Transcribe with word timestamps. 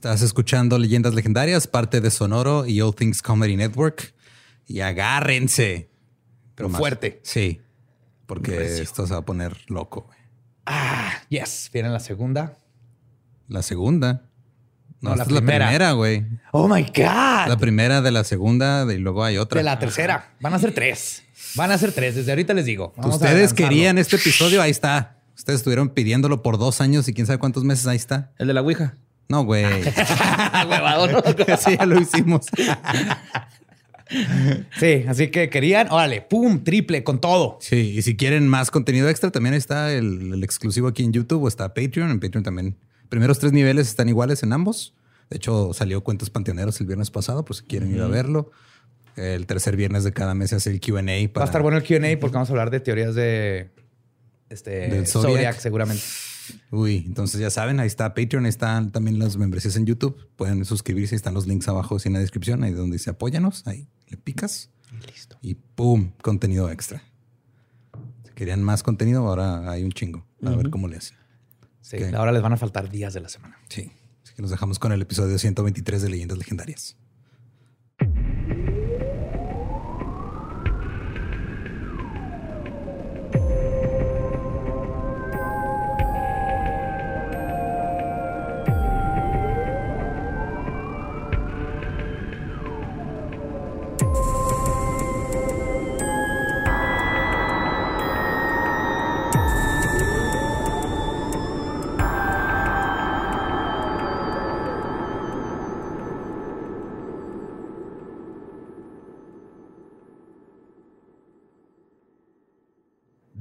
Estás 0.00 0.22
escuchando 0.22 0.78
Leyendas 0.78 1.12
Legendarias, 1.12 1.66
parte 1.66 2.00
de 2.00 2.10
Sonoro 2.10 2.64
y 2.64 2.80
All 2.80 2.94
Things 2.94 3.20
Comedy 3.20 3.54
Network. 3.54 4.14
Y 4.66 4.80
agárrense. 4.80 5.90
Pero 6.54 6.70
fuerte. 6.70 7.20
Sí. 7.22 7.60
Porque 8.24 8.80
esto 8.80 9.06
se 9.06 9.12
va 9.12 9.18
a 9.18 9.24
poner 9.26 9.58
loco. 9.66 10.08
Ah, 10.64 11.12
yes. 11.28 11.68
Viene 11.70 11.90
la 11.90 12.00
segunda. 12.00 12.56
La 13.46 13.60
segunda. 13.60 14.22
No, 15.02 15.10
No, 15.10 15.16
la 15.16 15.22
esta 15.24 15.24
es 15.24 15.32
la 15.32 15.40
primera. 15.42 15.66
primera, 15.66 15.92
güey. 15.92 16.24
Oh 16.52 16.66
my 16.66 16.82
God. 16.82 17.48
La 17.48 17.58
primera 17.60 18.00
de 18.00 18.10
la 18.10 18.24
segunda 18.24 18.90
y 18.90 18.96
luego 18.96 19.22
hay 19.22 19.36
otra. 19.36 19.58
de 19.58 19.64
la 19.64 19.78
tercera. 19.78 20.32
Van 20.40 20.54
a 20.54 20.58
ser 20.58 20.72
tres. 20.72 21.24
Van 21.56 21.70
a 21.72 21.76
ser 21.76 21.92
tres. 21.92 22.14
Desde 22.14 22.32
ahorita 22.32 22.54
les 22.54 22.64
digo. 22.64 22.94
Vamos 22.96 23.16
Ustedes 23.16 23.52
querían 23.52 23.98
este 23.98 24.16
episodio, 24.16 24.62
ahí 24.62 24.70
está. 24.70 25.18
Ustedes 25.36 25.58
estuvieron 25.58 25.90
pidiéndolo 25.90 26.40
por 26.40 26.56
dos 26.56 26.80
años 26.80 27.06
y 27.06 27.12
quién 27.12 27.26
sabe 27.26 27.38
cuántos 27.38 27.64
meses, 27.64 27.86
ahí 27.86 27.98
está. 27.98 28.32
El 28.38 28.46
de 28.46 28.54
la 28.54 28.62
Ouija. 28.62 28.96
No, 29.30 29.44
güey. 29.44 29.64
Huevado, 30.68 31.22
sí, 31.58 31.76
ya 31.78 31.86
lo 31.86 31.98
hicimos. 32.00 32.46
Sí, 34.78 35.04
así 35.06 35.28
que 35.28 35.48
querían. 35.50 35.86
Órale, 35.90 36.20
pum, 36.22 36.64
triple 36.64 37.04
con 37.04 37.20
todo. 37.20 37.58
Sí, 37.60 37.94
y 37.96 38.02
si 38.02 38.16
quieren 38.16 38.48
más 38.48 38.70
contenido 38.72 39.08
extra, 39.08 39.30
también 39.30 39.54
está 39.54 39.92
el, 39.92 40.32
el 40.34 40.42
exclusivo 40.44 40.88
aquí 40.88 41.04
en 41.04 41.12
YouTube 41.12 41.44
o 41.44 41.48
está 41.48 41.72
Patreon. 41.74 42.10
En 42.10 42.18
Patreon 42.18 42.42
también. 42.42 42.76
Primeros 43.08 43.38
tres 43.38 43.52
niveles 43.52 43.86
están 43.88 44.08
iguales 44.08 44.42
en 44.42 44.52
ambos. 44.52 44.94
De 45.30 45.36
hecho, 45.36 45.72
salió 45.74 46.02
Cuentos 46.02 46.28
Panteoneros 46.28 46.80
el 46.80 46.88
viernes 46.88 47.10
pasado, 47.10 47.44
por 47.44 47.54
si 47.54 47.62
quieren 47.62 47.94
ir 47.94 48.00
a 48.02 48.08
verlo. 48.08 48.50
El 49.14 49.46
tercer 49.46 49.76
viernes 49.76 50.02
de 50.02 50.12
cada 50.12 50.34
mes 50.34 50.50
se 50.50 50.56
hace 50.56 50.70
el 50.70 50.80
QA. 50.80 51.02
Va 51.02 51.32
para- 51.32 51.44
a 51.44 51.46
estar 51.46 51.62
bueno 51.62 51.78
el 51.78 51.84
QA 51.84 52.18
porque 52.20 52.34
vamos 52.34 52.48
a 52.48 52.52
hablar 52.52 52.70
de 52.70 52.80
teorías 52.80 53.14
de 53.14 53.70
este 54.48 55.06
Zodiac. 55.06 55.30
Zodiac. 55.34 55.58
seguramente. 55.60 56.02
Uy, 56.70 57.04
entonces 57.06 57.40
ya 57.40 57.50
saben, 57.50 57.80
ahí 57.80 57.86
está 57.86 58.14
Patreon, 58.14 58.44
ahí 58.44 58.50
están 58.50 58.92
también 58.92 59.18
las 59.18 59.36
membresías 59.36 59.76
en 59.76 59.86
YouTube. 59.86 60.28
Pueden 60.36 60.64
suscribirse, 60.64 61.16
están 61.16 61.34
los 61.34 61.46
links 61.46 61.68
abajo 61.68 61.96
en 62.04 62.12
la 62.12 62.18
descripción, 62.18 62.62
ahí 62.64 62.72
donde 62.72 62.94
dice 62.94 63.10
apóyanos, 63.10 63.66
ahí 63.66 63.88
le 64.08 64.16
picas. 64.16 64.70
Listo. 65.06 65.38
Y 65.40 65.54
¡pum! 65.54 66.12
Contenido 66.22 66.70
extra. 66.70 67.02
Si 68.24 68.32
querían 68.34 68.62
más 68.62 68.82
contenido, 68.82 69.26
ahora 69.26 69.70
hay 69.70 69.84
un 69.84 69.92
chingo. 69.92 70.26
A 70.44 70.50
ver 70.50 70.70
cómo 70.70 70.88
le 70.88 70.96
hacen. 70.96 71.16
Sí, 71.80 71.96
ahora 72.14 72.32
les 72.32 72.42
van 72.42 72.52
a 72.52 72.56
faltar 72.56 72.90
días 72.90 73.14
de 73.14 73.20
la 73.20 73.28
semana. 73.28 73.58
Sí. 73.68 73.90
Así 74.22 74.34
que 74.34 74.42
nos 74.42 74.50
dejamos 74.50 74.78
con 74.78 74.92
el 74.92 75.00
episodio 75.02 75.38
123 75.38 76.02
de 76.02 76.10
Leyendas 76.10 76.38
Legendarias. 76.38 76.96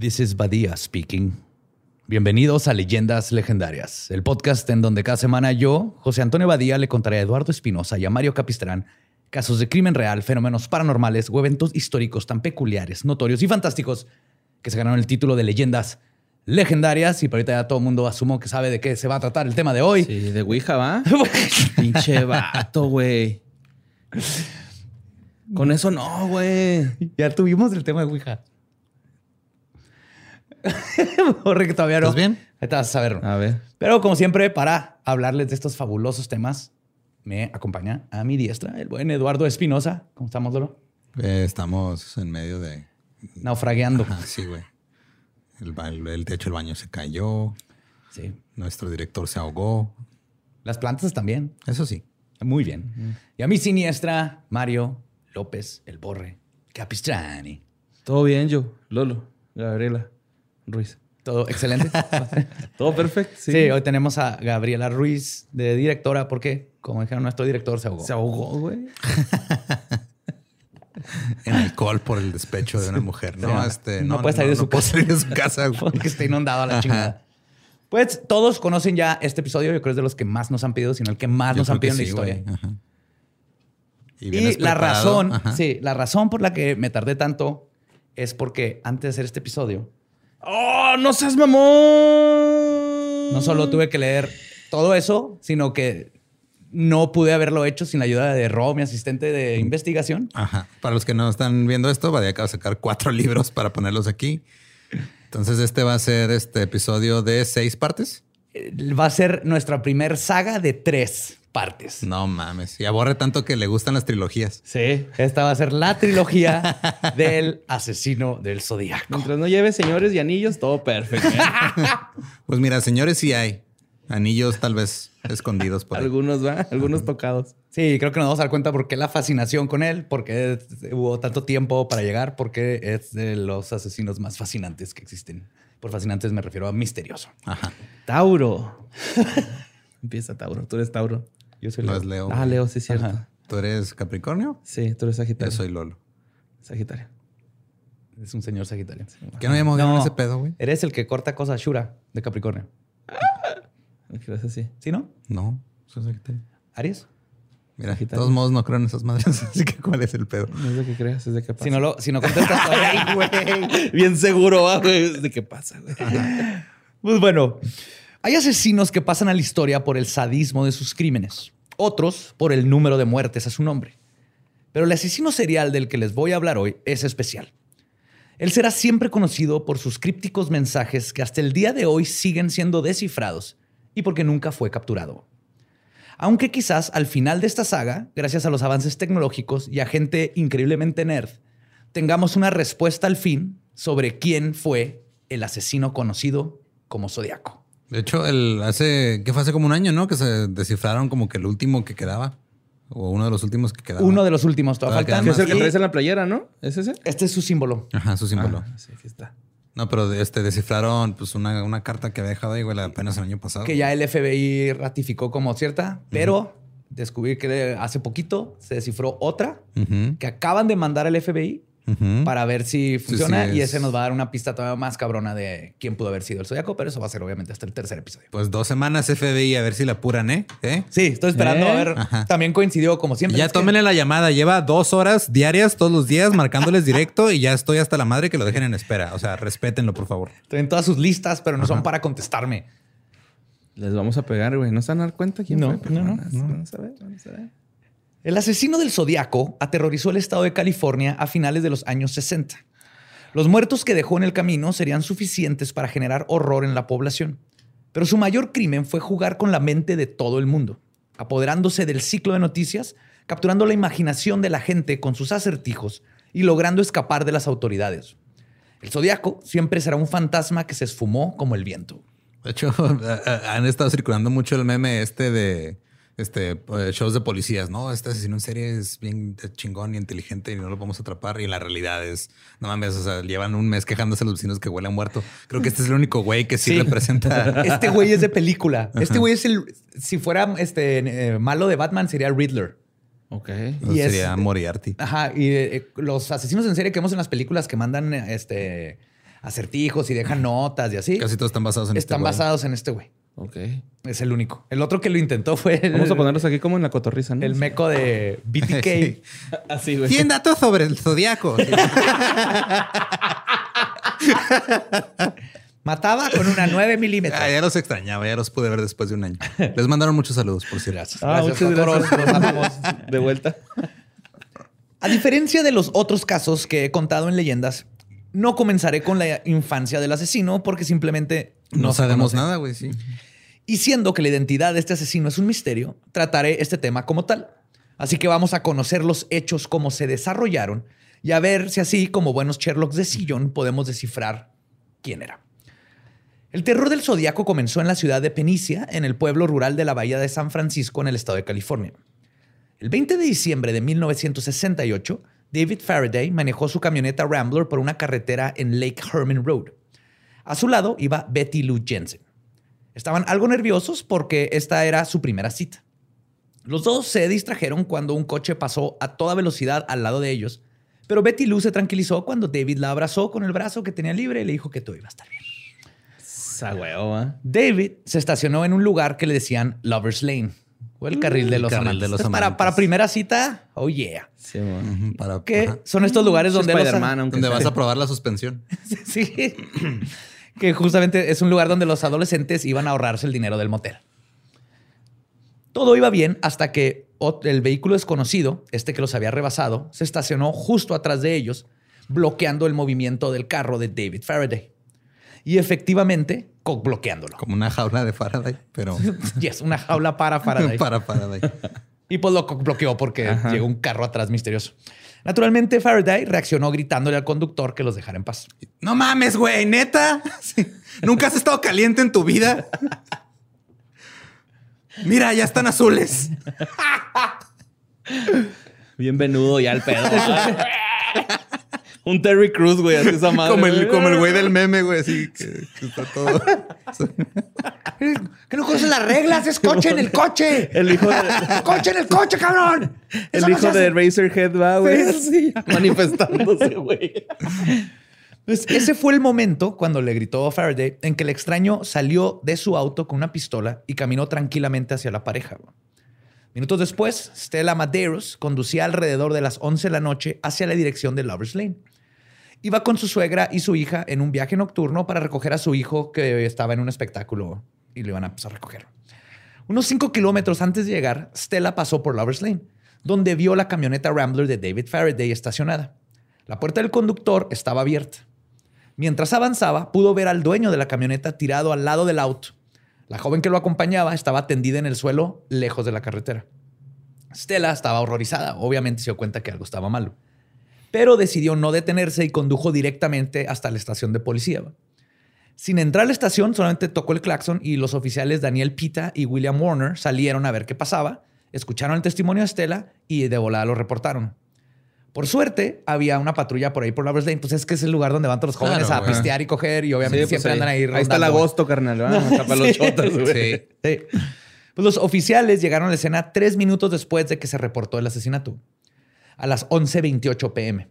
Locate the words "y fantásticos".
13.43-14.07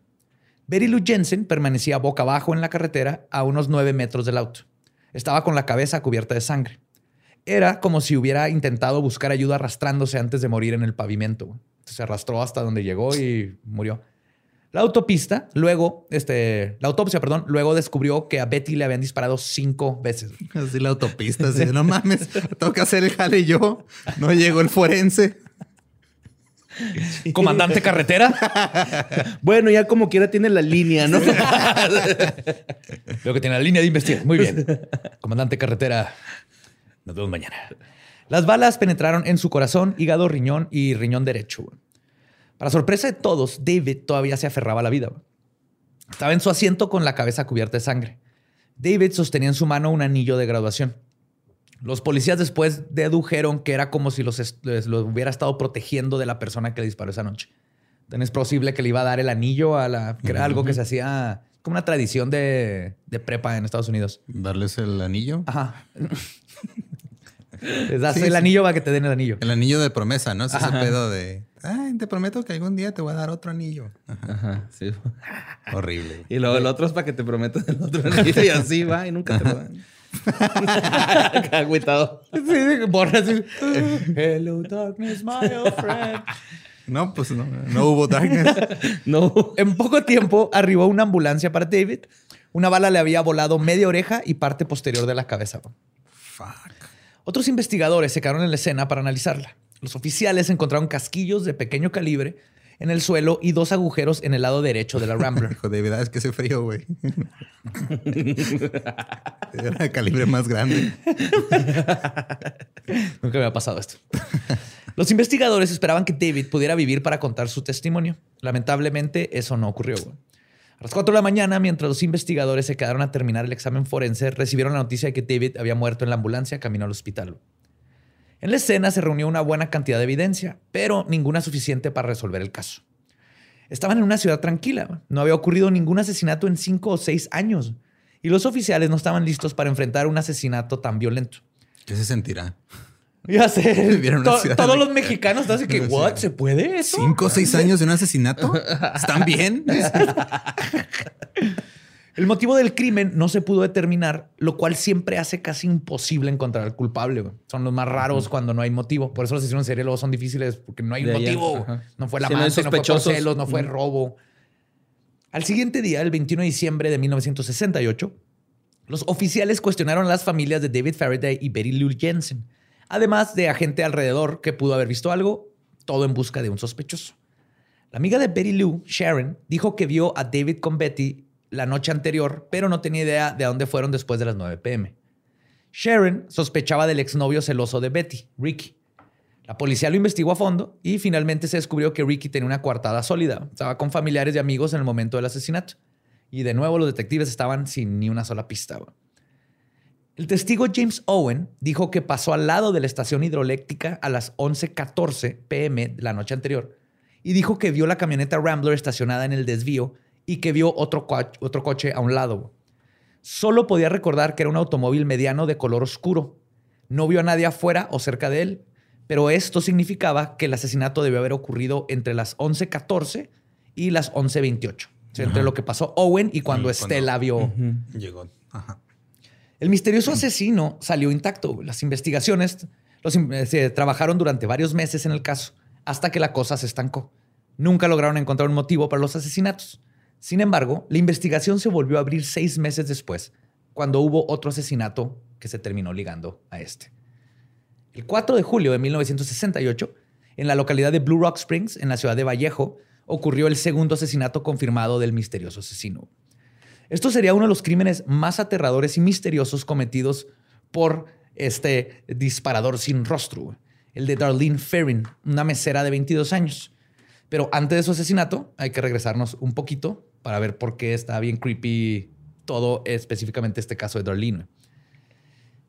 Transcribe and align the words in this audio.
Betty 0.67 0.89
Lou 0.89 1.01
Jensen 1.05 1.45
permanecía 1.45 1.99
boca 1.99 2.23
abajo 2.23 2.55
en 2.55 2.61
la 2.61 2.71
carretera 2.71 3.27
a 3.31 3.43
unos 3.45 3.69
nueve 3.69 3.93
metros 3.93 4.27
del 4.27 4.39
auto. 4.39 4.61
Estaba 5.13 5.45
con 5.45 5.55
la 5.55 5.67
cabeza 5.67 6.03
cubierta 6.03 6.35
de 6.35 6.41
sangre. 6.41 6.81
Era 7.47 7.81
como 7.81 8.01
si 8.01 8.17
hubiera 8.17 8.49
intentado 8.49 9.01
buscar 9.01 9.31
ayuda 9.31 9.55
arrastrándose 9.55 10.19
antes 10.19 10.41
de 10.41 10.49
morir 10.49 10.75
en 10.75 10.83
el 10.83 10.95
pavimento. 10.95 11.59
Se 11.85 12.03
arrastró 12.03 12.43
hasta 12.43 12.63
donde 12.63 12.85
llegó 12.85 13.15
y 13.15 13.59
murió. 13.65 14.03
La 14.71 14.83
autopista, 14.83 15.49
luego, 15.55 16.07
este, 16.11 16.77
la 16.81 16.89
autopsia, 16.89 17.21
perdón, 17.21 17.45
luego 17.49 17.75
descubrió 17.75 18.29
que 18.29 18.39
a 18.39 18.45
Betty 18.45 18.77
le 18.77 18.85
habían 18.85 19.01
disparado 19.01 19.39
cinco 19.39 19.99
veces. 20.03 20.33
Así 20.55 20.79
la 20.79 20.91
autopista, 20.91 21.49
así 21.49 21.65
no 21.67 21.85
mames, 21.85 22.29
que 22.75 22.81
hacer 22.81 23.05
el 23.05 23.11
jale 23.11 23.47
yo. 23.47 23.87
No 24.19 24.33
llegó 24.33 24.61
el 24.61 24.69
forense. 24.69 25.39
Comandante 27.33 27.83
carretera. 27.83 29.39
Bueno, 29.43 29.71
ya 29.71 29.87
como 29.87 30.09
quiera 30.09 30.31
tiene 30.31 30.49
la 30.49 30.63
línea, 30.63 31.09
¿no? 31.09 31.21
Veo 33.25 33.35
que 33.35 33.41
tiene 33.41 33.57
la 33.57 33.63
línea 33.63 33.81
de 33.81 33.89
investigación. 33.89 34.27
Muy 34.27 34.39
bien. 34.39 34.67
Comandante 35.21 35.59
carretera. 35.59 36.15
Nos 37.05 37.17
vemos 37.17 37.31
mañana. 37.31 37.57
Las 38.29 38.47
balas 38.47 38.79
penetraron 38.79 39.27
en 39.27 39.39
su 39.39 39.51
corazón, 39.51 39.95
hígado, 39.97 40.29
riñón 40.29 40.69
y 40.71 40.95
riñón 40.95 41.25
derecho. 41.25 41.65
Para 42.59 42.71
sorpresa 42.71 43.07
de 43.07 43.15
todos, 43.15 43.65
David 43.65 43.99
todavía 44.07 44.37
se 44.37 44.47
aferraba 44.47 44.81
a 44.81 44.83
la 44.83 44.91
vida. 44.91 45.13
Estaba 46.11 46.33
en 46.33 46.41
su 46.41 46.51
asiento 46.51 46.89
con 46.89 47.05
la 47.05 47.15
cabeza 47.15 47.47
cubierta 47.47 47.77
de 47.77 47.81
sangre. 47.81 48.19
David 48.77 49.13
sostenía 49.13 49.49
en 49.49 49.55
su 49.55 49.67
mano 49.67 49.91
un 49.91 50.03
anillo 50.03 50.37
de 50.37 50.47
graduación. 50.47 50.97
Los 51.83 52.01
policías 52.01 52.39
después 52.39 52.83
dedujeron 52.95 53.61
que 53.61 53.73
era 53.73 53.91
como 53.91 54.11
si 54.11 54.23
los, 54.23 54.39
hubiera 54.65 55.31
estado 55.31 55.57
protegiendo 55.59 56.19
de 56.19 56.27
la 56.27 56.39
persona 56.39 56.75
que 56.75 56.81
le 56.81 56.87
disparó 56.87 57.11
esa 57.11 57.23
noche. 57.23 57.51
Entonces 58.05 58.29
es 58.29 58.31
posible 58.31 58.75
que 58.75 58.83
le 58.83 58.89
iba 58.89 59.01
a 59.03 59.05
dar 59.05 59.21
el 59.21 59.29
anillo 59.29 59.77
a 59.79 59.89
la... 59.89 60.17
que 60.19 60.31
era 60.31 60.45
algo 60.45 60.65
que 60.65 60.75
se 60.75 60.81
hacía 60.81 61.43
como 61.63 61.75
una 61.75 61.85
tradición 61.85 62.31
de, 62.31 62.95
de 63.07 63.21
prepa 63.21 63.57
en 63.57 63.65
Estados 63.65 63.89
Unidos. 63.89 64.23
Darles 64.27 64.79
el 64.79 65.01
anillo. 65.03 65.43
Ajá. 65.47 65.85
Les 67.61 68.01
das 68.01 68.15
Sí, 68.15 68.23
el 68.23 68.31
sí. 68.31 68.37
anillo 68.37 68.63
para 68.63 68.73
que 68.73 68.81
te 68.81 68.91
den 68.93 69.05
el 69.05 69.11
anillo. 69.13 69.37
El 69.41 69.51
anillo 69.51 69.81
de 69.81 69.91
promesa, 69.91 70.35
¿no? 70.35 70.45
Es 70.45 70.55
ese 70.55 70.71
pedo 70.71 71.11
de, 71.11 71.45
ay, 71.63 71.95
te 71.99 72.07
prometo 72.07 72.45
que 72.45 72.53
algún 72.53 72.77
día 72.77 72.93
te 72.95 73.03
voy 73.03 73.13
a 73.13 73.17
dar 73.17 73.31
otro 73.31 73.51
anillo. 73.51 73.91
Ajá. 74.07 74.33
Ajá, 74.33 74.69
sí. 74.71 74.93
Horrible. 75.73 76.25
Y 76.29 76.39
luego 76.39 76.57
el 76.57 76.67
otro 76.67 76.87
es 76.87 76.93
para 76.93 77.05
que 77.05 77.13
te 77.13 77.25
prometan 77.25 77.65
el 77.67 77.83
otro 77.83 78.03
anillo 78.13 78.45
y 78.45 78.49
así 78.49 78.85
va 78.85 79.09
y 79.09 79.13
nunca 79.13 79.39
te 79.39 79.45
lo 79.45 79.55
dan. 79.55 79.85
Agüitado. 81.53 82.23
Sí, 82.33 82.87
borra 82.89 83.21
así. 83.21 83.43
Hello, 84.17 84.63
darkness, 84.63 85.23
my 85.25 85.47
old 85.55 85.75
friend. 85.75 86.23
No, 86.87 87.13
pues 87.13 87.31
no, 87.31 87.45
no 87.45 87.87
hubo 87.87 88.07
darkness. 88.09 88.55
No. 89.05 89.55
En 89.57 89.77
poco 89.77 90.05
tiempo 90.05 90.51
arribó 90.53 90.87
una 90.87 91.03
ambulancia 91.05 91.53
para 91.53 91.67
David. 91.67 92.01
Una 92.53 92.69
bala 92.69 92.91
le 92.91 92.99
había 92.99 93.21
volado 93.21 93.59
media 93.59 93.89
oreja 93.89 94.23
y 94.25 94.35
parte 94.35 94.65
posterior 94.65 95.07
de 95.07 95.15
la 95.15 95.27
cabeza. 95.27 95.61
Fuck. 96.11 96.73
Otros 97.25 97.47
investigadores 97.49 98.13
se 98.13 98.21
quedaron 98.23 98.43
en 98.43 98.51
la 98.51 98.57
escena 98.57 98.89
para 98.89 99.03
analizarla. 99.03 99.57
Los 99.81 99.95
oficiales 99.97 100.49
encontraron 100.51 100.89
casquillos 100.89 101.45
de 101.45 101.55
pequeño 101.55 101.93
calibre 101.93 102.37
en 102.81 102.91
el 102.91 103.01
suelo 103.01 103.39
y 103.43 103.53
dos 103.53 103.73
agujeros 103.73 104.23
en 104.23 104.35
el 104.35 104.43
lado 104.43 104.63
derecho 104.63 105.01
de 105.01 105.07
la 105.07 105.17
Rambler. 105.19 105.53
Hijo 105.53 105.69
de 105.69 105.83
verdad, 105.83 106.03
es 106.03 106.11
que 106.11 106.19
hace 106.19 106.33
frío, 106.33 106.63
güey. 106.63 106.87
Era 109.53 109.71
de 109.71 109.91
calibre 109.93 110.27
más 110.27 110.49
grande. 110.49 110.93
Nunca 113.23 113.39
me 113.39 113.45
había 113.45 113.53
pasado 113.53 113.79
esto. 113.79 113.97
Los 114.97 115.11
investigadores 115.11 115.71
esperaban 115.71 116.05
que 116.05 116.13
David 116.13 116.49
pudiera 116.51 116.75
vivir 116.75 117.03
para 117.03 117.21
contar 117.21 117.49
su 117.49 117.63
testimonio. 117.63 118.17
Lamentablemente, 118.41 119.39
eso 119.39 119.57
no 119.57 119.69
ocurrió. 119.69 119.97
güey. 120.03 120.17
A 120.81 120.85
las 120.85 120.93
4 120.93 121.13
de 121.13 121.17
la 121.19 121.23
mañana, 121.23 121.59
mientras 121.59 121.89
los 121.89 122.03
investigadores 122.05 122.67
se 122.67 122.77
quedaron 122.77 123.03
a 123.03 123.11
terminar 123.11 123.45
el 123.45 123.53
examen 123.53 123.85
forense, 123.85 124.31
recibieron 124.31 124.75
la 124.75 124.79
noticia 124.79 125.09
de 125.09 125.13
que 125.13 125.23
David 125.23 125.57
había 125.57 125.75
muerto 125.75 126.05
en 126.05 126.11
la 126.11 126.17
ambulancia 126.17 126.61
camino 126.61 126.85
al 126.85 126.93
hospital. 126.93 127.37
En 128.41 128.51
la 128.51 128.57
escena 128.57 128.91
se 128.91 129.01
reunió 129.01 129.27
una 129.27 129.41
buena 129.41 129.69
cantidad 129.71 129.99
de 129.99 130.05
evidencia, 130.05 130.59
pero 130.71 131.05
ninguna 131.09 131.41
suficiente 131.41 131.91
para 131.91 132.09
resolver 132.09 132.41
el 132.41 132.53
caso. 132.53 132.83
Estaban 133.71 133.99
en 133.99 134.05
una 134.05 134.17
ciudad 134.19 134.41
tranquila. 134.41 135.03
No 135.09 135.21
había 135.21 135.35
ocurrido 135.35 135.71
ningún 135.71 135.99
asesinato 135.99 136.47
en 136.47 136.57
cinco 136.57 136.91
o 136.91 136.97
seis 136.97 137.29
años. 137.33 137.75
Y 138.23 138.31
los 138.31 138.47
oficiales 138.47 138.91
no 138.91 138.97
estaban 138.97 139.25
listos 139.25 139.55
para 139.55 139.69
enfrentar 139.71 140.07
un 140.07 140.17
asesinato 140.19 140.79
tan 140.79 140.99
violento. 140.99 141.39
¿Qué 141.85 141.95
se 141.97 142.05
sentirá? 142.05 142.55
Ya 143.27 143.49
sé. 143.49 144.01
To- 144.25 144.41
todos 144.57 144.73
de- 144.73 144.79
los 144.79 144.91
mexicanos 144.91 145.43
están 145.43 145.57
así 145.57 145.67
que, 145.67 145.81
¿what? 145.89 146.17
¿Se 146.17 146.31
puede 146.31 146.79
eso? 146.79 146.97
¿Cinco 146.99 147.27
o 147.27 147.29
seis 147.29 147.55
años 147.57 147.79
de 147.81 147.85
un 147.85 147.91
asesinato? 147.91 148.53
¿Están 148.95 149.25
bien? 149.25 149.65
El 152.19 152.27
motivo 152.27 152.57
del 152.57 152.75
crimen 152.75 153.13
no 153.15 153.29
se 153.29 153.43
pudo 153.43 153.63
determinar, 153.63 154.33
lo 154.39 154.57
cual 154.57 154.75
siempre 154.75 155.19
hace 155.19 155.41
casi 155.41 155.69
imposible 155.69 156.29
encontrar 156.33 156.65
al 156.65 156.75
culpable. 156.75 157.21
güey. 157.21 157.35
Son 157.47 157.63
los 157.63 157.73
más 157.73 157.87
raros 157.87 158.29
cuando 158.29 158.53
no 158.53 158.61
hay 158.61 158.71
motivo. 158.71 159.15
Por 159.15 159.25
eso 159.25 159.37
los 159.37 159.45
asesinos 159.45 159.61
en 159.61 159.67
serie 159.67 159.85
luego 159.85 159.99
son 159.99 160.11
difíciles 160.11 160.57
porque 160.57 160.83
no 160.83 160.97
hay 160.97 161.05
un 161.05 161.13
De 161.13 161.13
motivo. 161.13 161.65
No 161.97 162.09
fue 162.09 162.19
la 162.21 162.27
hay 162.27 162.35
amante, 162.35 162.65
no, 162.65 162.71
fue 162.71 162.83
por 162.83 163.01
celos, 163.01 163.37
no 163.37 163.47
fue 163.47 163.63
robo. 163.63 164.17
Al 165.31 165.45
siguiente 165.45 165.81
día, 165.81 166.03
el 166.03 166.11
21 166.11 166.41
de 166.41 166.47
diciembre 166.47 166.91
de 166.91 166.99
1968, 166.99 168.13
los 168.89 169.05
oficiales 169.07 169.61
cuestionaron 169.61 170.07
a 170.07 170.09
las 170.09 170.25
familias 170.25 170.61
de 170.61 170.71
David 170.71 170.97
Faraday 170.97 171.39
y 171.41 171.51
Betty 171.51 171.71
Lou 171.71 171.91
Jensen, 171.97 172.49
además 172.89 173.37
de 173.37 173.49
agente 173.49 173.85
alrededor 173.85 174.41
que 174.41 174.53
pudo 174.53 174.75
haber 174.75 174.89
visto 174.89 175.13
algo, 175.13 175.53
todo 175.85 176.05
en 176.05 176.15
busca 176.15 176.43
de 176.43 176.51
un 176.51 176.59
sospechoso. 176.59 177.15
La 177.93 177.99
amiga 177.99 178.19
de 178.19 178.27
Betty 178.27 178.55
Lou, 178.55 178.83
Sharon, 178.85 179.39
dijo 179.47 179.77
que 179.77 179.87
vio 179.87 180.19
a 180.19 180.25
David 180.25 180.59
con 180.59 180.79
Betty 180.79 181.28
la 181.51 181.67
noche 181.67 181.93
anterior, 181.93 182.49
pero 182.51 182.69
no 182.69 182.81
tenía 182.81 183.03
idea 183.03 183.33
de 183.33 183.45
a 183.45 183.49
dónde 183.49 183.67
fueron 183.67 183.91
después 183.91 184.21
de 184.21 184.27
las 184.27 184.37
9 184.37 184.59
pm. 184.59 184.95
Sharon 185.73 186.27
sospechaba 186.29 186.87
del 186.87 187.01
exnovio 187.01 187.43
celoso 187.43 187.81
de 187.81 187.89
Betty, 187.89 188.29
Ricky. 188.39 188.77
La 189.45 189.57
policía 189.57 189.91
lo 189.91 189.97
investigó 189.97 190.33
a 190.33 190.37
fondo 190.37 190.79
y 190.83 190.99
finalmente 190.99 191.49
se 191.49 191.57
descubrió 191.57 191.93
que 191.93 192.05
Ricky 192.05 192.29
tenía 192.29 192.47
una 192.47 192.61
coartada 192.61 193.03
sólida. 193.03 193.49
Estaba 193.51 193.79
con 193.79 193.91
familiares 193.91 194.35
y 194.35 194.39
amigos 194.39 194.75
en 194.75 194.81
el 194.81 194.85
momento 194.85 195.17
del 195.17 195.27
asesinato. 195.27 195.75
Y 196.31 196.43
de 196.43 196.53
nuevo 196.53 196.79
los 196.79 196.87
detectives 196.87 197.29
estaban 197.29 197.67
sin 197.67 197.99
ni 197.99 198.11
una 198.11 198.25
sola 198.25 198.47
pista. 198.47 198.79
El 200.17 200.27
testigo 200.27 200.67
James 200.75 201.03
Owen 201.07 201.49
dijo 201.61 201.91
que 201.91 202.03
pasó 202.03 202.35
al 202.35 202.47
lado 202.47 202.73
de 202.73 202.81
la 202.81 202.87
estación 202.87 203.25
hidroeléctrica 203.25 203.99
a 204.03 204.09
las 204.11 204.37
11:14 204.37 205.39
pm 205.49 205.95
la 205.99 206.13
noche 206.13 206.35
anterior 206.35 206.77
y 207.23 207.33
dijo 207.33 207.59
que 207.59 207.71
vio 207.71 207.87
la 207.87 207.99
camioneta 207.99 208.39
Rambler 208.39 208.75
estacionada 208.75 209.25
en 209.25 209.33
el 209.33 209.47
desvío 209.47 209.95
y 210.29 210.37
que 210.37 210.53
vio 210.53 210.75
otro, 210.77 211.07
coach- 211.07 211.39
otro 211.41 211.63
coche 211.63 211.93
a 211.95 212.01
un 212.01 212.15
lado. 212.15 212.53
Solo 213.23 213.67
podía 213.67 213.89
recordar 213.89 214.35
que 214.35 214.43
era 214.43 214.51
un 214.51 214.57
automóvil 214.57 215.07
mediano 215.07 215.47
de 215.47 215.57
color 215.57 215.83
oscuro. 215.83 216.39
No 216.89 217.09
vio 217.09 217.21
a 217.21 217.23
nadie 217.23 217.47
afuera 217.47 217.89
o 217.91 217.99
cerca 217.99 218.29
de 218.31 218.43
él, 218.43 218.65
pero 219.07 219.31
esto 219.31 219.61
significaba 219.63 220.37
que 220.37 220.45
el 220.47 220.55
asesinato 220.55 221.03
debió 221.03 221.19
haber 221.19 221.33
ocurrido 221.33 221.87
entre 221.89 222.13
las 222.13 222.37
11:14 222.37 223.31
y 223.75 223.91
las 223.91 224.13
11:28. 224.13 224.89
O 225.13 225.15
sea, 225.15 225.25
entre 225.25 225.43
lo 225.43 225.55
que 225.55 225.63
pasó 225.63 225.95
Owen 225.97 226.31
y 226.33 226.43
cuando 226.43 226.71
Y 226.71 226.75
cuando- 226.75 226.95
Estela 226.95 227.17
vio 227.19 227.51
Llegó. 227.95 228.29
Ajá. 228.51 228.81
el 229.61 229.71
misterioso 229.71 230.13
asesino 230.13 230.77
salió 230.83 231.11
intacto. 231.11 231.59
Las 231.63 231.83
investigaciones 231.83 232.67
Los 233.03 233.17
eh, 233.17 233.47
se 233.47 233.71
trabajaron 233.71 234.19
durante 234.19 234.47
varios 234.47 234.75
meses 234.75 235.07
en 235.07 235.13
el 235.13 235.23
caso 235.23 235.55
hasta 235.87 236.11
que 236.11 236.21
la 236.21 236.33
cosa 236.35 236.57
se 236.59 236.67
estancó. 236.67 237.13
Nunca 237.57 237.89
lograron 237.89 238.17
encontrar 238.19 238.49
un 238.49 238.55
motivo 238.55 238.89
para 238.89 239.01
los 239.01 239.17
asesinatos. 239.17 239.81
Sin 240.21 240.41
embargo, 240.41 240.87
la 240.91 240.99
investigación 240.99 241.61
se 241.61 241.69
volvió 241.69 241.99
a 241.99 242.01
abrir 242.01 242.25
seis 242.25 242.59
meses 242.59 242.89
después, 242.89 243.33
cuando 243.73 244.01
hubo 244.01 244.31
otro 244.31 244.51
asesinato 244.51 245.23
que 245.39 245.49
se 245.49 245.59
terminó 245.59 245.93
ligando 245.93 246.43
a 246.51 246.61
este. 246.61 246.93
El 247.93 248.07
4 248.07 248.37
de 248.37 248.43
julio 248.43 248.73
de 248.73 248.79
1968, 248.79 249.95
en 250.37 250.47
la 250.47 250.55
localidad 250.55 250.93
de 250.93 250.99
Blue 250.99 251.21
Rock 251.21 251.37
Springs, 251.39 251.77
en 251.77 251.89
la 251.89 251.97
ciudad 251.97 252.17
de 252.17 252.25
Vallejo, 252.25 252.79
ocurrió 253.07 253.47
el 253.47 253.57
segundo 253.57 253.95
asesinato 253.95 254.43
confirmado 254.43 254.99
del 254.99 255.13
misterioso 255.13 255.61
asesino. 255.61 256.09
Esto 256.91 257.11
sería 257.11 257.35
uno 257.35 257.45
de 257.45 257.49
los 257.49 257.63
crímenes 257.63 258.05
más 258.07 258.41
aterradores 258.41 258.97
y 258.97 259.01
misteriosos 259.01 259.65
cometidos 259.65 260.27
por 260.71 261.07
este 261.35 262.05
disparador 262.09 262.79
sin 262.79 263.05
rostro, 263.05 263.57
el 263.95 264.07
de 264.07 264.17
Darlene 264.17 264.59
Ferrin, 264.59 265.05
una 265.25 265.45
mesera 265.45 265.85
de 265.85 265.91
22 265.91 266.33
años. 266.33 266.75
Pero 267.29 267.49
antes 267.53 267.77
de 267.77 267.83
su 267.83 267.91
asesinato, 267.91 268.55
hay 268.57 268.71
que 268.71 268.81
regresarnos 268.81 269.37
un 269.41 269.53
poquito 269.53 270.08
para 270.23 270.39
ver 270.39 270.59
por 270.59 270.77
qué 270.77 270.95
está 270.95 271.19
bien 271.21 271.37
creepy 271.37 272.11
todo, 272.45 272.83
específicamente 272.87 273.61
este 273.61 273.77
caso 273.77 273.99
de 273.99 274.05
Darlene. 274.05 274.47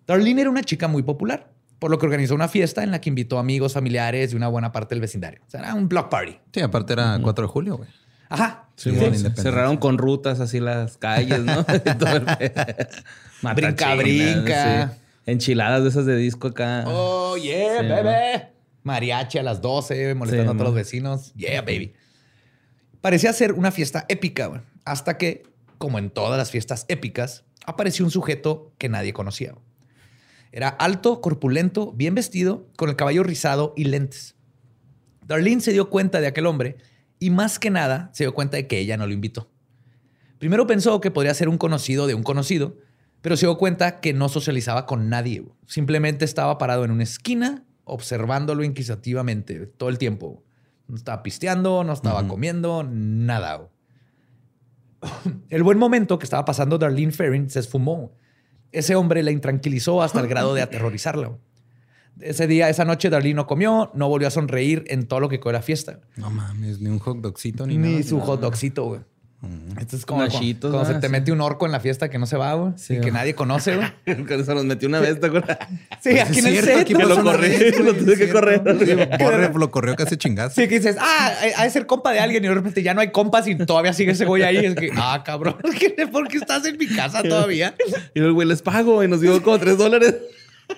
Darlene 0.08 0.42
era 0.42 0.50
una 0.50 0.64
chica 0.64 0.88
muy 0.88 1.04
popular, 1.04 1.52
por 1.78 1.92
lo 1.92 1.98
que 2.00 2.06
organizó 2.06 2.36
una 2.36 2.48
fiesta 2.48 2.84
en 2.84 2.92
la 2.92 3.00
que 3.02 3.10
invitó 3.10 3.38
amigos, 3.40 3.74
familiares 3.74 4.34
y 4.34 4.36
una 4.36 4.48
buena 4.48 4.72
parte 4.72 4.96
del 4.96 5.02
vecindario. 5.02 5.42
O 5.46 5.50
sea, 5.50 5.60
era 5.62 5.74
un 5.76 5.88
block 5.88 6.10
party. 6.10 6.38
Sí, 6.54 6.62
aparte 6.62 6.94
era 6.94 7.20
4 7.22 7.46
de 7.46 7.50
julio, 7.52 7.78
güey. 7.78 7.90
Ajá. 8.30 8.70
Sí, 8.76 8.92
Sí. 8.92 9.26
Cerraron 9.36 9.78
con 9.78 9.98
rutas 9.98 10.40
así 10.40 10.60
las 10.60 10.98
calles, 10.98 11.40
¿no? 11.42 11.66
Brinca, 13.56 13.96
brinca. 13.96 14.88
sí. 14.90 14.96
Enchiladas 15.26 15.84
de 15.84 15.90
esas 15.90 16.06
de 16.06 16.16
disco 16.16 16.48
acá. 16.48 16.84
Oh, 16.88 17.38
yeah, 17.38 17.82
Sí, 17.82 17.88
baby. 17.88 18.44
Mariachi 18.84 19.38
a 19.38 19.44
las 19.44 19.62
12, 19.62 20.16
molestando 20.16 20.52
Sí, 20.52 20.56
a 20.56 20.58
todos 20.58 20.68
los 20.68 20.76
vecinos. 20.76 21.34
Yeah, 21.36 21.62
baby. 21.62 21.94
Parecía 23.02 23.32
ser 23.34 23.54
una 23.54 23.72
fiesta 23.72 24.06
épica, 24.10 24.64
hasta 24.84 25.18
que, 25.18 25.44
como 25.78 26.00
en 26.00 26.10
todas 26.10 26.38
las 26.38 26.52
fiestas 26.52 26.86
épicas, 26.90 27.46
apareció 27.66 28.04
un 28.04 28.12
sujeto 28.12 28.74
que 28.78 28.90
nadie 28.90 29.14
conocía. 29.14 29.56
Era 30.52 30.70
alto, 30.70 31.22
corpulento, 31.22 31.94
bien 31.94 32.16
vestido, 32.16 32.68
con 32.76 32.90
el 32.90 32.96
cabello 32.96 33.24
rizado 33.24 33.74
y 33.78 33.86
lentes. 33.86 34.36
Darlene 35.26 35.62
se 35.62 35.72
dio 35.72 35.90
cuenta 35.90 36.20
de 36.20 36.28
aquel 36.28 36.48
hombre 36.48 36.78
y 37.20 37.30
más 37.30 37.60
que 37.60 37.70
nada 37.70 38.10
se 38.14 38.24
dio 38.24 38.34
cuenta 38.34 38.58
de 38.58 38.68
que 38.68 38.80
ella 38.80 38.98
no 38.98 39.06
lo 39.06 39.14
invitó. 39.14 39.50
Primero 40.40 40.66
pensó 40.66 41.00
que 41.02 41.12
podría 41.12 41.34
ser 41.34 41.50
un 41.50 41.58
conocido 41.58 42.08
de 42.08 42.16
un 42.16 42.24
conocido, 42.24 42.78
pero 43.22 43.38
se 43.38 43.46
dio 43.46 43.58
cuenta 43.58 44.00
que 44.00 44.14
no 44.14 44.28
socializaba 44.28 44.86
con 44.86 45.10
nadie. 45.10 45.46
Simplemente 45.68 46.26
estaba 46.26 46.58
parado 46.58 46.84
en 46.84 46.92
una 46.92 47.04
esquina 47.04 47.64
observándolo 47.84 48.64
inquisitivamente 48.64 49.68
todo 49.68 49.90
el 49.90 49.98
tiempo. 49.98 50.44
No 50.90 50.96
estaba 50.96 51.22
pisteando, 51.24 51.84
no 51.84 51.94
estaba 51.94 52.28
comiendo, 52.28 52.84
nada. 52.84 53.70
El 55.50 55.64
buen 55.64 55.78
momento 55.78 56.20
que 56.20 56.26
estaba 56.26 56.44
pasando 56.46 56.78
Darlene 56.78 57.12
Ferrin 57.12 57.50
se 57.50 57.60
esfumó. 57.60 58.12
Ese 58.72 58.96
hombre 58.96 59.24
la 59.24 59.32
intranquilizó 59.32 60.02
hasta 60.02 60.20
el 60.20 60.28
grado 60.28 60.54
de 60.54 60.62
aterrorizarla. 60.62 61.38
Ese 62.20 62.48
día, 62.48 62.68
esa 62.70 62.84
noche, 62.86 63.10
Darlene 63.10 63.36
no 63.36 63.48
comió, 63.48 63.92
no 63.94 64.10
volvió 64.10 64.28
a 64.28 64.32
sonreír 64.32 64.84
en 64.88 65.08
todo 65.08 65.22
lo 65.22 65.30
que 65.30 65.40
fue 65.40 65.54
la 65.54 65.62
fiesta. 65.62 66.02
No 66.18 66.30
mames, 66.32 66.82
ni 66.82 66.90
un 66.90 67.00
hot 67.00 67.20
dogcito 67.22 67.66
ni, 67.66 67.78
Ni 67.78 67.92
nada. 67.94 68.04
su 68.04 68.20
hot 68.20 68.42
dogcito, 68.42 68.86
güey. 68.86 69.02
Esto 69.80 69.96
es 69.96 70.06
como 70.06 70.22
Nachitos, 70.22 70.70
cuando, 70.70 70.80
cuando 70.80 70.94
se 70.94 71.00
te 71.00 71.08
mete 71.08 71.32
un 71.32 71.40
orco 71.40 71.66
en 71.66 71.72
la 71.72 71.80
fiesta 71.80 72.10
que 72.10 72.18
no 72.18 72.26
se 72.26 72.36
va, 72.36 72.56
güey. 72.56 72.74
Sí, 72.76 72.94
y 72.94 72.96
que 72.98 73.02
güey. 73.04 73.14
nadie 73.14 73.36
conoce, 73.36 73.78
güey. 73.78 73.88
Se 74.44 74.54
nos 74.54 74.66
metió 74.66 74.90
una 74.90 75.00
vez, 75.00 75.20
¿te 75.20 75.28
acuerdas? 75.28 75.58
Sí, 76.02 76.10
Pues 76.12 76.22
aquí 76.22 76.40
es 76.40 76.46
en 76.46 76.48
el 76.56 76.64
cierto, 76.64 76.82
aquí 76.82 76.94
¿no? 76.94 77.00
Que 77.00 77.06
lo 77.06 77.24
corrí, 77.24 77.50
vez, 77.50 77.80
lo 77.84 77.94
tuve 77.94 78.14
es 78.14 78.20
que 78.20 78.26
cierto. 78.26 78.34
correr. 78.34 78.62
Sí, 78.80 79.24
Borre 79.24 79.52
lo 79.54 79.72
corrió 79.72 79.96
casi 79.96 80.18
chingazo. 80.18 80.56
Sí, 80.56 80.68
que 80.68 80.76
dices, 80.80 80.98
ah, 81.00 81.34
ha 81.58 81.64
de 81.64 81.70
ser 81.70 81.86
compa 81.86 82.12
de 82.12 82.20
alguien 82.20 82.44
y 82.44 82.48
de 82.50 82.54
repente 82.54 82.84
ya 82.84 82.94
no 82.94 83.00
hay 83.02 83.12
compas 83.12 83.48
y 83.48 83.56
todavía 83.56 83.94
sigue 83.94 84.12
ese 84.12 84.26
güey 84.26 84.44
ahí. 84.44 84.58
Es 84.58 84.76
que, 84.76 84.92
ah, 84.96 85.24
cabrón, 85.26 85.56
¿por 86.12 86.28
qué 86.28 86.38
estás 86.38 86.66
en 86.66 86.78
mi 86.78 86.88
casa 86.88 87.24
todavía? 87.24 87.76
Y 88.14 88.20
el 88.20 88.34
güey 88.34 88.48
les 88.48 88.62
pago 88.62 89.04
y 89.04 89.08
nos 89.08 89.22
dio 89.22 89.42
como 89.42 89.58
tres 89.58 89.78
dólares. 89.78 90.16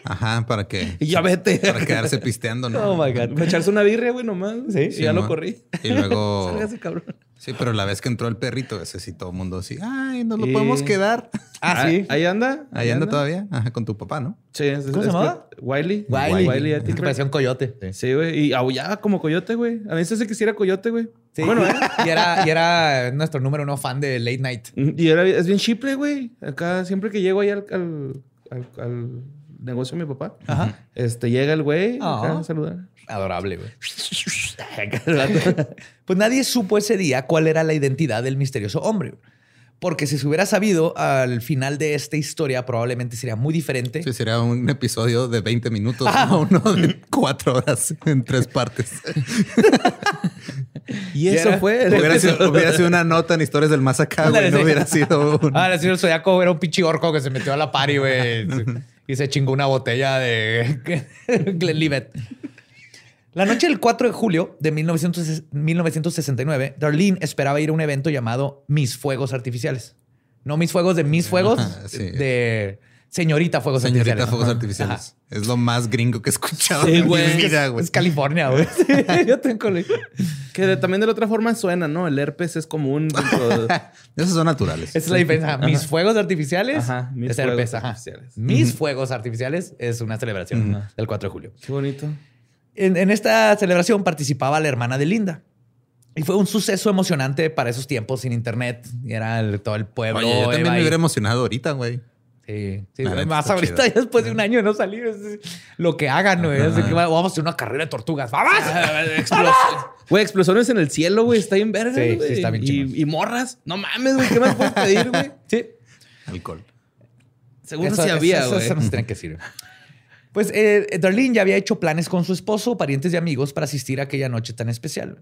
Ajá, 0.04 0.46
para 0.48 0.68
que 0.68 0.96
Y 1.00 1.08
ya 1.08 1.22
vete. 1.22 1.60
para 1.60 1.86
quedarse 1.86 2.18
pisteando, 2.18 2.70
¿no? 2.70 2.80
Oh 2.92 2.96
my 3.04 3.12
God. 3.14 3.34
Para 3.34 3.46
echarse 3.46 3.70
una 3.70 3.84
birria, 3.84 4.12
güey, 4.12 4.26
nomás. 4.26 4.56
Sí, 4.70 4.80
y 4.92 5.02
ya 5.04 5.14
lo 5.14 5.24
mo. 5.24 5.28
corrí. 5.28 5.58
Y 5.84 5.90
luego. 5.90 6.50
Sálgase, 6.52 6.80
cabrón. 6.80 7.04
Sí, 7.38 7.54
pero 7.58 7.74
la 7.74 7.86
vez 7.86 8.02
que 8.02 8.10
entró 8.10 8.28
el 8.28 8.38
perrito, 8.38 8.80
ese 8.84 9.00
sí, 9.00 9.14
todo 9.14 9.32
el 9.32 9.36
mundo 9.36 9.58
así, 9.58 9.78
ay, 9.82 10.24
nos 10.24 10.38
lo 10.40 10.46
Y- 10.46 10.54
podemos 10.54 10.84
quedar. 10.84 11.32
Ah, 11.60 11.88
sí. 11.90 12.06
Ahí 12.10 12.24
anda. 12.26 12.68
Ahí 12.72 12.92
anda 12.92 13.08
todavía, 13.10 13.48
ajá, 13.50 13.72
con 13.72 13.84
tu 13.84 13.98
papá, 13.98 14.20
¿no? 14.20 14.38
Sí, 14.54 14.66
es, 14.66 14.86
¿Cómo 14.86 15.02
se 15.02 15.08
llamaba? 15.08 15.48
Wiley. 15.60 16.06
Wiley. 16.08 16.48
Wiley. 16.48 16.84
Que 16.84 16.94
parecía 16.94 17.24
un 17.24 17.32
coyote. 17.32 17.76
Sí, 17.94 18.14
güey. 18.14 18.40
Y 18.48 18.54
aullaba 18.54 18.98
como 18.98 19.20
coyote, 19.20 19.56
güey. 19.56 19.82
A 19.90 19.96
mí 19.96 20.06
se 20.06 20.14
hace 20.14 20.28
que 20.28 20.36
sí 20.36 20.44
era 20.44 20.54
coyote, 20.54 20.92
güey. 20.92 21.10
Sí. 21.34 21.42
Bueno, 21.42 21.66
¿eh? 21.66 21.74
y, 22.06 22.10
era, 22.10 22.46
y 22.46 22.50
era 22.52 23.12
nuestro 23.12 23.40
número 23.42 23.64
uno 23.64 23.76
fan 23.78 24.00
de 24.00 24.20
Late 24.20 24.38
Night. 24.38 24.68
Y 24.76 25.08
era, 25.08 25.26
es 25.26 25.48
bien 25.48 25.58
chiple, 25.58 25.96
güey. 25.96 26.32
Acá, 26.42 26.86
siempre 26.86 27.10
que 27.10 27.22
llego 27.22 27.40
ahí 27.40 27.50
al, 27.50 27.66
al, 27.72 28.22
al- 28.52 28.70
al 28.78 29.10
negocio 29.62 29.97
de 29.97 30.06
mi 30.06 30.13
papá, 30.13 30.36
Ajá. 30.47 30.80
este, 30.95 31.30
llega 31.30 31.54
el 31.54 31.63
güey 31.63 31.95
acá 31.97 32.34
Ah. 32.34 32.39
a 32.39 32.43
saludar. 32.43 32.78
Adorable, 33.08 33.58
güey. 33.58 33.69
pues 36.06 36.17
nadie 36.19 36.43
supo 36.43 36.78
ese 36.78 36.97
día 36.97 37.26
cuál 37.28 37.47
era 37.47 37.63
la 37.63 37.74
identidad 37.74 38.24
del 38.24 38.38
misterioso 38.38 38.80
hombre. 38.82 39.15
Porque 39.80 40.06
si 40.06 40.19
se 40.19 40.28
hubiera 40.28 40.45
sabido, 40.45 40.95
al 40.95 41.41
final 41.41 41.80
de 41.80 41.95
esta 41.95 42.15
historia 42.15 42.67
probablemente 42.67 43.15
sería 43.15 43.36
muy 43.36 43.52
diferente. 43.52 44.04
Sí, 44.04 44.13
sería 44.13 44.39
un 44.39 44.69
episodio 44.69 45.28
de 45.28 45.41
20 45.41 45.71
minutos, 45.71 46.08
no 46.30 46.41
uno 46.41 46.60
de 46.76 47.02
4 47.10 47.56
horas 47.56 47.93
en 48.06 48.24
tres 48.24 48.47
partes. 48.47 48.91
Y 51.13 51.30
eso 51.30 51.58
fue 51.60 51.88
hubiera, 51.88 52.19
sido, 52.19 52.50
hubiera 52.52 52.74
sido 52.74 52.88
una 52.88 53.04
nota 53.06 53.36
en 53.36 53.41
historias 53.41 53.71
del 53.71 53.80
más 53.82 54.00
acá, 54.02 54.30
güey. 54.30 54.52
No 54.52 54.60
hubiera 54.62 54.86
sido 54.86 55.39
un... 55.39 55.56
Ah, 55.56 55.71
el 55.74 55.80
señor 55.80 55.97
Zodiaco 55.97 56.41
era 56.41 56.52
un 56.52 56.60
pinche 56.60 56.84
orco 56.84 57.13
que 57.13 57.21
se 57.21 57.30
metió 57.30 57.54
a 57.54 57.58
la 57.58 57.71
party, 57.71 57.97
güey. 57.97 58.47
y 59.12 59.15
se 59.17 59.28
chingó 59.28 59.52
una 59.52 59.65
botella 59.65 60.19
de 60.19 61.06
Glenlivet. 61.56 62.12
La 63.34 63.45
noche 63.45 63.67
del 63.67 63.80
4 63.80 64.08
de 64.08 64.13
julio 64.13 64.56
de 64.62 64.71
1900 64.71 65.43
1969, 65.52 66.76
Darlene 66.80 67.17
esperaba 67.19 67.60
ir 67.60 67.69
a 67.69 67.74
un 67.74 67.82
evento 67.82 68.10
llamado 68.10 68.63
Mis 68.69 68.97
Fuegos 68.97 69.34
Artificiales. 69.34 69.97
No 70.45 70.56
Mis 70.56 70.71
Fuegos 70.71 70.95
de 70.95 71.04
Mis 71.04 71.28
Fuegos, 71.28 71.60
Ajá, 71.60 71.82
sí. 71.89 71.97
de 72.12 72.80
Señorita 73.13 73.60
Fuegos 73.60 73.82
Señorita 73.82 74.13
Artificiales. 74.13 74.30
Fuegos 74.30 74.45
Ajá. 74.47 74.54
Artificiales. 74.54 75.15
Es 75.30 75.45
lo 75.45 75.58
más 75.58 75.89
gringo 75.89 76.21
que 76.21 76.30
he 76.30 76.32
escuchado 76.32 76.86
Sí, 76.86 76.93
en 76.95 77.02
mi 77.02 77.08
güey. 77.10 77.36
vida, 77.36 77.60
Ajá. 77.63 77.67
güey. 77.67 77.84
Es 77.84 77.91
California, 77.91 78.47
güey. 78.50 78.65
Sí, 78.78 78.86
Yo 79.28 79.39
tengo... 79.41 79.67
Que 80.54 80.65
de- 80.65 80.78
también 80.78 81.02
de 81.02 81.08
la 81.08 81.12
otra 81.12 81.28
forma 81.28 81.54
suena, 81.54 81.89
¿no? 81.89 82.08
El 82.08 82.17
herpes 82.17 82.56
es 82.56 82.65
común. 82.67 83.10
de- 83.10 83.82
Esos 84.15 84.34
son 84.34 84.45
naturales. 84.45 84.89
Esa 84.91 85.00
es 85.00 85.10
la 85.10 85.17
diferencia. 85.17 85.58
Mis 85.58 85.86
fuegos 85.88 86.15
artificiales 86.15 86.78
Ajá, 86.89 87.12
mis 87.13 87.32
es 87.32 87.39
herpes, 87.39 87.54
fuegos 87.71 87.74
ajá. 87.74 87.88
artificiales. 87.89 88.38
Mis 88.38 88.74
fuegos 88.74 89.12
artificiales 89.12 89.74
es 89.78 90.00
una 90.00 90.17
celebración 90.17 90.82
del 90.95 91.06
4 91.08 91.28
de 91.28 91.34
julio. 91.34 91.54
Qué 91.62 91.71
bonito. 91.74 92.08
En, 92.76 92.95
en 92.95 93.12
esta 93.12 93.54
celebración 93.58 94.06
participaba 94.06 94.58
la 94.62 94.69
hermana 94.69 94.97
de 94.97 95.06
Linda. 95.06 95.43
Y 96.15 96.24
fue 96.24 96.36
un 96.38 96.47
suceso 96.47 96.89
emocionante 96.89 97.50
para 97.50 97.69
esos 97.69 97.88
tiempos 97.88 98.21
sin 98.21 98.32
internet. 98.32 98.88
Y 99.04 99.12
era 99.12 99.41
el- 99.41 99.60
todo 99.60 99.76
el 99.76 99.86
pueblo. 99.86 100.19
Oye, 100.19 100.30
yo 100.41 100.45
también 100.50 100.74
me 100.74 100.80
hubiera 100.80 100.95
emocionado 100.95 101.41
ahorita, 101.41 101.71
güey. 101.74 102.00
Sí, 102.52 103.04
sí. 103.04 103.04
Ahorita, 103.06 103.84
chido. 103.84 104.02
después 104.02 104.26
de 104.26 104.32
un 104.32 104.40
año 104.40 104.58
de 104.58 104.64
no 104.64 104.74
salir. 104.74 105.06
es- 105.06 105.40
lo 105.78 105.96
que 105.98 106.10
hagan, 106.10 106.44
güey. 106.44 106.60
Vamos 106.94 107.24
a 107.24 107.28
hacer 107.28 107.42
una 107.44 107.56
carrera 107.56 107.86
de 107.86 107.90
tortugas. 107.90 108.30
¡Vamos! 108.32 108.54
Güey, 110.10 110.24
explosiones 110.24 110.70
en 110.70 110.78
el 110.78 110.90
cielo, 110.90 111.24
güey. 111.24 111.40
Está 111.40 111.56
bien 111.56 111.72
verga, 111.72 111.94
Sí, 111.96 112.16
güey. 112.16 112.28
sí, 112.28 112.34
está 112.36 112.50
bien 112.50 112.64
y, 112.66 113.02
y 113.02 113.06
morras. 113.06 113.60
No 113.66 113.78
mames, 113.78 114.16
güey. 114.16 114.28
¿Qué 114.28 114.40
más 114.40 114.56
puedes 114.56 114.74
pedir, 114.74 115.10
güey? 115.10 115.32
Sí. 115.48 115.66
Alcohol. 116.28 116.64
Seguro 117.64 117.96
sí 117.96 118.10
había, 118.10 118.40
eso- 118.42 118.52
güey. 118.52 118.66
Eso 118.66 118.76
nos 118.76 118.90
tiene 118.90 119.06
que 119.06 119.14
decir. 119.14 119.38
Pues 120.34 120.50
eh, 120.54 120.88
Darlene 121.00 121.36
ya 121.36 121.42
había 121.42 121.56
hecho 121.58 121.80
planes 121.80 122.08
con 122.08 122.24
su 122.24 122.34
esposo, 122.34 122.78
parientes 122.78 123.14
y 123.14 123.18
amigos 123.18 123.52
para 123.54 123.66
asistir 123.66 124.00
a 124.00 124.04
aquella 124.04 124.30
noche 124.30 124.54
tan 124.54 124.70
especial. 124.70 125.22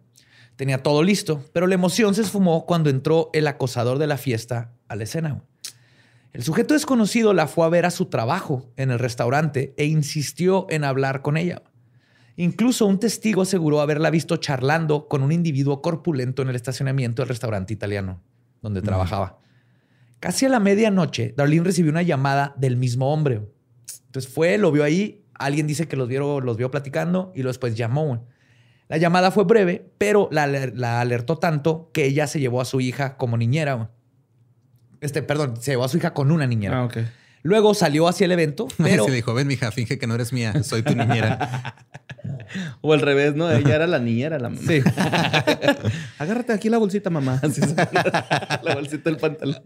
Tenía 0.56 0.84
todo 0.84 1.04
listo, 1.04 1.44
pero 1.54 1.68
la 1.68 1.76
emoción 1.76 2.14
se 2.16 2.22
esfumó 2.22 2.66
cuando 2.66 2.90
entró 2.90 3.30
el 3.34 3.48
acosador 3.48 3.98
de 3.98 4.08
la 4.08 4.18
fiesta 4.18 4.72
a 4.88 4.96
la 4.96 5.04
escena. 5.06 5.42
El 6.34 6.44
sujeto 6.44 6.74
desconocido 6.74 7.34
la 7.34 7.48
fue 7.48 7.66
a 7.66 7.70
ver 7.70 7.86
a 7.86 7.92
su 7.92 8.06
trabajo 8.06 8.72
en 8.76 8.92
el 8.92 9.00
restaurante 9.00 9.74
e 9.78 9.86
insistió 9.86 10.68
en 10.70 10.84
hablar 10.84 11.22
con 11.22 11.38
ella. 11.38 11.64
Incluso 12.36 12.86
un 12.86 13.00
testigo 13.00 13.42
aseguró 13.42 13.82
haberla 13.82 14.10
visto 14.10 14.38
charlando 14.38 15.08
con 15.08 15.24
un 15.24 15.32
individuo 15.32 15.82
corpulento 15.82 16.42
en 16.42 16.50
el 16.50 16.56
estacionamiento 16.56 17.22
del 17.22 17.30
restaurante 17.30 17.74
italiano 17.74 18.22
donde 18.62 18.82
trabajaba. 18.82 19.40
Casi 20.20 20.46
a 20.46 20.50
la 20.50 20.60
medianoche, 20.60 21.34
Darlene 21.36 21.64
recibió 21.64 21.92
una 21.92 22.02
llamada 22.02 22.54
del 22.58 22.78
mismo 22.78 23.14
hombre. 23.14 23.42
Entonces 24.06 24.32
fue, 24.32 24.58
lo 24.58 24.72
vio 24.72 24.84
ahí, 24.84 25.26
alguien 25.34 25.68
dice 25.68 25.88
que 25.88 25.96
los 25.96 26.08
vio, 26.08 26.42
los 26.42 26.58
vio 26.58 26.70
platicando 26.72 27.32
y 27.36 27.42
después 27.42 27.76
llamó. 27.76 28.28
La 28.90 28.98
llamada 28.98 29.32
fue 29.32 29.44
breve, 29.46 29.92
pero 29.98 30.30
la 30.32 30.44
alertó 31.00 31.38
tanto 31.38 31.90
que 31.94 32.06
ella 32.06 32.28
se 32.28 32.40
llevó 32.40 32.60
a 32.60 32.66
su 32.66 32.82
hija 32.82 33.18
como 33.18 33.38
niñera. 33.38 33.92
Este, 35.02 35.22
perdón, 35.24 35.58
se 35.62 35.72
llevó 35.72 35.86
a 35.86 35.90
su 35.90 35.98
hija 35.98 36.14
con 36.14 36.32
una 36.32 36.48
niñera. 36.48 36.80
Ah, 36.80 36.86
ok. 36.86 36.98
Luego 37.42 37.74
salió 37.74 38.08
hacia 38.08 38.26
el 38.26 38.32
evento, 38.32 38.68
pero 38.78 39.06
Se 39.06 39.12
dijo, 39.12 39.34
ven, 39.34 39.48
mija, 39.48 39.72
finge 39.72 39.98
que 39.98 40.08
no 40.08 40.16
eres 40.16 40.34
mía, 40.34 40.64
soy 40.64 40.84
tu 40.84 40.96
niñera. 40.96 41.76
O 42.82 42.94
al 42.94 43.02
revés, 43.02 43.36
¿no? 43.36 43.50
Ella 43.52 43.76
era 43.76 43.86
la 43.86 44.00
niña, 44.00 44.26
era 44.28 44.40
la 44.40 44.50
mamá. 44.50 44.62
Sí. 44.68 44.82
Agárrate 46.20 46.52
aquí 46.52 46.68
la 46.68 46.80
bolsita, 46.80 47.12
mamá. 47.12 47.40
La 48.64 48.74
bolsita 48.74 49.10
del 49.10 49.18
pantalón. 49.18 49.62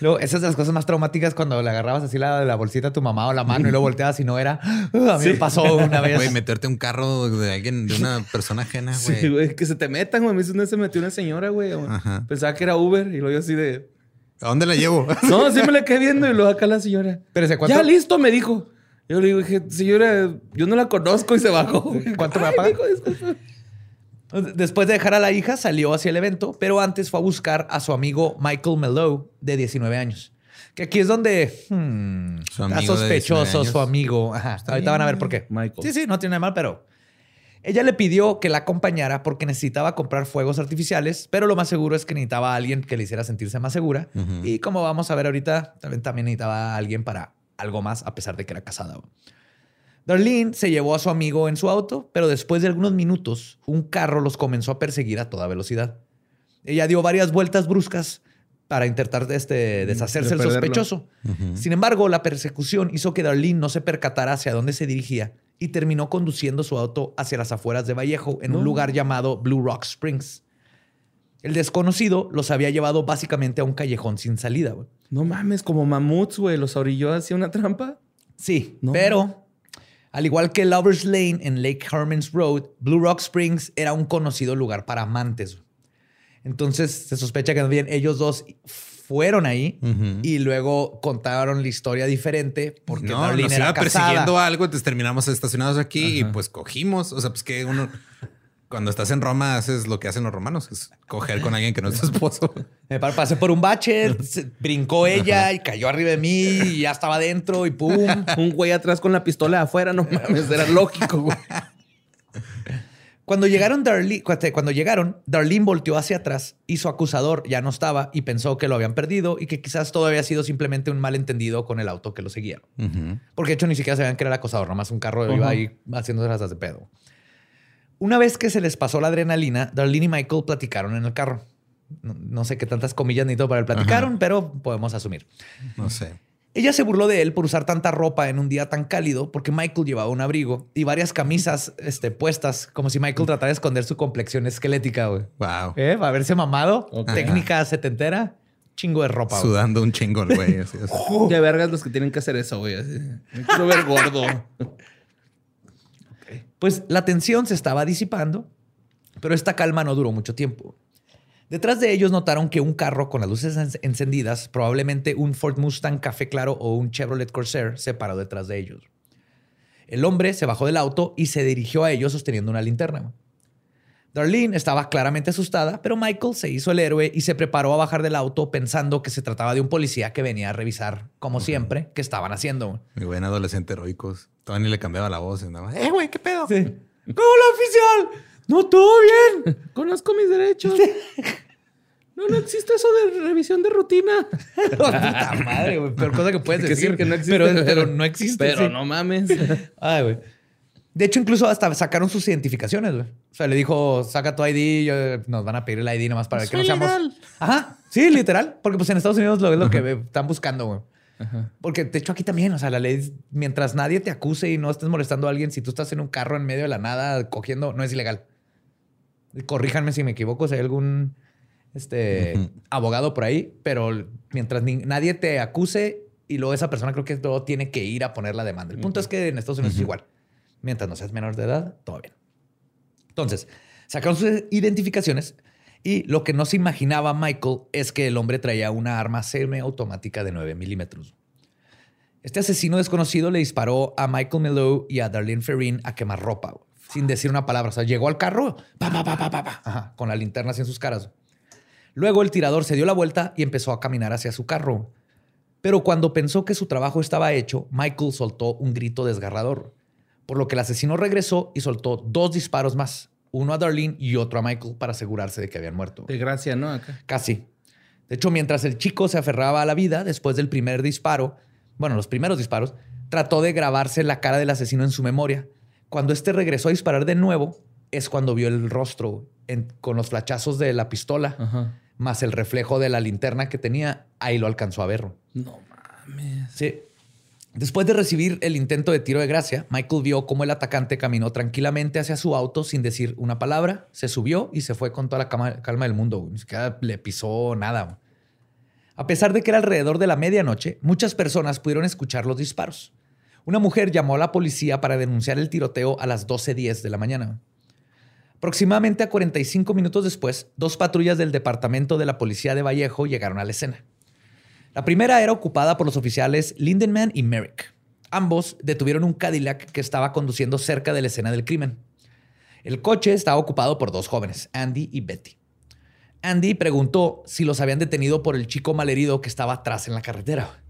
Luego, 0.00 0.18
esas 0.18 0.40
de 0.40 0.46
las 0.48 0.56
cosas 0.56 0.72
más 0.74 0.86
traumáticas 0.86 1.34
cuando 1.34 1.62
le 1.62 1.70
agarrabas 1.70 2.02
así 2.02 2.18
la, 2.18 2.44
la 2.44 2.54
bolsita 2.56 2.88
a 2.88 2.92
tu 2.92 3.02
mamá 3.02 3.26
o 3.28 3.32
la 3.32 3.44
mano 3.44 3.68
y 3.68 3.70
luego 3.70 3.82
volteabas 3.82 4.18
y 4.20 4.24
no 4.24 4.38
era. 4.38 4.58
"Uh, 4.92 5.08
a 5.10 5.18
mí 5.18 5.26
me 5.26 5.34
pasó 5.34 5.76
una 5.76 6.00
vez. 6.00 6.16
Güey, 6.16 6.30
meterte 6.30 6.66
a 6.66 6.70
un 6.70 6.76
carro 6.76 7.28
de 7.28 7.52
alguien, 7.54 7.86
de 7.86 7.96
una 7.96 8.24
persona 8.32 8.62
ajena, 8.62 8.92
güey. 9.04 9.20
Sí, 9.20 9.28
güey, 9.28 9.54
que 9.56 9.66
se 9.66 9.74
te 9.74 9.88
metan, 9.88 10.22
güey. 10.24 10.34
A 10.34 10.38
mí 10.38 10.44
una 10.50 10.66
se 10.66 10.76
metió 10.76 11.00
una 11.00 11.10
señora, 11.10 11.50
güey. 11.50 11.72
Pensaba 12.28 12.54
que 12.54 12.64
era 12.64 12.76
Uber 12.76 13.06
y 13.08 13.18
luego 13.18 13.30
yo 13.30 13.38
así 13.38 13.54
de. 13.54 13.88
¿A 14.40 14.48
dónde 14.48 14.66
la 14.66 14.74
llevo? 14.74 15.06
No, 15.28 15.50
sí 15.52 15.60
me 15.64 15.70
la 15.72 15.84
quedé 15.84 16.00
viendo 16.00 16.28
y 16.28 16.34
luego 16.34 16.50
acá 16.50 16.66
la 16.66 16.80
señora. 16.80 17.20
¿cuánto- 17.32 17.68
Ya 17.68 17.82
listo, 17.82 18.18
me 18.18 18.30
dijo. 18.30 18.68
Yo 19.08 19.20
le 19.20 19.26
digo, 19.26 19.38
dije, 19.40 19.62
señora, 19.68 20.32
yo 20.54 20.66
no 20.66 20.74
la 20.74 20.88
conozco 20.88 21.34
y 21.36 21.38
se 21.38 21.50
bajó. 21.50 21.94
¿Cuánto 22.16 22.38
me 22.40 22.44
va 22.44 22.48
a 22.48 22.50
Ay, 22.50 22.56
pagar? 22.56 22.70
mijo, 22.72 22.86
disculpe. 22.88 23.36
Después 24.54 24.88
de 24.88 24.94
dejar 24.94 25.14
a 25.14 25.20
la 25.20 25.32
hija, 25.32 25.56
salió 25.56 25.92
hacia 25.94 26.10
el 26.10 26.16
evento, 26.16 26.56
pero 26.58 26.80
antes 26.80 27.10
fue 27.10 27.20
a 27.20 27.22
buscar 27.22 27.66
a 27.70 27.80
su 27.80 27.92
amigo 27.92 28.36
Michael 28.40 28.78
Mellow, 28.78 29.30
de 29.40 29.56
19 29.56 29.96
años. 29.96 30.32
Que 30.74 30.84
aquí 30.84 31.00
es 31.00 31.08
donde 31.08 31.52
hmm, 31.68 32.38
está 32.38 32.64
amigo 32.64 32.96
de 32.96 33.08
19 33.08 33.20
sospechoso 33.20 33.64
su 33.64 33.78
amigo. 33.78 34.34
Ajá, 34.34 34.58
ahorita 34.66 34.90
van 34.90 35.02
a 35.02 35.06
ver 35.06 35.18
por 35.18 35.28
qué. 35.28 35.46
Michael. 35.50 35.82
Sí, 35.82 35.92
sí, 35.92 36.06
no 36.06 36.18
tiene 36.18 36.32
nada 36.32 36.40
mal, 36.40 36.54
pero 36.54 36.86
ella 37.62 37.82
le 37.82 37.92
pidió 37.92 38.40
que 38.40 38.48
la 38.48 38.58
acompañara 38.58 39.22
porque 39.22 39.46
necesitaba 39.46 39.94
comprar 39.94 40.26
fuegos 40.26 40.58
artificiales, 40.58 41.28
pero 41.30 41.46
lo 41.46 41.54
más 41.54 41.68
seguro 41.68 41.94
es 41.94 42.04
que 42.04 42.14
necesitaba 42.14 42.54
a 42.54 42.56
alguien 42.56 42.82
que 42.82 42.96
le 42.96 43.04
hiciera 43.04 43.22
sentirse 43.22 43.58
más 43.60 43.72
segura. 43.72 44.08
Y 44.42 44.58
como 44.58 44.82
vamos 44.82 45.10
a 45.10 45.14
ver 45.14 45.26
ahorita, 45.26 45.74
también, 45.80 46.02
también 46.02 46.24
necesitaba 46.24 46.74
a 46.74 46.76
alguien 46.76 47.04
para 47.04 47.34
algo 47.56 47.82
más, 47.82 48.02
a 48.04 48.14
pesar 48.14 48.36
de 48.36 48.46
que 48.46 48.52
era 48.52 48.62
casada. 48.62 48.98
Darlene 50.06 50.54
se 50.54 50.70
llevó 50.70 50.94
a 50.94 50.98
su 50.98 51.10
amigo 51.10 51.48
en 51.48 51.56
su 51.56 51.70
auto, 51.70 52.10
pero 52.12 52.28
después 52.28 52.62
de 52.62 52.68
algunos 52.68 52.92
minutos, 52.92 53.58
un 53.66 53.82
carro 53.82 54.20
los 54.20 54.36
comenzó 54.36 54.72
a 54.72 54.78
perseguir 54.78 55.20
a 55.20 55.30
toda 55.30 55.46
velocidad. 55.46 55.98
Ella 56.64 56.86
dio 56.86 57.02
varias 57.02 57.32
vueltas 57.32 57.68
bruscas 57.68 58.22
para 58.68 58.86
intentar 58.86 59.30
este, 59.30 59.84
deshacerse 59.86 60.30
de 60.36 60.42
del 60.42 60.50
sospechoso. 60.50 61.06
Sin 61.54 61.72
embargo, 61.72 62.08
la 62.08 62.22
persecución 62.22 62.90
hizo 62.92 63.12
que 63.14 63.22
Darlene 63.22 63.58
no 63.60 63.68
se 63.68 63.80
percatara 63.80 64.32
hacia 64.32 64.52
dónde 64.52 64.72
se 64.72 64.86
dirigía 64.86 65.34
y 65.58 65.68
terminó 65.68 66.08
conduciendo 66.08 66.62
su 66.64 66.78
auto 66.78 67.14
hacia 67.16 67.38
las 67.38 67.52
afueras 67.52 67.86
de 67.86 67.94
Vallejo 67.94 68.38
en 68.42 68.56
un 68.56 68.64
lugar 68.64 68.92
llamado 68.92 69.36
Blue 69.36 69.62
Rock 69.62 69.84
Springs. 69.84 70.42
El 71.42 71.54
desconocido 71.54 72.28
los 72.32 72.50
había 72.50 72.70
llevado 72.70 73.04
básicamente 73.04 73.60
a 73.60 73.64
un 73.64 73.72
callejón 73.74 74.16
sin 74.16 74.38
salida. 74.38 74.74
No 75.10 75.24
mames, 75.24 75.62
como 75.62 75.84
mamuts, 75.84 76.38
güey. 76.38 76.56
Los 76.56 76.76
orilló 76.76 77.12
hacia 77.12 77.36
una 77.36 77.50
trampa. 77.50 77.98
Sí, 78.36 78.78
No. 78.80 78.92
pero 78.92 79.41
al 80.12 80.26
igual 80.26 80.52
que 80.52 80.64
Lovers 80.64 81.04
Lane 81.04 81.38
en 81.42 81.62
Lake 81.62 81.86
Herman's 81.90 82.32
Road, 82.32 82.64
Blue 82.80 83.00
Rock 83.00 83.20
Springs 83.20 83.72
era 83.76 83.92
un 83.92 84.04
conocido 84.04 84.54
lugar 84.54 84.84
para 84.84 85.02
amantes. 85.02 85.58
Entonces 86.44 86.90
se 86.92 87.16
sospecha 87.16 87.54
que 87.54 87.62
bien 87.64 87.86
ellos 87.88 88.18
dos 88.18 88.44
fueron 88.66 89.46
ahí 89.46 89.78
y 90.22 90.38
luego 90.38 91.00
contaron 91.00 91.62
la 91.62 91.68
historia 91.68 92.06
diferente 92.06 92.74
porque 92.84 93.08
no, 93.08 93.20
Darlene 93.20 93.42
nos 93.44 93.52
era 93.52 93.64
iba 93.66 93.74
casada. 93.74 94.04
persiguiendo 94.06 94.38
algo, 94.38 94.64
entonces 94.64 94.84
terminamos 94.84 95.28
estacionados 95.28 95.78
aquí 95.78 96.20
y 96.20 96.24
pues 96.24 96.48
cogimos. 96.48 97.12
O 97.12 97.20
sea, 97.20 97.30
pues 97.30 97.42
que 97.42 97.64
uno, 97.64 97.88
cuando 98.72 98.90
estás 98.90 99.10
en 99.10 99.20
Roma, 99.20 99.56
haces 99.58 99.86
lo 99.86 100.00
que 100.00 100.08
hacen 100.08 100.24
los 100.24 100.32
romanos, 100.32 100.68
es 100.72 100.90
coger 101.06 101.42
con 101.42 101.54
alguien 101.54 101.74
que 101.74 101.82
no 101.82 101.90
es 101.90 102.00
tu 102.00 102.06
esposo. 102.06 102.52
Me 102.88 102.98
pasé 102.98 103.36
por 103.36 103.50
un 103.50 103.60
bache, 103.60 104.16
se- 104.24 104.50
brincó 104.58 105.06
ella 105.06 105.52
y 105.52 105.58
cayó 105.60 105.88
arriba 105.90 106.08
de 106.10 106.16
mí 106.16 106.30
y 106.30 106.80
ya 106.80 106.90
estaba 106.90 107.16
adentro 107.16 107.66
y 107.66 107.70
pum. 107.70 108.24
Un 108.38 108.50
güey 108.50 108.72
atrás 108.72 109.00
con 109.00 109.12
la 109.12 109.22
pistola 109.24 109.60
afuera, 109.60 109.92
no 109.92 110.08
mames, 110.10 110.50
era 110.50 110.66
lógico, 110.66 111.20
güey. 111.20 111.36
Cuando 113.24 113.46
llegaron, 113.46 113.84
Darlene, 113.84 114.22
cuando 114.22 114.72
llegaron, 114.72 115.16
Darlene 115.26 115.64
volteó 115.64 115.96
hacia 115.96 116.16
atrás 116.18 116.56
y 116.66 116.78
su 116.78 116.88
acusador 116.88 117.44
ya 117.48 117.60
no 117.62 117.70
estaba 117.70 118.10
y 118.12 118.22
pensó 118.22 118.58
que 118.58 118.66
lo 118.68 118.74
habían 118.74 118.94
perdido 118.94 119.36
y 119.38 119.46
que 119.46 119.60
quizás 119.60 119.92
todo 119.92 120.06
había 120.06 120.22
sido 120.24 120.42
simplemente 120.42 120.90
un 120.90 120.98
malentendido 120.98 121.64
con 121.64 121.78
el 121.78 121.88
auto 121.88 122.14
que 122.14 122.22
lo 122.22 122.30
seguía. 122.30 122.60
Porque 123.34 123.50
de 123.50 123.54
hecho 123.54 123.66
ni 123.68 123.76
siquiera 123.76 123.96
sabían 123.96 124.16
que 124.16 124.24
era 124.24 124.30
el 124.30 124.34
acosador, 124.34 124.68
nomás 124.68 124.90
un 124.90 124.98
carro 124.98 125.32
iba 125.32 125.48
ahí 125.48 125.70
haciéndose 125.92 126.28
las 126.28 126.50
de 126.50 126.56
pedo. 126.56 126.88
Una 128.02 128.18
vez 128.18 128.36
que 128.36 128.50
se 128.50 128.60
les 128.60 128.76
pasó 128.76 129.00
la 129.00 129.06
adrenalina, 129.06 129.70
Darlene 129.74 130.06
y 130.06 130.08
Michael 130.08 130.42
platicaron 130.44 130.96
en 130.96 131.04
el 131.04 131.12
carro. 131.12 131.44
No, 132.02 132.16
no 132.18 132.44
sé 132.44 132.58
qué 132.58 132.66
tantas 132.66 132.94
comillas 132.94 133.28
ni 133.28 133.36
todo 133.36 133.48
para 133.48 133.60
el 133.60 133.64
platicaron, 133.64 134.18
pero 134.18 134.54
podemos 134.54 134.92
asumir. 134.92 135.28
No 135.76 135.88
sé. 135.88 136.18
Ella 136.52 136.72
se 136.72 136.82
burló 136.82 137.06
de 137.06 137.22
él 137.22 137.32
por 137.32 137.44
usar 137.44 137.64
tanta 137.64 137.92
ropa 137.92 138.28
en 138.28 138.40
un 138.40 138.48
día 138.48 138.68
tan 138.68 138.86
cálido 138.86 139.30
porque 139.30 139.52
Michael 139.52 139.86
llevaba 139.86 140.08
un 140.08 140.20
abrigo 140.20 140.68
y 140.74 140.82
varias 140.82 141.12
camisas 141.12 141.74
este, 141.78 142.10
puestas, 142.10 142.66
como 142.72 142.90
si 142.90 142.98
Michael 142.98 143.24
tratara 143.24 143.46
de 143.46 143.52
esconder 143.52 143.84
su 143.84 143.96
complexión 143.96 144.48
esquelética, 144.48 145.06
güey. 145.06 145.22
Wow. 145.38 145.74
¿Eh? 145.76 145.96
Para 145.96 146.10
verse 146.10 146.34
mamado. 146.34 146.88
Técnica 147.14 147.64
setentera. 147.64 148.34
Chingo 148.74 149.02
de 149.02 149.08
ropa, 149.08 149.38
güey. 149.38 149.48
Sudando 149.48 149.80
un 149.80 149.92
chingo 149.92 150.24
el 150.24 150.34
güey. 150.34 150.56
Qué 151.28 151.38
vergas 151.38 151.70
los 151.70 151.84
que 151.84 151.90
tienen 151.90 152.10
que 152.10 152.18
hacer 152.18 152.34
eso, 152.34 152.58
güey. 152.58 152.74
Me 153.32 153.42
quiero 153.46 153.68
ver 153.68 153.84
gordo. 153.84 154.24
Pues 156.62 156.84
la 156.86 157.04
tensión 157.04 157.44
se 157.46 157.54
estaba 157.54 157.84
disipando, 157.84 158.48
pero 159.20 159.34
esta 159.34 159.56
calma 159.56 159.82
no 159.82 159.96
duró 159.96 160.12
mucho 160.12 160.36
tiempo. 160.36 160.76
Detrás 161.50 161.80
de 161.80 161.90
ellos 161.90 162.12
notaron 162.12 162.48
que 162.50 162.60
un 162.60 162.72
carro 162.72 163.08
con 163.08 163.20
las 163.20 163.28
luces 163.28 163.56
en- 163.56 163.68
encendidas, 163.82 164.48
probablemente 164.48 165.16
un 165.16 165.34
Ford 165.34 165.58
Mustang 165.58 165.98
café 165.98 166.28
claro 166.28 166.52
o 166.52 166.76
un 166.76 166.92
Chevrolet 166.92 167.32
Corsair, 167.32 167.78
se 167.78 167.94
paró 167.94 168.16
detrás 168.16 168.46
de 168.46 168.58
ellos. 168.60 168.84
El 169.88 170.04
hombre 170.04 170.34
se 170.34 170.46
bajó 170.46 170.66
del 170.66 170.76
auto 170.76 171.14
y 171.16 171.26
se 171.26 171.42
dirigió 171.42 171.82
a 171.82 171.90
ellos 171.90 172.12
sosteniendo 172.12 172.52
una 172.52 172.62
linterna. 172.62 173.12
Darlene 174.14 174.56
estaba 174.56 174.88
claramente 174.88 175.30
asustada, 175.30 175.82
pero 175.82 175.96
Michael 175.96 176.36
se 176.36 176.48
hizo 176.48 176.70
el 176.70 176.78
héroe 176.78 177.10
y 177.12 177.22
se 177.22 177.34
preparó 177.34 177.74
a 177.74 177.76
bajar 177.76 178.02
del 178.04 178.14
auto 178.14 178.52
pensando 178.52 179.02
que 179.02 179.10
se 179.10 179.20
trataba 179.20 179.52
de 179.52 179.60
un 179.60 179.68
policía 179.68 180.12
que 180.12 180.22
venía 180.22 180.50
a 180.50 180.52
revisar, 180.52 181.08
como 181.18 181.40
siempre, 181.40 181.90
qué 181.92 182.02
estaban 182.02 182.30
haciendo. 182.30 182.84
Mi 182.94 183.04
buen 183.04 183.24
adolescente 183.24 183.72
heroicos. 183.72 184.30
Todavía 184.44 184.64
ni 184.66 184.70
le 184.70 184.78
cambiaba 184.78 185.08
la 185.08 185.18
voz. 185.18 185.42
y 185.42 185.46
nada 185.46 185.66
más, 185.66 185.76
Eh, 185.76 185.90
güey, 185.90 186.10
¿qué 186.10 186.18
pedo? 186.18 186.44
¡Hola, 186.44 187.44
oficial! 187.54 188.22
¡No, 188.48 188.66
todo 188.66 188.92
bien! 189.44 189.56
Conozco 189.72 190.14
mis 190.14 190.28
derechos. 190.28 190.74
No, 192.14 192.28
no 192.28 192.36
existe 192.36 192.74
eso 192.74 192.86
de 192.92 193.20
revisión 193.22 193.62
de 193.62 193.70
rutina. 193.70 194.12
Puta 194.70 195.32
madre, 195.44 195.78
güey. 195.78 195.94
Peor 195.94 196.12
cosa 196.14 196.30
que 196.30 196.38
puedes 196.40 196.62
Que 196.62 196.68
decir. 196.68 196.90
sí, 196.90 196.96
que 196.98 197.04
no 197.06 197.14
existe. 197.14 197.38
Pero, 197.38 197.64
pero 197.64 197.86
no 197.86 198.04
existe. 198.04 198.44
Pero 198.44 198.66
sí. 198.66 198.72
no 198.72 198.84
mames. 198.84 199.30
Ay, 199.80 200.02
güey. 200.02 200.18
De 200.92 201.06
hecho, 201.06 201.18
incluso 201.18 201.48
hasta 201.48 201.74
sacaron 201.74 202.10
sus 202.10 202.28
identificaciones, 202.28 202.92
güey. 202.92 203.06
O 203.06 203.34
sea, 203.34 203.46
le 203.46 203.56
dijo, 203.56 204.04
saca 204.04 204.36
tu 204.36 204.44
ID, 204.44 204.84
yo- 204.84 205.22
nos 205.26 205.42
van 205.42 205.56
a 205.56 205.64
pedir 205.64 205.78
el 205.78 205.88
ID 205.88 206.10
nomás 206.10 206.28
para 206.28 206.46
que 206.46 206.54
no 206.54 206.62
seamos... 206.64 206.90
Ajá, 207.40 207.78
sí, 207.88 208.10
literal. 208.10 208.58
Porque 208.62 208.76
pues 208.76 208.90
en 208.90 208.98
Estados 208.98 209.16
Unidos 209.16 209.40
lo 209.40 209.50
es 209.52 209.58
lo 209.58 209.70
que 209.70 209.92
están 209.92 210.26
buscando, 210.26 210.66
güey. 210.66 210.80
Porque 211.60 211.84
de 211.84 211.98
hecho 211.98 212.12
aquí 212.12 212.24
también, 212.24 212.52
o 212.52 212.58
sea, 212.58 212.70
la 212.70 212.78
ley, 212.78 213.14
mientras 213.30 213.74
nadie 213.74 214.00
te 214.00 214.10
acuse 214.10 214.50
y 214.50 214.58
no 214.58 214.70
estés 214.70 214.88
molestando 214.88 215.26
a 215.26 215.30
alguien, 215.30 215.50
si 215.52 215.62
tú 215.62 215.70
estás 215.70 215.92
en 215.92 216.00
un 216.00 216.08
carro 216.08 216.36
en 216.36 216.44
medio 216.44 216.62
de 216.62 216.68
la 216.68 216.78
nada 216.78 217.28
cogiendo, 217.30 217.72
no 217.72 217.82
es 217.84 217.92
ilegal. 217.92 218.24
Corríjanme 219.46 219.92
si 219.92 220.04
me 220.04 220.10
equivoco, 220.10 220.46
si 220.46 220.54
hay 220.54 220.60
algún 220.60 221.14
este, 221.74 222.34
abogado 222.70 223.14
por 223.14 223.24
ahí, 223.24 223.54
pero 223.62 224.06
mientras 224.32 224.62
ni- 224.62 224.76
nadie 224.76 225.14
te 225.14 225.40
acuse 225.40 226.04
y 226.28 226.36
luego 226.38 226.52
esa 226.52 226.68
persona 226.68 226.92
creo 226.92 227.04
que 227.04 227.16
luego 227.16 227.42
tiene 227.44 227.70
que 227.70 227.82
ir 227.82 228.04
a 228.04 228.12
poner 228.12 228.34
la 228.34 228.44
demanda. 228.44 228.74
El 228.74 228.80
punto 228.80 229.00
es 229.00 229.08
que 229.08 229.28
en 229.28 229.38
Estados 229.38 229.58
Unidos 229.58 229.74
es 229.76 229.80
igual. 229.80 230.04
Mientras 230.60 230.88
no 230.88 230.96
seas 230.96 231.12
menor 231.12 231.34
de 231.34 231.44
edad, 231.44 231.76
todo 231.84 232.00
bien. 232.00 232.14
Entonces, 233.08 233.48
sacaron 233.88 234.16
sus 234.16 234.44
identificaciones 234.50 235.34
y 235.84 236.04
lo 236.04 236.22
que 236.22 236.32
no 236.32 236.44
se 236.44 236.56
imaginaba 236.56 237.14
Michael 237.14 237.60
es 237.72 237.92
que 237.92 238.06
el 238.06 238.16
hombre 238.16 238.38
traía 238.38 238.70
una 238.70 239.00
arma 239.00 239.22
semiautomática 239.22 240.22
de 240.22 240.32
9 240.32 240.54
milímetros. 240.54 241.14
Este 242.22 242.38
asesino 242.38 242.76
desconocido 242.76 243.32
le 243.32 243.40
disparó 243.40 243.94
a 243.96 244.06
Michael 244.06 244.42
Milo 244.44 244.86
y 244.88 245.00
a 245.00 245.08
Darlene 245.08 245.42
Ferrin 245.42 245.80
a 245.82 245.96
quemar 245.96 246.20
ropa, 246.20 246.52
güey, 246.52 246.64
sin 246.88 247.08
decir 247.08 247.30
una 247.30 247.46
palabra. 247.46 247.70
O 247.70 247.72
sea, 247.72 247.82
llegó 247.82 248.06
al 248.06 248.16
carro, 248.16 248.56
pa, 248.78 248.92
pa, 248.92 249.02
pa, 249.02 249.16
pa, 249.16 249.30
pa, 249.30 249.42
pa, 249.42 249.60
ajá, 249.64 249.92
con 249.96 250.08
la 250.08 250.14
linterna 250.14 250.52
en 250.56 250.64
sus 250.64 250.78
caras. 250.78 251.10
Luego 251.94 252.22
el 252.22 252.30
tirador 252.30 252.64
se 252.64 252.76
dio 252.76 252.86
la 252.86 252.92
vuelta 252.92 253.34
y 253.36 253.42
empezó 253.42 253.72
a 253.72 253.80
caminar 253.80 254.12
hacia 254.12 254.30
su 254.30 254.46
carro. 254.46 254.92
Pero 255.62 255.82
cuando 255.82 256.12
pensó 256.12 256.44
que 256.44 256.54
su 256.54 256.66
trabajo 256.66 257.00
estaba 257.00 257.32
hecho, 257.32 257.66
Michael 257.70 258.12
soltó 258.12 258.54
un 258.54 258.72
grito 258.72 259.04
desgarrador, 259.04 259.74
por 260.26 260.38
lo 260.38 260.46
que 260.46 260.54
el 260.54 260.60
asesino 260.60 260.96
regresó 260.96 261.50
y 261.54 261.60
soltó 261.60 261.96
dos 261.96 262.32
disparos 262.32 262.76
más, 262.76 263.11
uno 263.32 263.52
a 263.52 263.58
Darlene 263.58 263.96
y 263.98 264.14
otro 264.16 264.38
a 264.38 264.42
Michael 264.42 264.76
para 264.76 264.92
asegurarse 264.92 265.40
de 265.40 265.48
que 265.48 265.58
habían 265.58 265.74
muerto. 265.74 266.04
De 266.06 266.16
gracia, 266.18 266.54
¿no? 266.54 266.70
Acá. 266.70 267.00
Casi. 267.06 267.46
De 268.08 268.16
hecho, 268.16 268.30
mientras 268.30 268.64
el 268.64 268.78
chico 268.78 269.08
se 269.08 269.18
aferraba 269.18 269.62
a 269.62 269.66
la 269.66 269.74
vida 269.74 270.04
después 270.04 270.36
del 270.36 270.48
primer 270.48 270.82
disparo, 270.82 271.36
bueno, 271.78 271.96
los 271.96 272.06
primeros 272.08 272.38
disparos, 272.38 272.74
trató 273.08 273.42
de 273.42 273.52
grabarse 273.52 274.02
la 274.04 274.20
cara 274.20 274.38
del 274.38 274.50
asesino 274.50 274.84
en 274.84 274.90
su 274.90 275.02
memoria. 275.02 275.48
Cuando 275.88 276.12
este 276.12 276.32
regresó 276.32 276.68
a 276.68 276.72
disparar 276.72 277.04
de 277.06 277.14
nuevo, 277.14 277.58
es 277.90 278.08
cuando 278.08 278.34
vio 278.34 278.48
el 278.48 278.70
rostro 278.70 279.28
en- 279.48 279.72
con 279.80 279.96
los 279.96 280.10
flachazos 280.10 280.58
de 280.58 280.72
la 280.72 280.88
pistola, 280.88 281.36
Ajá. 281.38 281.78
más 281.98 282.22
el 282.22 282.32
reflejo 282.32 282.78
de 282.78 282.88
la 282.88 283.00
linterna 283.00 283.48
que 283.48 283.58
tenía. 283.58 284.06
ahí 284.18 284.38
lo 284.38 284.46
alcanzó 284.46 284.82
a 284.82 284.86
ver. 284.86 285.02
güey. 285.02 285.14
No 285.34 285.58
mames. 286.06 286.50
Sí. 286.52 286.80
Después 287.54 287.86
de 287.86 287.92
recibir 287.92 288.38
el 288.40 288.56
intento 288.56 288.92
de 288.92 289.00
tiro 289.00 289.20
de 289.20 289.26
gracia, 289.26 289.66
Michael 289.68 290.02
vio 290.02 290.26
cómo 290.26 290.42
el 290.42 290.50
atacante 290.50 290.96
caminó 290.96 291.32
tranquilamente 291.32 291.98
hacia 291.98 292.16
su 292.16 292.34
auto 292.34 292.64
sin 292.64 292.80
decir 292.80 293.14
una 293.18 293.38
palabra, 293.38 293.88
se 293.92 294.08
subió 294.08 294.48
y 294.54 294.62
se 294.62 294.74
fue 294.74 294.90
con 294.90 295.10
toda 295.10 295.18
la 295.18 295.28
calma 295.28 295.84
del 295.84 295.92
mundo. 295.92 296.26
Ni 296.30 296.38
siquiera 296.38 296.78
le 296.80 296.96
pisó 296.96 297.54
nada. 297.54 298.00
A 298.96 299.06
pesar 299.06 299.34
de 299.34 299.42
que 299.42 299.50
era 299.50 299.58
alrededor 299.58 299.98
de 299.98 300.06
la 300.06 300.16
medianoche, 300.16 300.78
muchas 300.80 301.14
personas 301.14 301.60
pudieron 301.60 301.84
escuchar 301.84 302.24
los 302.24 302.38
disparos. 302.38 302.94
Una 303.44 303.58
mujer 303.58 303.90
llamó 303.90 304.14
a 304.14 304.18
la 304.18 304.32
policía 304.32 304.80
para 304.80 304.96
denunciar 304.96 305.38
el 305.38 305.50
tiroteo 305.50 305.98
a 306.00 306.06
las 306.06 306.26
12.10 306.26 306.80
de 306.80 306.90
la 306.90 306.98
mañana. 306.98 307.40
Aproximadamente 308.36 309.02
a 309.02 309.10
45 309.10 309.74
minutos 309.74 310.04
después, 310.04 310.48
dos 310.56 310.78
patrullas 310.78 311.18
del 311.18 311.32
departamento 311.32 311.98
de 311.98 312.06
la 312.06 312.16
policía 312.16 312.54
de 312.54 312.62
Vallejo 312.62 313.06
llegaron 313.06 313.38
a 313.38 313.44
la 313.44 313.50
escena. 313.50 313.84
La 314.74 314.84
primera 314.86 315.22
era 315.22 315.32
ocupada 315.32 315.76
por 315.76 315.86
los 315.86 315.98
oficiales 315.98 316.54
Lindenman 316.56 317.10
y 317.14 317.22
Merrick. 317.22 317.74
Ambos 318.10 318.56
detuvieron 318.62 319.04
un 319.04 319.12
Cadillac 319.12 319.70
que 319.70 319.80
estaba 319.80 320.12
conduciendo 320.12 320.56
cerca 320.56 320.92
de 320.94 321.02
la 321.02 321.08
escena 321.08 321.30
del 321.30 321.44
crimen. 321.44 321.78
El 322.64 322.80
coche 322.80 323.12
estaba 323.12 323.36
ocupado 323.36 323.76
por 323.76 323.92
dos 323.92 324.08
jóvenes, 324.08 324.48
Andy 324.52 324.88
y 324.92 325.02
Betty. 325.02 325.36
Andy 326.22 326.54
preguntó 326.54 327.22
si 327.26 327.44
los 327.44 327.60
habían 327.60 327.80
detenido 327.80 328.22
por 328.22 328.36
el 328.36 328.46
chico 328.46 328.72
malherido 328.72 329.20
que 329.20 329.28
estaba 329.28 329.54
atrás 329.54 329.88
en 329.88 329.94
la 329.94 330.02
carretera. 330.02 330.62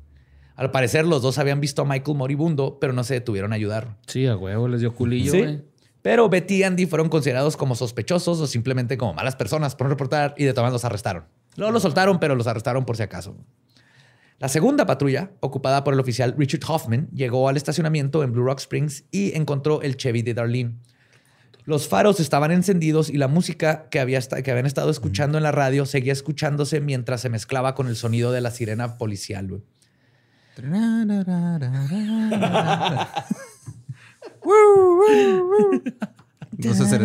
Al 0.56 0.70
parecer, 0.70 1.06
los 1.06 1.22
dos 1.22 1.38
habían 1.38 1.60
visto 1.60 1.82
a 1.82 1.84
Michael 1.84 2.16
moribundo, 2.16 2.78
pero 2.80 2.92
no 2.92 3.04
se 3.04 3.14
detuvieron 3.14 3.52
a 3.52 3.56
ayudar. 3.56 3.98
Sí, 4.06 4.26
a 4.26 4.36
huevo, 4.36 4.66
les 4.68 4.80
dio 4.80 4.94
culillo, 4.94 5.32
Sí. 5.32 5.62
Pero 6.02 6.28
Betty 6.28 6.56
y 6.56 6.62
Andy 6.64 6.86
fueron 6.86 7.08
considerados 7.08 7.56
como 7.56 7.76
sospechosos 7.76 8.40
o 8.40 8.46
simplemente 8.48 8.98
como 8.98 9.14
malas 9.14 9.36
personas 9.36 9.76
por 9.76 9.86
no 9.86 9.90
reportar 9.90 10.34
y 10.36 10.44
de 10.44 10.52
todas 10.52 10.72
los 10.72 10.84
arrestaron. 10.84 11.26
Luego 11.56 11.72
los 11.72 11.82
soltaron, 11.82 12.18
pero 12.18 12.34
los 12.34 12.48
arrestaron 12.48 12.84
por 12.84 12.96
si 12.96 13.04
acaso. 13.04 13.36
La 14.42 14.48
segunda 14.48 14.84
patrulla, 14.86 15.30
ocupada 15.38 15.84
por 15.84 15.94
el 15.94 16.00
oficial 16.00 16.34
Richard 16.36 16.68
Hoffman, 16.68 17.08
llegó 17.14 17.48
al 17.48 17.56
estacionamiento 17.56 18.24
en 18.24 18.32
Blue 18.32 18.42
Rock 18.42 18.58
Springs 18.58 19.04
y 19.12 19.36
encontró 19.36 19.82
el 19.82 19.96
Chevy 19.96 20.22
de 20.22 20.34
Darlene. 20.34 20.80
Los 21.64 21.86
faros 21.86 22.18
estaban 22.18 22.50
encendidos 22.50 23.08
y 23.08 23.18
la 23.18 23.28
música 23.28 23.88
que, 23.88 24.00
había 24.00 24.20
que 24.20 24.50
habían 24.50 24.66
estado 24.66 24.90
escuchando 24.90 25.38
en 25.38 25.44
la 25.44 25.52
radio 25.52 25.86
seguía 25.86 26.12
escuchándose 26.12 26.80
mientras 26.80 27.20
se 27.20 27.28
mezclaba 27.28 27.76
con 27.76 27.86
el 27.86 27.94
sonido 27.94 28.32
de 28.32 28.40
la 28.40 28.50
sirena 28.50 28.98
policial. 28.98 29.62
No 36.58 36.74
sé 36.74 36.82
hacer, 36.82 37.00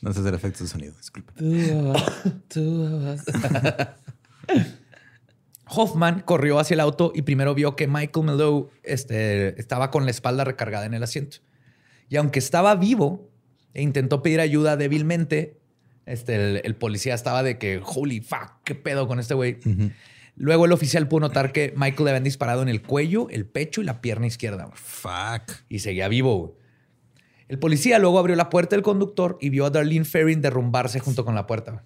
no 0.00 0.12
sé 0.12 0.20
hacer 0.20 0.34
efectos 0.34 0.60
de 0.60 0.68
sonido, 0.68 0.94
disculpe. 0.96 1.32
Hoffman 5.74 6.20
corrió 6.20 6.58
hacia 6.58 6.74
el 6.74 6.80
auto 6.80 7.12
y 7.14 7.22
primero 7.22 7.54
vio 7.54 7.76
que 7.76 7.86
Michael 7.86 8.26
Mellow 8.26 8.70
este, 8.82 9.58
estaba 9.60 9.90
con 9.90 10.04
la 10.04 10.10
espalda 10.10 10.44
recargada 10.44 10.86
en 10.86 10.94
el 10.94 11.02
asiento. 11.02 11.38
Y 12.08 12.16
aunque 12.16 12.38
estaba 12.38 12.74
vivo 12.74 13.30
e 13.74 13.82
intentó 13.82 14.22
pedir 14.22 14.40
ayuda 14.40 14.76
débilmente, 14.76 15.58
este, 16.06 16.34
el, 16.34 16.60
el 16.64 16.76
policía 16.76 17.14
estaba 17.14 17.42
de 17.42 17.58
que, 17.58 17.80
holy 17.84 18.20
fuck, 18.20 18.62
qué 18.64 18.74
pedo 18.74 19.06
con 19.06 19.18
este 19.18 19.34
güey. 19.34 19.58
Luego 20.36 20.64
el 20.64 20.72
oficial 20.72 21.08
pudo 21.08 21.20
notar 21.20 21.52
que 21.52 21.74
Michael 21.76 22.04
le 22.04 22.10
habían 22.10 22.24
disparado 22.24 22.62
en 22.62 22.68
el 22.68 22.82
cuello, 22.82 23.28
el 23.30 23.46
pecho 23.46 23.80
y 23.80 23.84
la 23.84 24.00
pierna 24.00 24.26
izquierda. 24.26 24.70
Fuck. 24.74 25.52
Y 25.68 25.80
seguía 25.80 26.08
vivo. 26.08 26.56
El 27.48 27.58
policía 27.58 27.98
luego 27.98 28.18
abrió 28.18 28.34
la 28.34 28.48
puerta 28.48 28.76
del 28.76 28.82
conductor 28.82 29.36
y 29.40 29.50
vio 29.50 29.66
a 29.66 29.70
Darlene 29.70 30.06
Ferrin 30.06 30.40
derrumbarse 30.40 31.00
junto 31.00 31.24
con 31.24 31.34
la 31.34 31.46
puerta. 31.46 31.84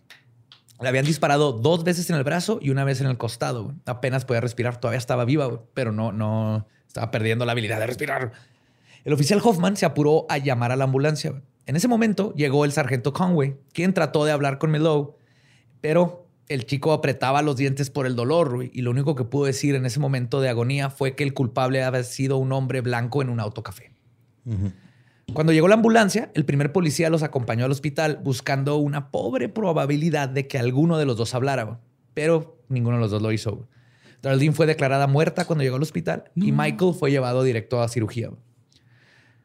Le 0.81 0.89
habían 0.89 1.05
disparado 1.05 1.53
dos 1.53 1.85
veces 1.85 2.11
en 2.11 2.17
el 2.17 2.25
brazo 2.25 2.59
y 2.61 2.71
una 2.71 2.85
vez 2.85 3.01
en 3.01 3.07
el 3.07 3.17
costado. 3.17 3.75
Apenas 3.87 4.25
podía 4.25 4.41
respirar, 4.41 4.79
todavía 4.79 4.99
estaba 4.99 5.25
viva, 5.25 5.63
pero 5.75 5.93
no, 5.93 6.13
no 6.13 6.67
estaba 6.87 7.11
perdiendo 7.11 7.47
la 7.47 7.53
habilidad 7.53 7.79
de 7.81 7.87
respirar. 7.87 8.33
El 9.05 9.13
oficial 9.13 9.41
Hoffman 9.43 9.77
se 9.77 9.87
apuró 9.87 10.27
a 10.29 10.39
llamar 10.39 10.73
a 10.73 10.77
la 10.77 10.85
ambulancia. 10.85 11.41
En 11.67 11.77
ese 11.77 11.89
momento 11.89 12.35
llegó 12.35 12.65
el 12.65 12.73
sargento 12.73 13.13
Conway, 13.13 13.57
quien 13.73 13.95
trató 13.95 14.25
de 14.25 14.33
hablar 14.33 14.59
con 14.59 14.71
Melow, 14.71 15.17
pero 15.81 16.27
el 16.49 16.67
chico 16.67 16.93
apretaba 16.93 17.43
los 17.43 17.57
dientes 17.57 17.91
por 17.91 18.07
el 18.07 18.15
dolor 18.15 18.69
y 18.73 18.83
lo 18.83 18.91
único 18.91 19.15
que 19.15 19.25
pudo 19.25 19.47
decir 19.47 19.75
en 19.75 19.87
ese 19.87 19.99
momento 19.99 20.41
de 20.41 20.49
agonía 20.49 20.91
fue 20.91 21.15
que 21.17 21.25
el 21.25 21.35
culpable 21.35 21.83
había 21.83 22.05
sido 22.05 22.37
un 22.37 22.53
hombre 22.53 22.81
blanco 22.83 23.23
en 23.23 23.31
un 23.31 23.41
autocafé. 23.41 23.93
Cuando 25.33 25.53
llegó 25.53 25.69
la 25.69 25.75
ambulancia, 25.75 26.31
el 26.35 26.45
primer 26.45 26.73
policía 26.73 27.11
los 27.11 27.23
acompañó 27.23 27.65
al 27.65 27.73
hospital 27.73 28.21
buscando 28.23 28.77
una 28.77 29.11
pobre 29.11 29.49
probabilidad 29.49 30.29
de 30.29 30.47
que 30.47 30.59
alguno 30.59 30.99
de 30.99 31.07
los 31.07 31.17
dos 31.17 31.35
hablara, 31.35 31.81
pero 32.15 32.63
ninguno 32.69 32.97
de 32.97 33.03
los 33.03 33.11
dos 33.11 33.23
lo 33.23 33.33
hizo. 33.33 33.69
Darlene 34.23 34.53
fue 34.53 34.67
declarada 34.67 35.07
muerta 35.07 35.45
cuando 35.45 35.63
llegó 35.63 35.77
al 35.77 35.83
hospital 35.83 36.25
y 36.35 36.53
Michael 36.53 36.95
fue 36.95 37.11
llevado 37.11 37.43
directo 37.43 37.83
a 37.83 37.89
cirugía. 37.89 38.31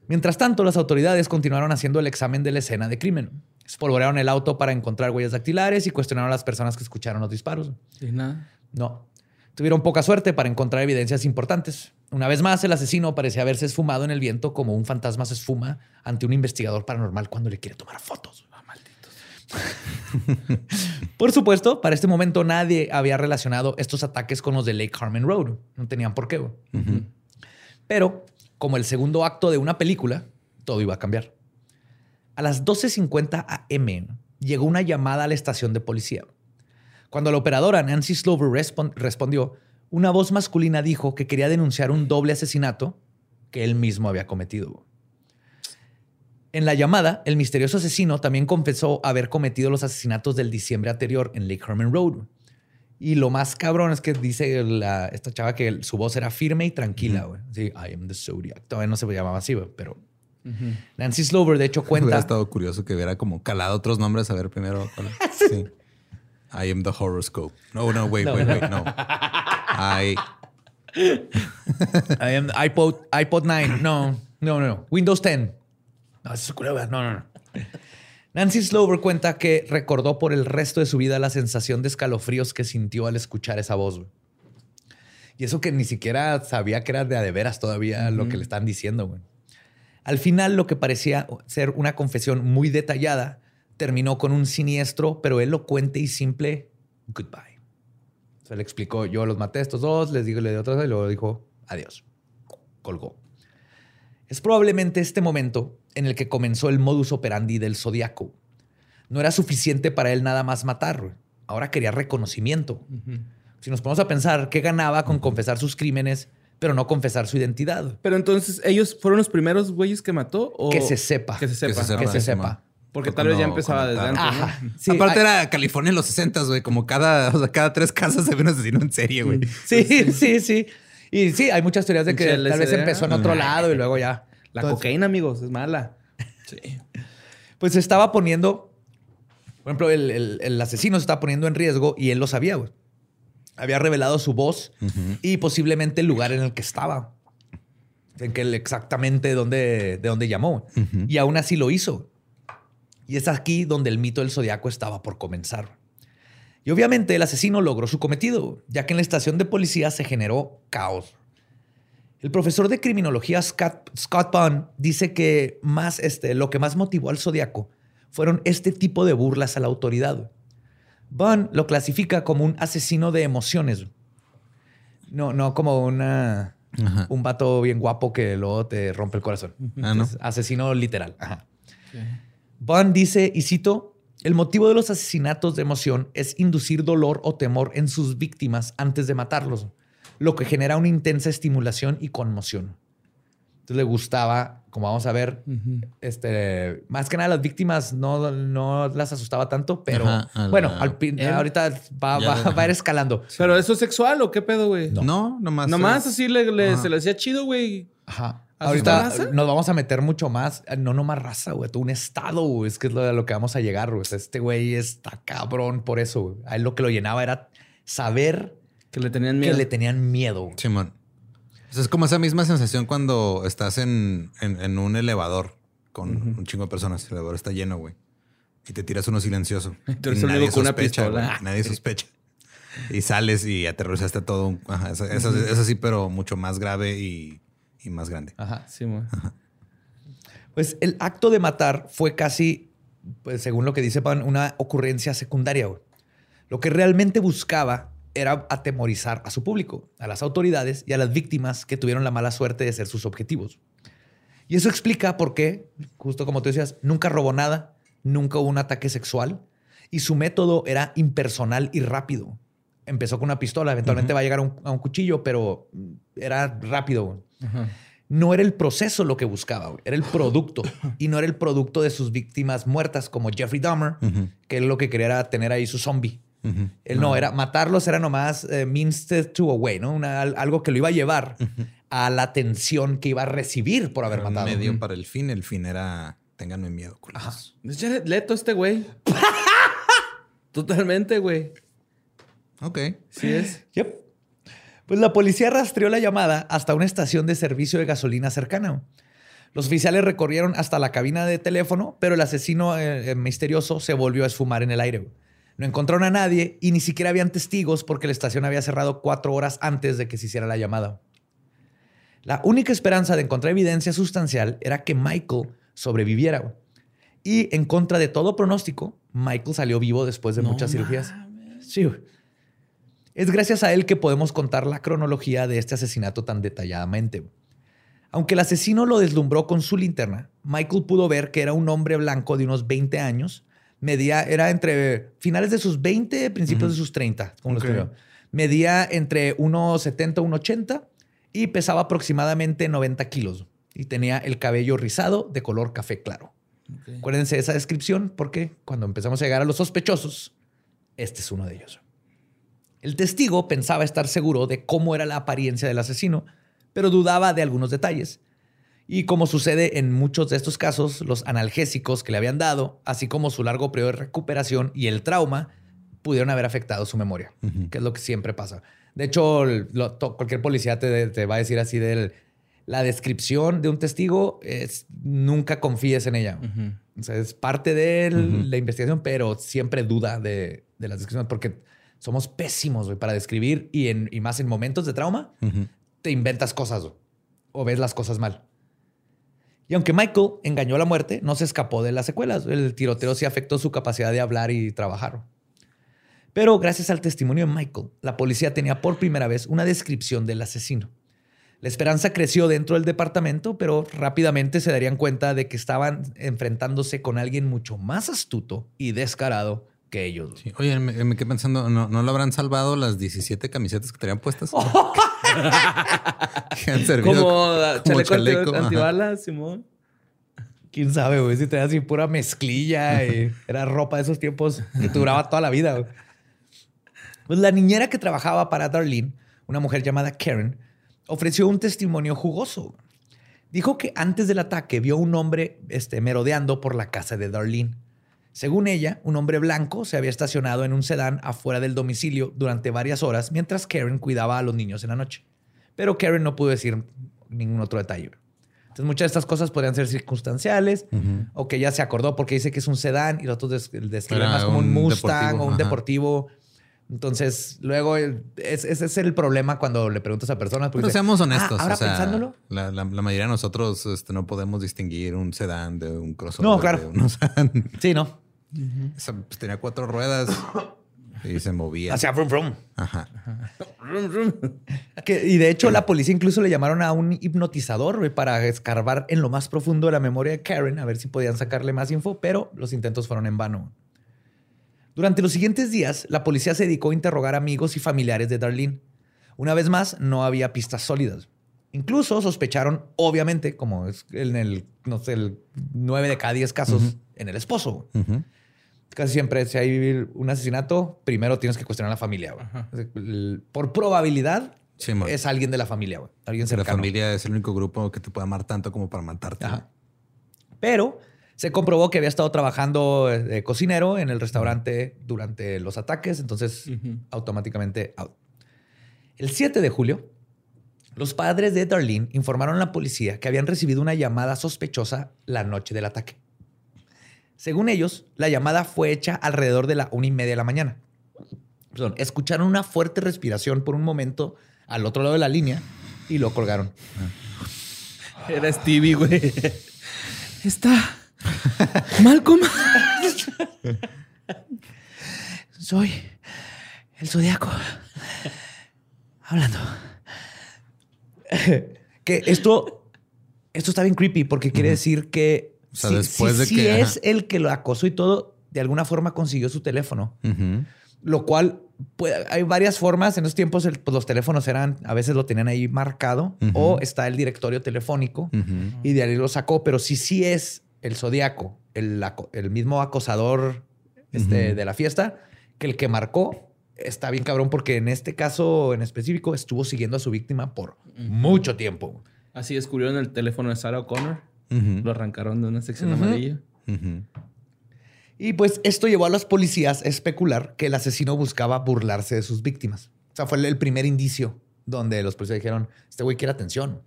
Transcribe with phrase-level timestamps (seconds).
[0.07, 3.43] Mientras tanto, las autoridades continuaron haciendo el examen de la escena de crimen.
[3.65, 7.29] Espolvorearon el auto para encontrar huellas dactilares y cuestionaron a las personas que escucharon los
[7.29, 7.71] disparos.
[7.99, 8.49] Y nada.
[8.73, 9.07] No.
[9.55, 11.93] Tuvieron poca suerte para encontrar evidencias importantes.
[12.12, 15.34] Una vez más, el asesino parecía haberse esfumado en el viento como un fantasma se
[15.34, 18.45] esfuma ante un investigador paranormal cuando le quiere tomar fotos.
[18.52, 19.13] Ah, malditos.
[21.17, 25.24] por supuesto, para este momento nadie había relacionado estos ataques con los de Lake Carmen
[25.24, 25.56] Road.
[25.78, 26.45] No tenían por qué.
[27.88, 28.26] Pero,
[28.58, 30.26] como el segundo acto de una película,
[30.65, 31.34] todo iba a cambiar.
[32.36, 36.24] A las 12.50 am llegó una llamada a la estación de policía.
[37.10, 39.54] Cuando la operadora Nancy Slover respon- respondió,
[39.91, 42.97] una voz masculina dijo que quería denunciar un doble asesinato
[43.51, 44.86] que él mismo había cometido.
[46.54, 51.32] En la llamada, el misterioso asesino también confesó haber cometido los asesinatos del diciembre anterior
[51.34, 52.25] en Lake Herman Road.
[52.99, 56.65] Y lo más cabrón es que dice la- esta chava que su voz era firme
[56.65, 57.23] y tranquila.
[57.25, 57.41] güey.
[57.51, 58.63] Sí, I am the Zodiac.
[58.67, 59.97] Todavía no se llamaba así, pero
[60.97, 62.19] Nancy Slover de hecho Hubiera cuenta...
[62.19, 64.89] estado curioso que hubiera como calado otros nombres a ver primero.
[65.49, 65.65] sí.
[66.53, 67.53] I am the horoscope.
[67.73, 68.83] No, no, wait, wait, wait, no.
[68.85, 70.15] I.
[70.95, 73.81] I am iPod, iPod 9.
[73.81, 74.85] No, no, no.
[74.89, 75.51] Windows 10.
[76.23, 76.87] No, eso es culebra.
[76.87, 77.23] No, no, no.
[78.33, 82.53] Nancy Slover cuenta que recordó por el resto de su vida la sensación de escalofríos
[82.53, 84.01] que sintió al escuchar esa voz.
[85.37, 88.37] Y eso que ni siquiera sabía que era de a de veras todavía lo que
[88.37, 89.07] le están diciendo.
[89.07, 89.21] güey.
[90.03, 93.40] Al final, lo que parecía ser una confesión muy detallada
[93.81, 96.69] terminó con un siniestro, pero elocuente y simple
[97.07, 97.59] goodbye.
[98.43, 100.87] Se le explicó, yo los maté a estos dos, les digo, le di otra y
[100.87, 102.05] luego dijo, adiós.
[102.83, 103.17] Colgó.
[104.27, 108.35] Es probablemente este momento en el que comenzó el modus operandi del zodiaco.
[109.09, 111.17] No era suficiente para él nada más matar.
[111.47, 112.85] Ahora quería reconocimiento.
[113.61, 117.37] Si nos ponemos a pensar, ¿qué ganaba con confesar sus crímenes, pero no confesar su
[117.37, 117.97] identidad?
[118.03, 120.53] Pero entonces, ¿ellos fueron los primeros güeyes que mató?
[120.55, 120.69] O...
[120.69, 121.39] Que se sepa.
[121.39, 121.73] Que se sepa.
[121.73, 121.99] se sepa.
[121.99, 122.63] Que se sepa.
[122.91, 124.23] Porque tal vez ya empezaba desde antes.
[124.77, 126.62] Sí, Aparte hay- era California en los 60 güey.
[126.62, 129.39] Como cada, o sea, cada tres casas se ve un asesino en serie, güey.
[129.65, 130.65] Sí, sí, sí.
[131.10, 133.97] Y sí, hay muchas teorías de que tal vez empezó en otro lado y luego
[133.97, 134.25] ya.
[134.54, 135.97] La Entonces, cocaína, amigos, es mala.
[137.60, 138.73] Pues se estaba poniendo
[139.63, 142.56] Por ejemplo, el, el- el asesino se estaba poniendo en riesgo y él lo sabía,
[142.56, 142.71] güey.
[143.56, 144.71] Había revelado su voz
[145.21, 147.13] y posiblemente el lugar en el que estaba.
[148.19, 150.65] En que él exactamente dónde, de dónde llamó.
[151.08, 152.10] Y aún así lo hizo.
[153.07, 155.77] Y es aquí donde el mito del zodiaco estaba por comenzar.
[156.63, 160.03] Y obviamente el asesino logró su cometido, ya que en la estación de policía se
[160.03, 161.15] generó caos.
[162.19, 167.09] El profesor de criminología Scott, Scott Bunn dice que más, este, lo que más motivó
[167.09, 167.69] al zodiaco
[168.11, 170.29] fueron este tipo de burlas a la autoridad.
[171.09, 173.87] Bunn lo clasifica como un asesino de emociones.
[175.09, 177.07] No, no como una, Ajá.
[177.09, 179.55] un vato bien guapo que luego te rompe el corazón.
[179.81, 180.03] Ah, ¿no?
[180.03, 181.15] Es asesino literal.
[181.19, 181.47] Ajá.
[182.63, 187.34] Bunn dice, y cito, el motivo de los asesinatos de emoción es inducir dolor o
[187.36, 189.65] temor en sus víctimas antes de matarlos,
[190.19, 192.76] lo que genera una intensa estimulación y conmoción.
[193.62, 195.43] Entonces le gustaba, como vamos a ver,
[196.02, 200.47] este, más que nada las víctimas no, no las asustaba tanto, pero Ajá, a la-
[200.50, 201.34] bueno, al pin- Él.
[201.34, 201.69] ahorita
[202.04, 203.24] va, va- va a ir escalando.
[203.38, 204.91] ¿Pero eso es sexual o qué pedo, güey?
[204.91, 205.67] No, nomás.
[205.67, 207.89] Nomás es- así le, le- se le hacía chido, güey.
[208.06, 208.45] Ajá.
[208.63, 209.32] ¿Asustar Ahorita raza?
[209.34, 212.78] nos vamos a meter mucho más, no nomás raza, güey, todo un estado, güey, es
[212.80, 214.02] que es lo de lo que vamos a llegar, güey.
[214.02, 216.36] O sea, Este güey está cabrón por eso, güey.
[216.45, 217.50] A él lo que lo llenaba era
[217.86, 218.58] saber
[218.91, 219.58] Que le tenían que miedo.
[219.58, 220.43] le tenían miedo.
[220.43, 220.56] güey.
[220.58, 220.93] Simón.
[221.69, 225.56] O sea, es como esa misma sensación cuando estás en, en- en un elevador
[225.91, 227.04] con un chingo de personas.
[227.06, 227.95] El elevador está lleno, güey.
[228.67, 229.76] Y te tiras uno silencioso.
[230.02, 230.24] Tú eres
[230.56, 231.10] una pistola.
[231.10, 231.41] güey.
[231.43, 232.06] Nadie sospecha.
[232.89, 234.58] Y sales y aterrorizaste todo.
[234.67, 237.41] Ajá, eso, eso- eso sí, pero mucho más grave y,
[237.83, 238.33] y más grande.
[238.37, 238.65] Ajá.
[238.67, 238.85] Sí.
[240.53, 242.71] Pues el acto de matar fue casi,
[243.23, 245.67] pues según lo que dice Pan, una ocurrencia secundaria.
[245.67, 245.81] güey.
[246.49, 251.13] Lo que realmente buscaba era atemorizar a su público, a las autoridades y a las
[251.13, 253.59] víctimas que tuvieron la mala suerte de ser sus objetivos.
[254.49, 258.57] Y eso explica por qué, justo como tú decías, nunca robó nada, nunca hubo un
[258.57, 259.41] ataque sexual
[259.89, 262.37] y su método era impersonal y rápido.
[262.85, 265.69] Empezó con una pistola, eventualmente va a llegar a un, a un cuchillo, pero
[266.17, 267.23] era rápido.
[268.10, 270.63] No era el proceso lo que buscaba, güey, era el producto.
[270.97, 273.95] y no era el producto de sus víctimas muertas como Jeffrey Dahmer,
[274.47, 276.19] que él lo que quería era tener ahí su zombie.
[276.86, 279.91] Él no, era matarlos, era nomás eh, means to a way, ¿no?
[279.93, 281.36] Una- al- algo que lo iba a llevar
[281.91, 284.47] a la atención que iba a recibir por haber Era un matado.
[284.58, 285.30] medio para el fin.
[285.30, 286.97] El fin era ténganme miedo,
[287.63, 288.86] Jared Leto este güey.
[290.51, 291.54] Totalmente, güey.
[292.62, 292.80] Ok.
[293.10, 293.63] Sí es.
[293.73, 294.00] Yep.
[294.91, 298.84] Pues la policía rastreó la llamada hasta una estación de servicio de gasolina cercana.
[299.54, 303.93] Los oficiales recorrieron hasta la cabina de teléfono, pero el asesino eh, eh, misterioso se
[303.93, 305.08] volvió a esfumar en el aire.
[305.56, 309.34] No encontraron a nadie y ni siquiera habían testigos porque la estación había cerrado cuatro
[309.34, 310.99] horas antes de que se hiciera la llamada.
[312.23, 316.58] La única esperanza de encontrar evidencia sustancial era que Michael sobreviviera.
[317.23, 321.13] Y en contra de todo pronóstico, Michael salió vivo después de muchas cirugías.
[321.62, 321.89] Sí.
[323.13, 327.24] Es gracias a él que podemos contar la cronología de este asesinato tan detalladamente.
[328.12, 331.95] Aunque el asesino lo deslumbró con su linterna, Michael pudo ver que era un hombre
[331.97, 333.45] blanco de unos 20 años.
[333.80, 337.65] Medía, era entre finales de sus 20, principios de sus 30, como lo Ok.
[337.65, 337.91] escribió.
[338.32, 340.84] Medía entre 1,70 y 1,80
[341.34, 343.45] y pesaba aproximadamente 90 kilos.
[343.74, 346.34] Y tenía el cabello rizado de color café claro.
[346.97, 350.34] Acuérdense de esa descripción porque cuando empezamos a llegar a los sospechosos,
[350.97, 351.82] este es uno de ellos.
[352.81, 356.25] El testigo pensaba estar seguro de cómo era la apariencia del asesino,
[356.73, 358.19] pero dudaba de algunos detalles.
[358.87, 363.07] Y como sucede en muchos de estos casos, los analgésicos que le habían dado, así
[363.07, 365.49] como su largo periodo de recuperación y el trauma,
[366.01, 367.31] pudieron haber afectado su memoria,
[367.69, 368.63] que es lo que siempre pasa.
[368.95, 372.11] De hecho, lo- to- cualquier policía te, te va a decir así de
[372.65, 376.39] la descripción de un testigo es nunca confíes en ella.
[376.99, 381.27] O sea, es parte de el- la investigación, pero siempre duda de, de las descripciones
[381.29, 381.61] porque
[382.01, 385.35] somos pésimos güey, para describir y, en, y más en momentos de trauma,
[386.01, 386.83] te inventas cosas
[387.51, 388.43] o ves las cosas mal.
[389.67, 392.47] Y aunque Michael engañó a la muerte, no se escapó de las secuelas.
[392.47, 395.23] El tiroteo sí afectó su capacidad de hablar y trabajar.
[396.33, 400.41] Pero gracias al testimonio de Michael, la policía tenía por primera vez una descripción del
[400.41, 400.89] asesino.
[401.59, 407.03] La esperanza creció dentro del departamento, pero rápidamente se darían cuenta de que estaban enfrentándose
[407.03, 410.39] con alguien mucho más astuto y descarado que ellos.
[410.41, 410.51] Sí.
[410.57, 414.17] Oye, me, me quedé pensando, ¿no, ¿no lo habrán salvado las 17 camisetas que tenían
[414.19, 414.51] puestas?
[416.65, 418.63] que han servido Como, chaleco, chaleco, ajá.
[418.65, 419.65] antibalas, Simón.
[420.71, 424.87] Quién sabe, güey, si tenía así pura mezclilla y era ropa de esos tiempos que
[424.87, 425.73] duraba toda la vida.
[425.77, 425.85] güey.
[427.27, 429.13] Pues la niñera que trabajaba para Darlene,
[429.47, 430.57] una mujer llamada Karen,
[431.07, 432.75] ofreció un testimonio jugoso.
[433.51, 437.75] Dijo que antes del ataque vio un hombre este, merodeando por la casa de Darlene.
[438.34, 442.71] Según ella, un hombre blanco se había estacionado en un sedán afuera del domicilio durante
[442.71, 445.25] varias horas mientras Karen cuidaba a los niños en la noche.
[445.75, 446.84] Pero Karen no pudo decir
[447.29, 448.11] ningún otro detalle.
[448.63, 450.86] Entonces, muchas de estas cosas podrían ser circunstanciales
[451.34, 453.89] o que ya se acordó porque dice que es un sedán y los otros des-
[453.91, 455.63] describen más como un, Mustang deportivo, o un ajá.
[455.63, 456.27] deportivo.
[456.89, 460.69] Entonces, luego el- es- ese es el problema cuando le preguntas a personas.
[460.71, 461.59] Pero dice, seamos "Ah, honestos.
[461.59, 462.36] ahora o sea, pensándolo.
[462.49, 466.49] La, la- la mayoría de nosotros este, no podemos distinguir un sedán de un crossover.
[466.49, 466.79] No, claro.
[466.79, 467.34] de un- o sea,
[468.54, 470.30] Pues, tenía cuatro ruedas
[471.24, 471.93] y se movía.
[471.93, 472.54] Hacia Vroom Vroom.
[472.76, 473.08] Ajá.
[475.06, 479.22] Que- y de hecho, la policía incluso le llamaron a un hipnotizador para escarbar en
[479.22, 482.20] lo más profundo de la memoria de Karen, a ver si podían sacarle más info,
[482.20, 483.72] pero los intentos fueron en vano.
[484.95, 488.82] Durante los siguientes días, la policía se dedicó a interrogar amigos y familiares de Darlene.
[489.38, 491.30] Una vez más, no había pistas sólidas.
[491.72, 495.39] Incluso sospecharon, obviamente, como es en el, no sé, el
[495.74, 497.88] 9 de cada 10 casos, en el esposo.
[497.93, 498.24] Ujú.
[498.95, 502.33] Casi siempre, si hay un asesinato, primero tienes que cuestionar a la familia.
[502.33, 503.37] güey.
[503.51, 506.09] Por probabilidad, Sí, es alguien de la familia, güey.
[506.25, 509.45] Alguien La familia es el único grupo que te puede amar tanto como para matarte.
[509.45, 509.69] Ajá.
[510.59, 510.99] Pero
[511.35, 516.69] se comprobó que había estado trabajando de cocinero en el restaurante durante los ataques, entonces
[517.11, 518.13] automáticamente out.
[519.17, 520.09] El 7 de julio,
[520.95, 525.43] los padres de Darlene informaron a la policía que habían recibido una llamada sospechosa la
[525.43, 526.20] noche del ataque.
[527.41, 530.77] Según ellos, la llamada fue hecha alrededor de la una y media de la mañana.
[531.71, 534.35] Perdón, escucharon una fuerte respiración por un momento
[534.67, 535.59] al otro lado de la línea
[536.07, 536.71] y lo colgaron.
[538.29, 539.33] Era Stevie, güey.
[540.43, 540.95] Está.
[542.03, 542.41] Malcolm.
[545.59, 545.91] Soy
[546.99, 547.49] el zodiaco.
[549.23, 549.57] Hablando.
[552.03, 552.85] que esto,
[553.51, 556.55] esto está bien creepy porque quiere decir que O sea, si, después si- de si
[556.55, 556.99] que- es ajá.
[557.03, 560.17] el que lo acosó y todo, de alguna forma consiguió su teléfono.
[561.03, 561.61] Lo cual
[561.95, 563.17] puede- hay varias formas.
[563.17, 566.78] En esos tiempos el- pues, los teléfonos eran, a veces lo tenían ahí marcado o
[566.80, 568.30] está el directorio telefónico
[568.84, 569.63] y de ahí lo sacó.
[569.63, 572.03] Pero si sí es el zodiaco, el,
[572.51, 573.63] mismo acosador
[574.11, 575.17] este, de la fiesta,
[575.57, 579.97] que el que marcó está bien cabrón porque en este caso en específico estuvo siguiendo
[579.97, 582.03] a su víctima por mucho tiempo.
[582.34, 584.22] Así descubrieron el teléfono de Sarah O'Connor.
[584.84, 586.39] Lo arrancaron de una sección amarilla.
[588.18, 592.22] Y pues esto llevó a los policías a especular que el asesino buscaba burlarse de
[592.22, 592.91] sus víctimas.
[593.14, 596.82] O sea, fue el- primer indicio donde los policías dijeron, este güey quiere atención.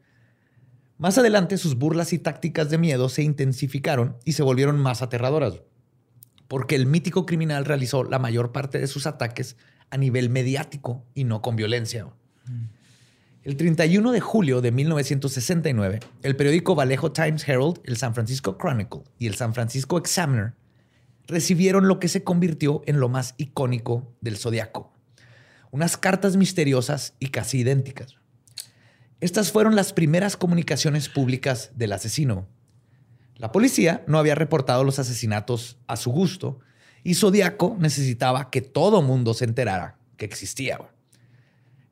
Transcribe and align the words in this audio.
Más 0.96 1.18
adelante, 1.18 1.58
sus 1.58 1.74
burlas 1.76 2.12
y 2.12 2.18
tácticas 2.20 2.70
de 2.70 2.78
miedo 2.78 3.08
se 3.08 3.22
intensificaron 3.22 4.16
y 4.24 4.32
se 4.32 4.44
volvieron 4.44 4.78
más 4.78 5.02
aterradoras, 5.02 5.60
porque 6.46 6.76
el 6.76 6.86
mítico 6.86 7.26
criminal 7.26 7.64
realizó 7.64 8.04
la 8.04 8.20
mayor 8.20 8.52
parte 8.52 8.78
de 8.78 8.86
sus 8.86 9.06
ataques 9.08 9.56
a 9.90 9.96
nivel 9.96 10.30
mediático 10.30 11.04
y 11.14 11.24
no 11.24 11.42
con 11.42 11.56
violencia. 11.56 12.06
El 13.44 13.58
31 13.58 14.12
de 14.12 14.20
julio 14.20 14.62
de 14.62 14.72
1969, 14.72 16.00
el 16.22 16.34
periódico 16.34 16.74
Vallejo 16.74 17.12
Times 17.12 17.46
Herald, 17.46 17.78
el 17.84 17.98
San 17.98 18.14
Francisco 18.14 18.56
Chronicle 18.56 19.02
y 19.18 19.26
el 19.26 19.34
San 19.34 19.52
Francisco 19.52 19.98
Examiner 19.98 20.54
recibieron 21.26 21.86
lo 21.86 21.98
que 21.98 22.08
se 22.08 22.24
convirtió 22.24 22.80
en 22.86 23.00
lo 23.00 23.10
más 23.10 23.34
icónico 23.36 24.10
del 24.22 24.38
zodiaco. 24.38 24.94
Unas 25.70 25.98
cartas 25.98 26.38
misteriosas 26.38 27.16
y 27.18 27.26
casi 27.26 27.58
idénticas. 27.58 28.16
Estas 29.20 29.52
fueron 29.52 29.76
las 29.76 29.92
primeras 29.92 30.38
comunicaciones 30.38 31.10
públicas 31.10 31.72
del 31.74 31.92
asesino. 31.92 32.48
La 33.36 33.52
policía 33.52 34.04
no 34.06 34.18
había 34.18 34.34
reportado 34.34 34.84
los 34.84 34.98
asesinatos 34.98 35.76
a 35.86 35.96
su 35.96 36.10
gusto 36.12 36.60
y 37.02 37.12
Zodiaco 37.12 37.76
necesitaba 37.78 38.48
que 38.48 38.62
todo 38.62 39.02
mundo 39.02 39.34
se 39.34 39.44
enterara 39.44 39.98
que 40.16 40.24
existía. 40.24 40.78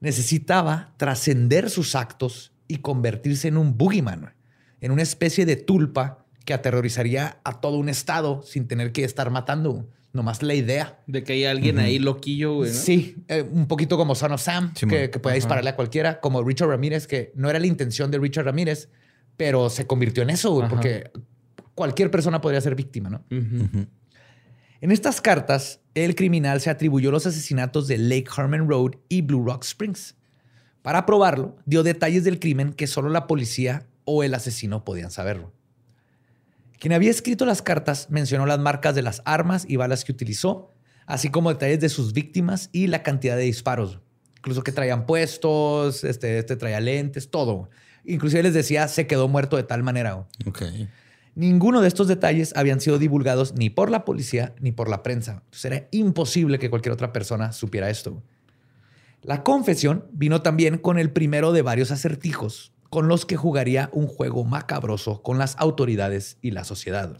Necesitaba 0.02 0.92
trascender 0.98 1.70
sus 1.70 1.94
actos 1.94 2.52
y 2.68 2.78
convertirse 2.78 3.48
en 3.48 3.56
un 3.56 3.78
boogeyman, 3.78 4.34
en 4.80 4.90
una 4.90 5.02
especie 5.02 5.46
de 5.46 5.56
tulpa 5.56 6.26
que 6.44 6.52
aterrorizaría 6.52 7.38
a 7.44 7.60
todo 7.60 7.76
un 7.76 7.88
estado 7.88 8.42
sin 8.42 8.66
tener 8.66 8.92
que 8.92 9.04
estar 9.04 9.30
matando. 9.30 9.88
Nomás 10.12 10.42
la 10.42 10.54
idea. 10.54 11.00
De 11.06 11.22
que 11.24 11.32
hay 11.34 11.44
alguien 11.44 11.78
ahí 11.78 11.98
loquillo, 11.98 12.56
güey. 12.56 12.70
¿no? 12.70 12.76
Sí, 12.76 13.16
eh, 13.28 13.48
un 13.48 13.66
poquito 13.66 13.96
como 13.96 14.14
Son 14.14 14.32
of 14.32 14.42
Sam, 14.42 14.74
Simón. 14.74 14.94
que, 14.94 15.10
que 15.10 15.18
puede 15.20 15.36
dispararle 15.36 15.70
a 15.70 15.76
cualquiera, 15.76 16.20
como 16.20 16.42
Richard 16.42 16.68
Ramírez, 16.68 17.06
que 17.06 17.32
no 17.34 17.48
era 17.48 17.58
la 17.58 17.66
intención 17.66 18.10
de 18.10 18.18
Richard 18.18 18.44
Ramírez, 18.44 18.90
pero 19.36 19.70
se 19.70 19.86
convirtió 19.86 20.22
en 20.22 20.30
eso, 20.30 20.52
güey, 20.52 20.68
porque 20.68 21.10
cualquier 21.74 22.10
persona 22.10 22.40
podría 22.40 22.60
ser 22.60 22.74
víctima, 22.74 23.08
¿no? 23.08 23.24
Ujú. 23.30 23.86
En 24.82 24.90
estas 24.90 25.20
cartas, 25.20 25.78
el 25.94 26.16
criminal 26.16 26.60
se 26.60 26.68
atribuyó 26.68 27.12
los 27.12 27.24
asesinatos 27.24 27.86
de 27.86 27.98
Lake 27.98 28.26
Herman 28.36 28.68
Road 28.68 28.96
y 29.08 29.22
Blue 29.22 29.44
Rock 29.44 29.62
Springs. 29.62 30.16
Para 30.82 31.06
probarlo, 31.06 31.56
dio 31.66 31.84
detalles 31.84 32.24
del 32.24 32.40
crimen 32.40 32.72
que 32.72 32.88
solo 32.88 33.08
la 33.08 33.28
policía 33.28 33.86
o 34.04 34.24
el 34.24 34.34
asesino 34.34 34.84
podían 34.84 35.12
saberlo. 35.12 35.52
Quien 36.80 36.92
había 36.92 37.12
escrito 37.12 37.46
las 37.46 37.62
cartas 37.62 38.08
mencionó 38.10 38.44
las 38.44 38.58
marcas 38.58 38.96
de 38.96 39.02
las 39.02 39.22
armas 39.24 39.64
y 39.68 39.76
balas 39.76 40.04
que 40.04 40.10
utilizó, 40.10 40.72
así 41.06 41.30
como 41.30 41.50
detalles 41.50 41.78
de 41.78 41.88
sus 41.88 42.12
víctimas 42.12 42.68
y 42.72 42.88
la 42.88 43.04
cantidad 43.04 43.36
de 43.36 43.44
disparos. 43.44 44.00
Incluso 44.38 44.64
que 44.64 44.72
traían 44.72 45.06
puestos, 45.06 46.02
este, 46.02 46.38
este 46.38 46.56
traía 46.56 46.80
lentes, 46.80 47.30
todo. 47.30 47.70
Inclusive 48.04 48.42
les 48.42 48.54
decía, 48.54 48.88
se 48.88 49.06
quedó 49.06 49.28
muerto 49.28 49.56
de 49.56 49.62
tal 49.62 49.84
manera. 49.84 50.26
Ninguno 51.34 51.80
de 51.80 51.88
estos 51.88 52.08
detalles 52.08 52.52
habían 52.56 52.80
sido 52.80 52.98
divulgados 52.98 53.54
ni 53.54 53.70
por 53.70 53.90
la 53.90 54.04
policía 54.04 54.54
ni 54.60 54.72
por 54.72 54.88
la 54.88 55.02
prensa. 55.02 55.42
Entonces 55.44 55.64
era 55.64 55.88
imposible 55.90 56.58
que 56.58 56.68
cualquier 56.68 56.92
otra 56.92 57.12
persona 57.12 57.52
supiera 57.52 57.88
esto. 57.88 58.22
La 59.22 59.42
confesión 59.42 60.06
vino 60.12 60.42
también 60.42 60.78
con 60.78 60.98
el 60.98 61.10
primero 61.10 61.52
de 61.52 61.62
varios 61.62 61.90
acertijos 61.90 62.72
con 62.90 63.08
los 63.08 63.24
que 63.24 63.36
jugaría 63.36 63.88
un 63.94 64.06
juego 64.06 64.44
macabroso 64.44 65.22
con 65.22 65.38
las 65.38 65.56
autoridades 65.58 66.36
y 66.42 66.50
la 66.50 66.64
sociedad. 66.64 67.16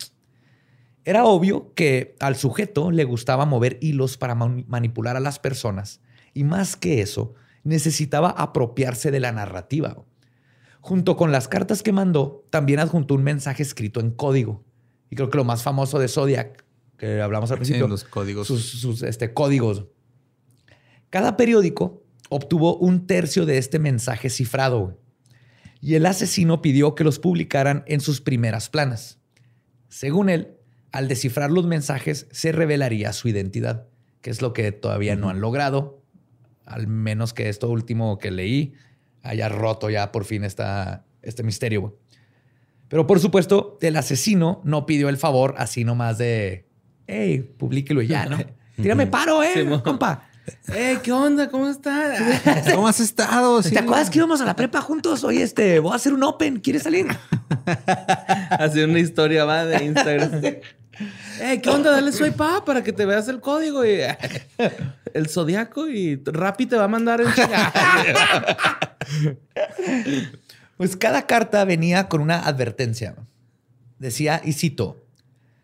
Era 1.06 1.24
obvio 1.24 1.72
que 1.74 2.14
al 2.20 2.36
sujeto 2.36 2.90
le 2.90 3.04
gustaba 3.04 3.46
mover 3.46 3.78
hilos 3.80 4.18
para 4.18 4.34
man- 4.34 4.66
manipular 4.68 5.16
a 5.16 5.20
las 5.20 5.38
personas 5.38 6.00
y 6.34 6.44
más 6.44 6.76
que 6.76 7.00
eso, 7.00 7.34
necesitaba 7.64 8.28
apropiarse 8.30 9.10
de 9.10 9.20
la 9.20 9.32
narrativa. 9.32 10.04
Junto 10.82 11.16
con 11.16 11.30
las 11.30 11.46
cartas 11.46 11.84
que 11.84 11.92
mandó, 11.92 12.44
también 12.50 12.80
adjuntó 12.80 13.14
un 13.14 13.22
mensaje 13.22 13.62
escrito 13.62 14.00
en 14.00 14.10
código. 14.10 14.64
Y 15.10 15.14
creo 15.16 15.30
que 15.30 15.38
lo 15.38 15.44
más 15.44 15.62
famoso 15.62 16.00
de 16.00 16.08
Zodiac, 16.08 16.64
que 16.98 17.20
hablamos 17.22 17.52
al 17.52 17.58
Sí, 17.58 17.60
principio, 17.60 17.86
los 17.86 18.02
códigos. 18.02 18.48
sus, 18.48 18.68
sus, 18.68 19.02
este, 19.02 19.32
códigos. 19.32 19.86
Cada 21.08 21.36
periódico 21.36 22.02
obtuvo 22.30 22.76
un 22.78 23.06
tercio 23.06 23.46
de 23.46 23.58
este 23.58 23.78
mensaje 23.78 24.28
cifrado 24.28 24.98
y 25.80 25.94
el 25.94 26.04
asesino 26.04 26.62
pidió 26.62 26.96
que 26.96 27.04
los 27.04 27.20
publicaran 27.20 27.84
en 27.86 28.00
sus 28.00 28.20
primeras 28.20 28.68
planas. 28.68 29.20
Según 29.88 30.30
él, 30.30 30.56
al 30.90 31.06
descifrar 31.06 31.52
los 31.52 31.64
mensajes 31.66 32.26
se 32.32 32.50
revelaría 32.50 33.12
su 33.12 33.28
identidad, 33.28 33.86
que 34.20 34.30
es 34.30 34.42
lo 34.42 34.52
que 34.52 34.72
todavía 34.72 35.14
no 35.14 35.28
han 35.28 35.40
logrado, 35.40 36.02
al 36.64 36.88
menos 36.88 37.32
que 37.34 37.48
esto 37.48 37.68
último 37.68 38.18
que 38.18 38.32
leí 38.32 38.74
haya 39.22 39.48
roto 39.48 39.90
ya 39.90 40.12
por 40.12 40.24
fin 40.24 40.44
esta, 40.44 41.04
este 41.22 41.42
misterio. 41.42 41.80
güey. 41.82 41.92
Pero 42.88 43.06
por 43.06 43.20
supuesto, 43.20 43.78
el 43.80 43.96
asesino 43.96 44.60
no 44.64 44.84
pidió 44.84 45.08
el 45.08 45.16
favor 45.16 45.54
así 45.56 45.84
nomás 45.84 46.18
de, 46.18 46.66
hey, 47.06 47.54
publíquelo 47.56 48.02
y 48.02 48.08
ya, 48.08 48.26
¿no? 48.30 48.38
Tírame 48.76 49.06
paro, 49.06 49.42
eh, 49.42 49.66
compa. 49.82 50.28
Eh, 50.74 50.98
¿qué 51.02 51.12
onda? 51.12 51.48
¿Cómo 51.48 51.68
estás? 51.68 52.18
¿Cómo 52.74 52.88
has 52.88 53.00
estado? 53.00 53.62
Sí. 53.62 53.70
¿Te 53.70 53.78
acuerdas 53.78 54.10
que 54.10 54.18
íbamos 54.18 54.40
a 54.40 54.44
la 54.44 54.56
prepa 54.56 54.80
juntos? 54.80 55.22
Oye, 55.24 55.42
este, 55.42 55.78
voy 55.78 55.92
a 55.92 55.96
hacer 55.96 56.12
un 56.12 56.22
open. 56.22 56.60
¿Quieres 56.60 56.82
salir? 56.82 57.06
Así 58.50 58.80
una 58.80 58.98
historia 58.98 59.44
va 59.44 59.64
de 59.64 59.84
Instagram. 59.84 60.44
Eh, 61.40 61.60
¿qué 61.62 61.70
onda? 61.70 61.92
Dale 61.92 62.12
swipe 62.12 62.42
up 62.42 62.64
para 62.64 62.82
que 62.82 62.92
te 62.92 63.06
veas 63.06 63.28
el 63.28 63.40
código 63.40 63.84
y 63.84 64.00
el 65.14 65.28
zodiaco 65.28 65.88
y 65.88 66.22
Rappi 66.24 66.66
te 66.66 66.76
va 66.76 66.84
a 66.84 66.88
mandar 66.88 67.20
en 67.20 67.32
chinga. 67.32 67.72
Pues 70.76 70.96
cada 70.96 71.26
carta 71.26 71.64
venía 71.64 72.08
con 72.08 72.20
una 72.20 72.40
advertencia. 72.40 73.14
Decía, 73.98 74.40
y 74.44 74.52
cito, 74.52 75.04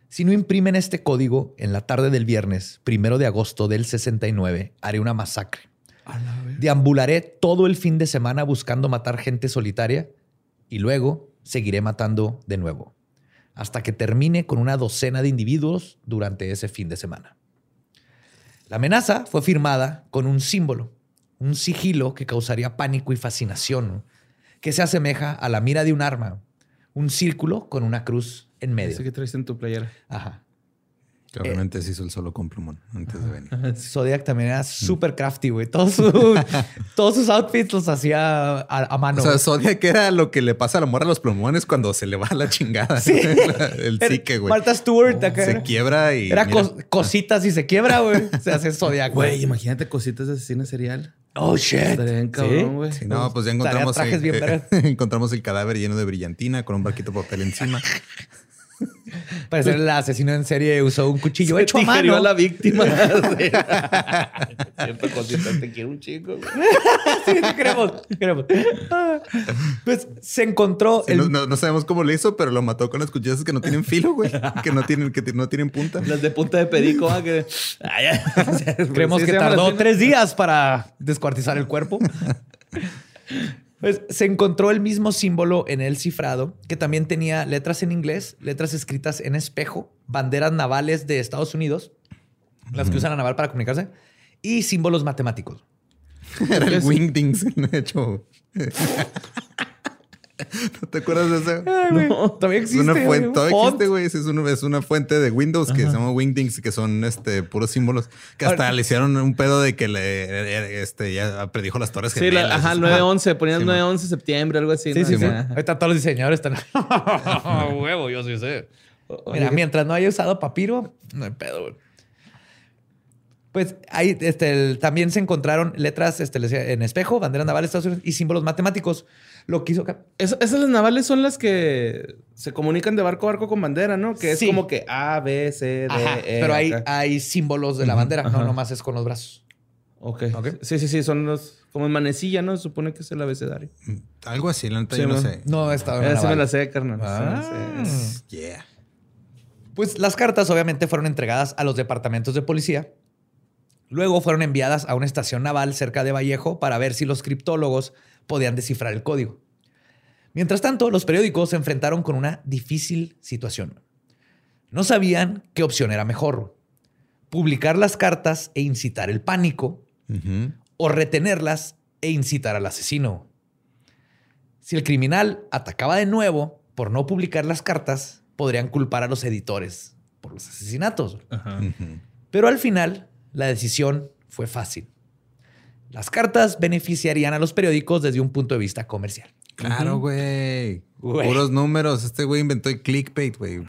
si 0.09 0.24
no 0.24 0.32
imprimen 0.32 0.76
este 0.76 1.03
código 1.03 1.55
en 1.59 1.72
la 1.72 1.82
tarde 1.82 2.11
del 2.11 2.24
viernes, 2.24 2.80
primero 2.84 3.18
de 3.18 3.26
agosto 3.26 3.68
del 3.68 3.84
69, 3.84 4.74
haré 4.80 5.01
una 5.01 5.14
masacre. 5.14 5.62
Deambularé 6.59 7.20
todo 7.20 7.66
el 7.66 7.76
fin 7.76 7.99
de 7.99 8.07
semana 8.07 8.43
buscando 8.43 8.89
matar 8.89 9.18
gente 9.18 9.49
solitaria 9.49 10.09
y 10.68 10.78
luego 10.78 11.28
seguiré 11.43 11.80
matando 11.80 12.41
de 12.47 12.57
nuevo, 12.57 12.95
hasta 13.55 13.82
que 13.82 13.93
termine 13.93 14.47
con 14.47 14.59
una 14.59 14.76
docena 14.76 15.20
de 15.20 15.28
individuos 15.28 15.99
durante 16.07 16.51
ese 16.51 16.68
fin 16.68 16.89
de 16.89 16.97
semana. 16.97 17.36
La 18.68 18.76
amenaza 18.76 19.26
fue 19.26 19.43
firmada 19.43 20.07
con 20.11 20.26
un 20.26 20.41
símbolo, 20.41 20.93
un 21.39 21.55
sigilo 21.55 22.14
que 22.14 22.26
causaría 22.26 22.76
pánico 22.76 23.12
y 23.12 23.16
fascinación, 23.16 23.89
¿no? 23.89 24.05
que 24.61 24.72
se 24.72 24.82
asemeja 24.82 25.32
a 25.32 25.49
la 25.49 25.61
mira 25.61 25.84
de 25.84 25.93
un 25.93 26.03
arma, 26.03 26.41
un 26.95 27.11
círculo 27.11 27.68
con 27.68 27.84
una 27.84 28.05
cruz 28.05 28.49
en 28.61 28.74
medio. 28.74 28.91
Ese 28.95 29.05
que 29.05 29.12
traes 29.12 29.32
en 29.34 29.45
tu 29.45 29.57
playera. 29.57 29.93
Ajá. 30.09 30.43
Que 31.30 31.41
obviamente 31.41 31.82
se 31.82 31.91
hizo 31.91 32.03
el 32.03 32.11
solo 32.11 32.32
con 32.32 32.49
plumón 32.49 32.80
antes 32.95 33.22
de 33.22 33.30
venir. 33.30 33.76
Zodiac 33.76 34.24
también 34.24 34.49
era 34.49 34.64
súper 34.64 35.14
crafty, 35.14 35.51
güey. 35.51 35.66
Todos, 35.66 35.93
sus- 35.93 36.12
todos 36.97 37.14
sus 37.16 37.28
outfits 37.28 37.70
los 37.72 37.86
hacía 37.89 38.61
a, 38.61 38.64
a 38.95 38.99
mano. 38.99 39.20
O 39.20 39.24
sea. 39.24 39.39
Zodiac 39.39 39.84
era 39.84 40.11
lo 40.11 40.30
que 40.30 40.41
le 40.41 40.55
pasa 40.55 40.78
a 40.78 40.80
la 40.80 40.86
morra 40.86 41.05
a 41.05 41.09
los 41.09 41.20
plumones 41.20 41.66
cuando 41.66 41.93
se 41.93 42.07
le 42.07 42.16
va 42.16 42.28
la 42.32 42.49
chingada. 42.49 42.99
Sí. 43.01 43.12
el 43.78 44.01
psique, 44.01 44.39
güey. 44.39 44.49
Martha 44.49 44.74
Stewart 44.74 45.22
acá 45.22 45.45
Se 45.45 45.51
era- 45.51 45.62
quiebra 45.62 46.14
y. 46.16 46.30
Era 46.32 46.49
cos- 46.49 46.84
cositas 46.89 47.45
y 47.45 47.51
se 47.53 47.66
quiebra, 47.66 48.01
güey. 48.01 48.28
Se 48.43 48.51
hace 48.51 48.72
Zodiac, 48.72 49.12
Güey, 49.12 49.30
güey. 49.32 49.43
imagínate 49.45 49.86
cositas 49.89 50.26
de 50.28 50.32
asesino 50.32 50.64
serial. 50.64 51.14
Oh, 51.41 51.57
shit. 51.57 51.80
Estaría 51.80 52.14
bien 52.14 52.28
cabrón, 52.28 52.74
güey. 52.76 52.93
Sí, 52.93 53.07
no, 53.07 53.32
pues 53.32 53.47
ya 53.47 53.53
encontramos, 53.53 53.97
el, 53.97 54.20
bien 54.20 54.62
encontramos 54.70 55.32
el 55.32 55.41
cadáver 55.41 55.78
lleno 55.78 55.97
de 55.97 56.05
brillantina 56.05 56.64
con 56.64 56.76
un 56.76 56.82
barquito 56.82 57.12
de 57.12 57.22
papel 57.22 57.43
encima. 57.43 57.80
Parece 59.48 59.70
el 59.74 59.88
asesino 59.88 60.32
en 60.32 60.44
serie 60.44 60.82
usó 60.82 61.10
un 61.10 61.18
cuchillo 61.18 61.56
Se 61.56 61.62
hecho 61.62 61.78
a 61.78 61.82
mano. 61.82 62.14
a 62.16 62.20
la 62.20 62.34
víctima. 62.34 62.84
Sí. 62.84 63.50
Cierto, 64.84 65.10
cosita, 65.10 65.50
te 65.58 65.70
quiero 65.72 65.88
un 65.90 65.98
chico. 66.00 66.36
sí, 67.26 67.32
sí, 67.34 67.54
queremos, 67.56 67.92
queremos. 68.18 68.44
Pues 69.84 70.06
se 70.20 70.42
encontró 70.42 71.02
Sí, 71.06 71.12
el 71.12 71.18
no, 71.18 71.28
no- 71.28 71.46
no 71.46 71.56
sabemos 71.56 71.84
cómo 71.84 72.04
lo 72.04 72.12
hizo, 72.12 72.36
pero 72.36 72.50
lo 72.50 72.62
mató 72.62 72.90
con 72.90 73.00
las 73.00 73.10
cuchillas 73.10 73.42
que 73.44 73.52
no 73.52 73.60
tienen 73.60 73.84
filo, 73.84 74.12
güey. 74.14 74.30
Que 74.62 74.70
no 74.70 74.82
tienen, 74.84 75.10
que 75.12 75.22
no 75.32 75.48
tienen 75.48 75.70
punta. 75.70 76.00
Las 76.06 76.22
de 76.22 76.30
punta 76.30 76.58
de 76.58 76.66
perico. 76.66 77.08
ah, 77.10 77.22
que... 77.22 77.46
Ay, 77.80 78.04
ya. 78.04 78.86
Creemos 78.92 79.20
Sí, 79.20 79.26
que 79.26 79.32
tardó 79.32 79.74
tres 79.74 79.98
días 79.98 80.34
para 80.34 80.94
descuartizar 80.98 81.56
el 81.58 81.66
cuerpo. 81.66 81.98
Pues 83.80 84.02
se 84.08 84.24
encontró 84.24 84.70
el 84.70 84.80
mismo 84.80 85.12
símbolo 85.12 85.64
en 85.68 85.80
el 85.80 85.96
cifrado, 85.96 86.56
que 86.66 86.76
también 86.76 87.06
tenía 87.06 87.46
letras 87.46 87.82
en 87.82 87.92
inglés, 87.92 88.36
letras 88.40 88.74
escritas 88.74 89.20
en 89.20 89.36
espejo, 89.36 89.92
banderas 90.06 90.52
navales 90.52 91.06
de 91.06 91.20
Estados 91.20 91.54
Unidos, 91.54 91.92
las 92.72 92.90
que 92.90 92.96
usan 92.96 93.10
la 93.10 93.16
naval 93.16 93.36
para 93.36 93.48
comunicarse, 93.48 93.88
y 94.42 94.62
símbolos 94.62 95.04
matemáticos. 95.04 95.64
Era 96.50 96.66
el 96.66 96.82
Wingdings, 96.82 97.46
de 97.54 97.78
hecho. 97.78 98.26
¿No 100.82 100.89
te 100.89 100.99
acuerdas 100.99 101.30
de 101.30 101.36
eso? 101.39 101.62
No, 102.09 102.30
todavía 102.32 102.59
Es 102.61 102.64
existe. 102.66 102.82
una 102.91 102.95
fuente, 102.95 103.28
todavía 103.34 103.59
existe, 103.61 103.86
güey. 103.89 104.05
Es 104.05 104.14
una, 104.14 104.51
es 104.51 104.62
una 104.62 104.82
fuente 104.82 105.18
de 105.18 105.30
Windows 105.32 105.72
que 105.72 105.82
se 105.82 105.91
llama 105.91 106.12
Wingdings, 106.12 106.61
que 106.61 106.70
son 106.70 107.03
este 107.05 107.43
puros 107.43 107.70
símbolos. 107.70 108.09
Que 108.36 108.45
hasta 108.47 108.64
Ahora- 108.64 108.72
le 108.72 108.82
hicieron 108.82 109.16
un 109.16 109.34
pedo 109.34 109.61
de 109.61 109.74
que 109.74 109.89
le 109.89 110.80
este 110.82 111.12
ya 111.12 111.51
predijo 111.51 111.78
las 111.78 111.91
torres 111.91 112.12
Sí, 112.12 112.20
gemelas. 112.20 112.49
la, 112.49 112.55
ajá, 112.57 112.72
el 112.72 112.80
9-11. 112.80 113.34
Ponían 113.36 113.61
Sí, 113.62 113.66
9-11 113.66 113.93
de 114.03 114.09
septiembre, 114.09 114.59
algo 114.59 114.72
así. 114.72 114.93
Sí, 114.95 115.01
¿no? 115.01 115.07
sí, 115.09 115.14
O 115.16 115.18
sí. 115.18 115.24
Ahorita 115.24 115.78
todos 115.78 115.95
los 115.95 116.03
diseñadores 116.03 116.39
están. 116.41 116.55
Huevo, 117.80 118.09
yo 118.11 118.22
sí 118.22 118.39
sé. 118.39 118.68
Mira, 119.32 119.51
mientras 119.51 119.86
no 119.86 119.95
haya 119.95 120.09
usado 120.09 120.39
papiro, 120.39 120.95
no 121.14 121.24
hay 121.24 121.30
pedo. 121.32 121.62
güey. 121.62 121.74
Pues 123.53 123.76
ahí 123.91 124.16
este, 124.20 124.51
el- 124.53 124.78
también 124.78 125.11
se 125.11 125.18
encontraron 125.20 125.72
letras 125.76 126.20
este, 126.20 126.72
en 126.72 126.82
espejo, 126.82 127.18
banderas 127.18 127.47
navales 127.47 127.72
de 127.72 127.78
Estados 127.78 127.86
Unidos 127.86 128.03
y 128.07 128.12
símbolos 128.12 128.43
matemáticos. 128.45 129.07
Lo 129.49 129.64
acá- 129.80 130.05
Es- 130.18 130.36
esas 130.40 130.61
las 130.61 130.68
navales 130.68 131.07
son 131.07 131.22
las 131.22 131.38
que 131.38 132.16
se 132.34 132.53
comunican 132.53 132.96
de 132.96 133.03
barco 133.03 133.26
a 133.28 133.32
barco 133.32 133.49
con 133.49 133.61
bandera, 133.62 133.96
¿no? 133.96 134.14
Que 134.14 134.32
es 134.32 134.38
Sí. 134.38 134.46
como 134.46 134.66
que 134.66 134.84
A, 134.86 135.18
B, 135.20 135.51
C, 135.53 135.64
D, 135.66 135.86
Ajá, 135.88 136.18
E. 136.20 136.38
pero 136.40 136.53
hay, 136.53 136.70
símbolos 137.18 137.78
de 137.78 137.86
la 137.86 137.94
bandera, 137.94 138.24
no 138.24 138.44
nomás 138.44 138.70
es 138.70 138.82
con 138.82 138.94
los 138.94 139.05
brazos. 139.07 139.46
Ok. 140.01 140.24
Ok. 140.34 140.49
Sí, 140.62 140.78
sí, 140.78 140.86
sí. 140.86 141.03
Son 141.03 141.24
los... 141.26 141.64
Como 141.72 141.86
en 141.86 141.92
manecilla, 141.92 142.40
¿no? 142.42 142.57
Se 142.57 142.62
supone 142.62 142.92
que 142.92 143.01
es 143.03 143.11
el 143.11 143.20
abecedario. 143.22 143.70
Algo 144.26 144.49
así, 144.49 144.68
la 144.68 144.80
neta, 144.80 144.96
Sí, 144.96 145.03
yo 145.03 145.09
no 145.09 145.14
man. 145.14 145.22
sé. 145.22 145.40
No 145.46 145.72
estaba 145.72 146.05
en 146.07 146.16
Esa 146.16 146.28
me 146.28 146.36
la 146.36 146.46
sé, 146.46 146.70
carnal. 146.70 147.01
Ah. 147.03 147.82
Sí. 147.84 148.20
Yeah. 148.28 148.64
Pues 149.74 149.99
las 149.99 150.14
cartas 150.16 150.51
obviamente 150.51 150.86
fueron 150.88 151.07
entregadas 151.07 151.55
a 151.59 151.64
los 151.64 151.74
departamentos 151.76 152.34
de 152.34 152.42
policía. 152.42 152.92
Luego 153.89 154.20
fueron 154.20 154.43
enviadas 154.43 154.84
a 154.89 154.95
una 154.95 155.07
estación 155.07 155.43
naval 155.43 155.74
cerca 155.74 156.05
de 156.05 156.12
Vallejo 156.12 156.61
para 156.61 156.78
ver 156.78 156.95
si 156.95 157.05
los 157.05 157.22
criptólogos 157.22 157.93
podían 158.26 158.55
descifrar 158.55 158.93
el 158.93 159.03
código. 159.03 159.41
Mientras 160.34 160.61
tanto, 160.61 160.91
los 160.91 161.05
periódicos 161.05 161.51
se 161.51 161.57
enfrentaron 161.57 162.03
con 162.03 162.14
una 162.14 162.43
difícil 162.45 163.16
situación. 163.20 163.80
No 164.70 164.84
sabían 164.84 165.43
qué 165.55 165.62
opción 165.62 165.91
era 165.91 166.05
mejor. 166.05 166.57
Publicar 167.30 167.78
las 167.78 167.97
cartas 167.97 168.51
e 168.55 168.61
incitar 168.61 169.11
el 169.11 169.20
pánico 169.20 169.82
o 170.76 170.89
retenerlas 170.89 171.76
e 172.01 172.11
incitar 172.11 172.57
al 172.57 172.66
asesino. 172.66 173.26
Si 174.61 174.76
el 174.76 174.84
criminal 174.84 175.41
atacaba 175.51 175.97
de 175.97 176.07
nuevo 176.07 176.62
por 176.74 176.91
no 176.91 177.07
publicar 177.07 177.45
las 177.45 177.62
cartas, 177.62 178.22
podrían 178.36 178.68
culpar 178.68 179.03
a 179.03 179.09
los 179.09 179.24
editores 179.24 179.97
por 180.20 180.32
los 180.32 180.47
asesinatos. 180.47 181.18
Pero 182.30 182.49
al 182.49 182.59
final, 182.59 183.09
la 183.39 183.47
decisión 183.47 184.11
fue 184.28 184.49
fácil. 184.49 184.89
Las 185.91 186.11
cartas 186.11 186.59
beneficiarían 186.59 187.34
a 187.34 187.39
los 187.39 187.53
periódicos 187.53 188.03
desde 188.03 188.18
un 188.20 188.30
punto 188.30 188.57
de 188.57 188.59
vista 188.59 188.89
comercial. 188.89 189.32
Claro, 189.55 189.99
güey. 189.99 190.82
Puros 190.99 191.53
números. 191.53 192.03
Este 192.03 192.24
güey 192.24 192.41
inventó 192.41 192.68
el 192.68 192.82
clickbait, 192.82 193.36
güey. 193.39 193.61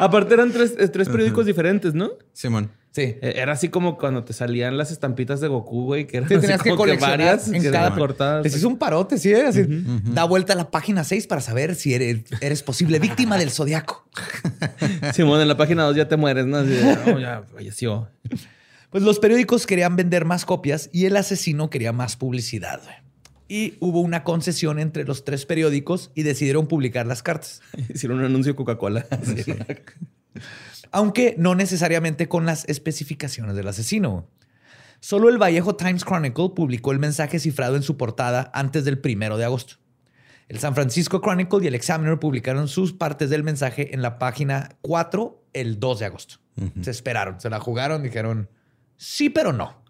Aparte 0.00 0.32
eran 0.32 0.50
tres, 0.50 0.74
eh, 0.78 0.88
tres 0.88 1.10
periódicos 1.10 1.44
diferentes, 1.44 1.92
¿no? 1.92 2.12
Simón. 2.32 2.70
Sí. 2.92 3.02
Eh, 3.02 3.34
Era 3.36 3.52
así 3.52 3.68
como 3.68 3.96
cuando 3.96 4.24
te 4.24 4.32
salían 4.32 4.76
las 4.76 4.90
estampitas 4.90 5.40
de 5.40 5.46
Goku, 5.46 5.84
güey, 5.84 6.06
que 6.08 6.16
eran 6.16 6.28
Sí, 6.28 6.38
tenías 6.38 6.60
que 6.62 6.74
coleccionar 6.74 7.18
varias 7.18 7.48
en 7.48 7.62
que 7.62 7.70
cada 7.70 7.94
cortadas. 7.94 8.42
Les 8.44 8.56
hizo 8.56 8.66
un 8.66 8.78
parote, 8.78 9.16
sí, 9.18 9.30
¿eh? 9.32 9.44
Así, 9.46 9.64
Da 10.12 10.24
vuelta 10.24 10.54
a 10.54 10.56
la 10.56 10.70
página 10.72 11.04
6 11.04 11.26
para 11.28 11.40
saber 11.40 11.76
si 11.76 11.94
eres, 11.94 12.22
eres 12.40 12.62
posible 12.64 12.98
víctima 12.98 13.38
del 13.38 13.50
zodiaco. 13.50 14.08
Simón, 15.14 15.40
en 15.40 15.46
la 15.48 15.56
página 15.56 15.84
2 15.84 15.94
ya 15.96 16.08
te 16.08 16.16
mueres, 16.16 16.46
¿no? 16.46 16.56
Así 16.58 16.76
"No, 17.06 17.18
ya 17.20 17.42
falleció. 17.54 18.08
Pues 18.90 19.04
los 19.04 19.20
periódicos 19.20 19.66
querían 19.68 19.94
vender 19.94 20.24
más 20.24 20.44
copias 20.44 20.90
y 20.92 21.04
el 21.06 21.16
asesino 21.16 21.70
quería 21.70 21.92
más 21.92 22.16
publicidad. 22.16 22.80
güey. 22.82 22.96
Y 23.46 23.74
hubo 23.80 24.00
una 24.00 24.24
concesión 24.24 24.78
entre 24.80 25.04
los 25.04 25.24
tres 25.24 25.46
periódicos 25.46 26.10
y 26.16 26.24
decidieron 26.24 26.66
publicar 26.66 27.06
las 27.06 27.22
cartas. 27.22 27.62
Hicieron 27.94 28.18
un 28.18 28.24
anuncio 28.24 28.52
de 28.52 28.56
Coca-Cola. 28.56 29.06
Aunque 30.92 31.34
no 31.38 31.54
necesariamente 31.54 32.28
con 32.28 32.46
las 32.46 32.68
especificaciones 32.68 33.54
del 33.56 33.68
asesino. 33.68 34.28
Solo 35.00 35.28
el 35.28 35.38
Vallejo 35.38 35.76
Times 35.76 36.04
Chronicle 36.04 36.50
publicó 36.54 36.92
el 36.92 36.98
mensaje 36.98 37.38
cifrado 37.38 37.76
en 37.76 37.82
su 37.82 37.96
portada 37.96 38.50
antes 38.52 38.84
del 38.84 38.98
primero 38.98 39.38
de 39.38 39.44
agosto. 39.44 39.76
El 40.48 40.58
San 40.58 40.74
Francisco 40.74 41.20
Chronicle 41.20 41.60
y 41.62 41.68
el 41.68 41.76
Examiner 41.76 42.18
publicaron 42.18 42.66
sus 42.66 42.92
partes 42.92 43.30
del 43.30 43.44
mensaje 43.44 43.94
en 43.94 44.02
la 44.02 44.18
página 44.18 44.76
4 44.82 45.44
el 45.52 45.78
2 45.78 45.98
de 46.00 46.06
agosto. 46.06 46.36
Se 46.82 46.90
esperaron, 46.90 47.40
se 47.40 47.48
la 47.48 47.60
jugaron, 47.60 48.02
dijeron 48.02 48.50
sí, 48.96 49.30
pero 49.30 49.52
no. 49.52 49.82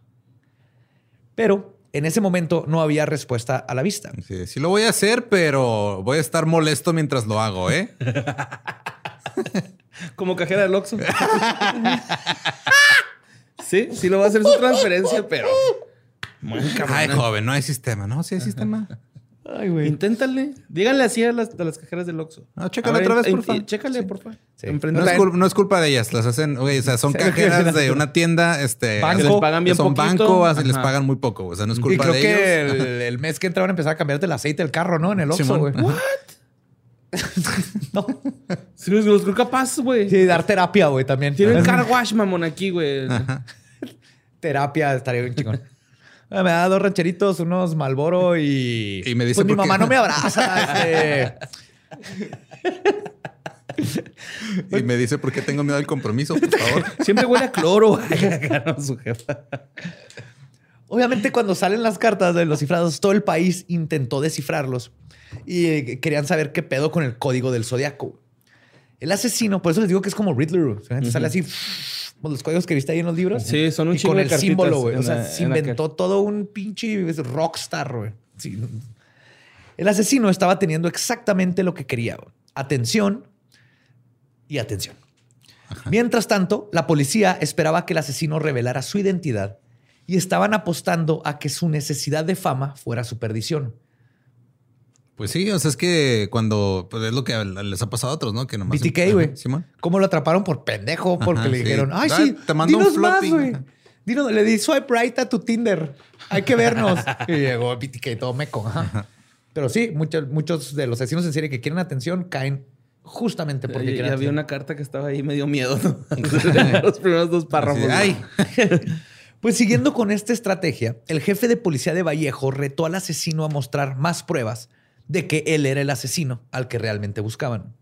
Pero 1.34 1.78
en 1.92 2.05
ese 2.05 2.20
momento 2.20 2.64
no 2.68 2.80
había 2.80 3.07
respuesta 3.07 3.57
a 3.57 3.74
la 3.74 3.82
vista. 3.82 4.12
Sí, 4.26 4.46
sí 4.46 4.61
lo 4.61 4.68
voy 4.68 4.82
a 4.82 4.90
hacer, 4.90 5.28
pero 5.28 6.03
voy 6.05 6.18
a 6.18 6.20
estar 6.20 6.46
molesto 6.46 6.92
mientras 6.92 7.26
lo 7.26 7.40
hago, 7.40 7.70
¿eh? 7.70 7.96
Como 10.21 10.37
cajera 10.37 10.61
del 10.61 10.75
Oxxo. 10.75 10.99
sí, 13.66 13.89
sí 13.95 14.11
lo 14.11 14.18
va 14.18 14.27
a 14.27 14.29
hacer 14.29 14.43
su 14.43 14.55
transferencia, 14.59 15.27
pero... 15.27 15.49
Muy 16.43 16.61
cabrón. 16.75 16.95
Ay, 16.99 17.09
joven, 17.09 17.47
no 17.47 17.53
hay 17.53 17.62
sistema. 17.62 18.07
No, 18.07 18.23
sí 18.23 18.35
hay 18.35 18.43
sistema. 18.43 18.87
Ay, 19.47 19.71
güey. 19.71 19.89
Inténtale. 19.89 20.53
Díganle 20.68 21.05
así 21.05 21.25
a 21.25 21.33
las, 21.33 21.59
a 21.59 21.64
las 21.64 21.79
cajeras 21.79 22.07
del 22.07 22.21
Oxxo. 22.21 22.47
No, 22.55 22.68
chécale 22.68 22.99
ver, 22.99 23.03
otra 23.11 23.14
vez, 23.23 23.29
in- 23.29 23.37
por 23.37 23.45
favor. 23.45 23.61
in- 23.61 23.66
Chécale, 23.66 24.03
por 24.03 24.18
favor. 24.18 24.39
Sí. 24.57 24.66
No 24.66 25.01
es, 25.01 25.07
de- 25.07 25.16
cul- 25.18 25.33
no 25.33 25.47
es 25.47 25.55
culpa 25.55 25.81
de 25.81 25.89
ellas, 25.89 26.12
las 26.12 26.27
hacen, 26.27 26.55
güey, 26.57 26.79
o 26.79 26.83
sea, 26.83 26.99
son 26.99 27.12
cajeras 27.14 27.73
de 27.75 27.91
una 27.91 28.12
tienda, 28.12 28.61
este, 28.61 29.01
Banco. 29.01 29.21
hacen- 29.23 29.31
Les 29.33 29.41
pagan 29.41 29.64
bien 29.64 29.77
son 29.77 29.95
poquito. 29.95 30.25
banco, 30.25 30.45
así 30.47 30.64
les 30.64 30.77
pagan 30.77 31.07
muy 31.07 31.16
poco, 31.16 31.47
o 31.47 31.57
sea, 31.57 31.64
no 31.64 31.73
es 31.73 31.79
Y 31.79 31.83
culpa 31.83 32.05
creo 32.05 32.14
de 32.14 32.21
que 32.21 32.61
ellos. 32.62 32.75
el, 32.75 32.81
el 33.03 33.18
mes 33.18 33.39
que 33.39 33.47
entra 33.47 33.62
van 33.62 33.71
a 33.71 33.73
empezar 33.73 33.93
a 33.95 33.97
cambiarte 33.97 34.27
el 34.27 34.33
aceite 34.33 34.62
del 34.62 34.71
carro, 34.71 34.99
¿no? 34.99 35.12
En 35.12 35.21
el 35.21 35.31
Oxxo, 35.31 35.59
güey. 35.59 35.73
Ajá. 35.75 35.97
no. 37.92 38.06
Sí, 38.76 38.90
los, 38.90 39.04
los 39.04 39.22
creo 39.22 39.34
capaz, 39.34 39.78
güey. 39.78 40.08
Sí, 40.08 40.24
dar 40.24 40.44
terapia, 40.44 40.86
güey, 40.88 41.04
también. 41.04 41.34
Tienen 41.34 41.62
car 41.64 41.84
wash, 41.88 42.12
mamón, 42.12 42.44
aquí, 42.44 42.70
güey. 42.70 43.08
Terapia 44.40 44.94
estaría 44.94 45.22
bien 45.22 45.34
chingón. 45.34 45.61
Ah, 46.30 46.42
Me 46.44 46.50
da 46.50 46.68
dos 46.68 46.80
rancheritos, 46.80 47.40
unos 47.40 47.74
Malboro 47.74 48.36
y. 48.36 49.02
Y 49.04 49.14
me 49.16 49.24
dice 49.24 49.36
Pues 49.36 49.46
mi 49.46 49.52
qué- 49.52 49.56
mamá 49.56 49.76
no 49.78 49.86
me 49.86 49.96
abraza. 49.96 50.82
este. 50.84 51.34
Y 54.70 54.82
me 54.82 54.96
dice 54.96 55.16
por 55.18 55.32
qué 55.32 55.40
tengo 55.42 55.62
miedo 55.64 55.76
al 55.78 55.86
compromiso, 55.86 56.34
por 56.36 56.50
favor. 56.58 56.84
Siempre 57.02 57.24
huele 57.24 57.46
a 57.46 57.52
cloro. 57.52 57.98
Ganó 58.42 58.80
su 58.80 58.96
jefa. 58.98 59.40
Obviamente, 60.93 61.30
cuando 61.30 61.55
salen 61.55 61.82
las 61.84 61.99
cartas 61.99 62.34
de 62.34 62.45
los 62.45 62.59
cifrados, 62.59 62.99
todo 63.01 63.12
el 63.12 63.22
país 63.22 63.64
intentó 63.68 64.20
descifrarlos 64.20 64.91
y 65.47 65.66
eh, 65.66 66.01
querían 66.01 66.26
saber 66.26 66.51
qué 66.53 66.64
pedo 66.64 66.91
con 66.91 67.05
el 67.05 67.16
código 67.16 67.53
del 67.53 67.64
zodiaco. 67.64 68.18
El 68.99 69.12
asesino, 69.12 69.62
por 69.62 69.70
eso 69.72 69.80
les 69.80 69.88
digo 69.88 70.03
que 70.03 70.09
es 70.09 70.14
como 70.16 70.34
Riddler. 70.34 70.64
O 70.64 70.82
sea, 70.82 71.01
Sale 71.05 71.28
así, 71.28 71.45
con 72.20 72.32
los 72.32 72.43
códigos 72.43 72.66
que 72.66 72.74
viste 72.74 72.91
ahí 72.93 72.99
en 72.99 73.07
los 73.07 73.16
libros. 73.16 73.45
Sí, 73.45 73.70
son 73.70 73.86
un 73.88 73.95
y 73.95 73.99
chingo 73.99 74.11
con 74.14 74.16
de 74.26 74.34
el 74.34 74.41
símbolo, 74.41 74.80
güey. 74.80 74.97
O 74.97 75.03
sea, 75.05 75.14
la- 75.14 75.24
se 75.24 75.47
la 75.47 75.57
inventó 75.59 75.93
todo 75.93 76.20
un 76.22 76.47
pinche 76.47 77.01
rockstar, 77.22 77.97
güey. 77.97 78.11
Sí. 78.36 78.59
El 79.76 79.86
asesino 79.88 80.28
estaba 80.28 80.59
teniendo 80.59 80.88
exactamente 80.88 81.62
lo 81.62 81.72
que 81.72 81.86
quería. 81.86 82.18
Atención 82.55 83.26
y 84.49 84.59
atención. 84.59 84.97
Mientras 85.88 86.26
tanto, 86.26 86.68
la 86.72 86.88
policía 86.88 87.38
esperaba 87.41 87.86
que 87.86 87.93
el 87.95 87.99
asesino 87.99 88.41
revelara 88.41 88.82
su 88.82 88.99
identidad 88.99 89.59
y 90.11 90.16
estaban 90.16 90.54
apostando 90.54 91.22
a 91.24 91.38
que 91.38 91.48
su 91.48 91.68
necesidad 91.68 92.24
de 92.24 92.34
fama 92.34 92.74
fuera 92.74 93.04
su 93.04 93.20
perdición. 93.20 93.76
Pues 95.14 95.30
sí, 95.30 95.48
o 95.52 95.58
sea, 95.61 95.68
es 95.68 95.76
que 95.76 96.26
cuando, 96.32 96.88
pues 96.90 97.04
es 97.04 97.12
lo 97.12 97.22
que 97.22 97.32
les 97.44 97.80
ha 97.80 97.88
pasado 97.90 98.12
a 98.12 98.16
otros, 98.16 98.34
¿no? 98.34 98.48
Que 98.48 98.58
nomás. 98.58 98.80
BTK, 98.80 99.12
güey. 99.12 99.36
Simón. 99.36 99.66
¿Cómo 99.78 100.00
lo 100.00 100.06
atraparon 100.06 100.42
por 100.42 100.64
pendejo? 100.64 101.16
Porque 101.20 101.42
Ajá, 101.42 101.48
le 101.48 101.58
sí. 101.58 101.62
dijeron, 101.62 101.90
ay, 101.92 102.11
sí, 102.11 102.36
te 102.44 102.54
mando 102.54 102.76
un 102.76 102.82
dinos 102.82 102.98
más, 102.98 103.20
floppy". 103.20 103.30
güey. 103.30 103.56
Dinos, 104.04 104.32
le 104.32 104.42
di 104.42 104.58
swipe 104.58 104.92
right 104.92 105.16
a 105.20 105.28
tu 105.28 105.38
Tinder. 105.38 105.94
Hay 106.28 106.42
que 106.42 106.56
vernos. 106.56 106.98
y 107.28 107.32
llegó 107.34 107.76
BTK 107.76 108.18
todo 108.18 108.34
meco. 108.34 108.66
ajá. 108.66 109.06
Pero 109.52 109.68
sí, 109.68 109.92
muchos, 109.94 110.26
muchos 110.26 110.74
de 110.74 110.88
los 110.88 111.00
asesinos 111.00 111.24
en 111.24 111.32
serie 111.32 111.48
que 111.50 111.61
quieren 111.61 111.78
atención 111.78 112.24
caen 112.24 112.66
justamente 113.02 113.68
porque 113.68 113.86
Ya, 113.88 113.92
quieren 113.92 114.11
ya 114.11 114.16
vi 114.16 114.26
una 114.26 114.46
carta 114.48 114.74
que 114.74 114.82
estaba 114.82 115.08
ahí, 115.08 115.22
me 115.22 115.34
dio 115.34 115.46
miedo. 115.46 115.78
¿no? 115.84 115.98
Los 116.82 116.98
primeros 116.98 117.30
dos 117.30 117.46
párrafos. 117.46 117.88
Ay, 117.90 118.20
Pues 119.41 119.57
siguiendo 119.57 119.95
con 119.95 120.11
esta 120.11 120.34
estrategia, 120.34 120.99
el 121.09 121.20
jefe 121.20 121.49
de 121.49 121.57
policía 121.57 121.95
de 121.95 122.03
Vallejo 122.03 122.51
retó 122.51 122.84
al 122.84 122.95
asesino 122.95 123.45
a 123.45 123.49
mostrar 123.49 123.97
más 123.97 124.22
pruebas 124.22 124.68
de 125.09 125.26
que 125.26 125.43
él 125.47 125.64
era 125.64 125.80
el 125.80 125.88
asesino 125.88 126.43
al 126.53 126.68
que 126.68 126.78
realmente 126.78 127.22
buscaban. 127.22 127.74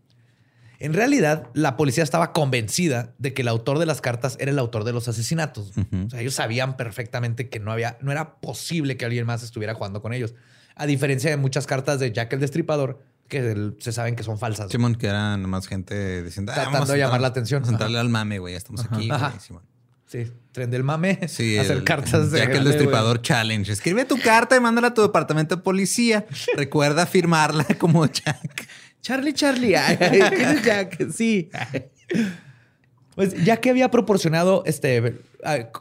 En 0.79 0.93
realidad, 0.93 1.49
la 1.53 1.75
policía 1.75 2.03
estaba 2.03 2.31
convencida 2.31 3.13
de 3.17 3.33
que 3.33 3.41
el 3.41 3.49
autor 3.49 3.79
de 3.79 3.85
las 3.85 3.99
cartas 3.99 4.37
era 4.39 4.51
el 4.51 4.59
autor 4.59 4.85
de 4.85 4.93
los 4.93 5.09
asesinatos. 5.09 5.73
O 5.75 6.09
sea, 6.09 6.21
ellos 6.21 6.33
sabían 6.33 6.77
perfectamente 6.77 7.49
que 7.49 7.59
no 7.59 7.73
había, 7.73 7.97
no 8.01 8.13
era 8.13 8.39
posible 8.39 8.95
que 8.95 9.03
alguien 9.03 9.25
más 9.25 9.43
estuviera 9.43 9.73
jugando 9.73 10.01
con 10.01 10.13
ellos. 10.13 10.35
A 10.75 10.85
diferencia 10.85 11.29
de 11.29 11.35
muchas 11.35 11.67
cartas 11.67 11.99
de 11.99 12.13
Jack 12.13 12.31
el 12.31 12.39
Destripador, 12.39 13.03
que 13.27 13.73
se 13.79 13.91
saben 13.91 14.15
que 14.15 14.23
son 14.23 14.39
falsas. 14.39 14.71
Simón, 14.71 14.95
que 14.95 15.07
era 15.07 15.35
nomás 15.35 15.67
gente 15.67 16.23
diciendo, 16.23 16.53
ah, 16.53 16.55
Tratando 16.55 16.79
vamos 16.79 16.89
de 16.89 16.97
llamar 16.97 17.19
la 17.19 17.27
atención. 17.27 17.63
Entrarle 17.67 17.99
al 17.99 18.07
mame, 18.07 18.39
güey, 18.39 18.53
ya 18.53 18.59
estamos 18.59 18.85
aquí, 18.85 19.09
Ajá. 19.11 19.33
Sí, 20.11 20.25
tren 20.51 20.71
del 20.71 20.83
mame. 20.83 21.19
Sí, 21.27 21.55
hacer 21.57 21.77
el- 21.77 21.83
cartas 21.83 22.31
de 22.31 22.39
Jack 22.39 22.55
el 22.55 22.63
Destripador 22.63 23.21
Challenge. 23.21 23.71
Escribe 23.71 24.05
tu 24.05 24.19
carta 24.19 24.55
y 24.57 24.59
mándala 24.59 24.87
a 24.87 24.93
tu 24.95 25.03
departamento 25.03 25.55
de 25.55 25.61
policía. 25.61 26.25
Recuerda 26.57 27.05
firmarla 27.05 27.63
como 27.77 28.05
Jack. 28.07 28.67
Charlie, 29.01 29.33
Charlie. 29.33 29.75
Ay, 29.75 29.97
¿Quién 29.97 30.49
es 30.49 30.63
Jack? 30.63 31.11
Sí. 31.11 31.49
Pues 33.15 33.43
ya 33.43 33.57
que 33.57 33.69
había 33.69 33.91
proporcionado, 33.91 34.63
este, 34.65 35.19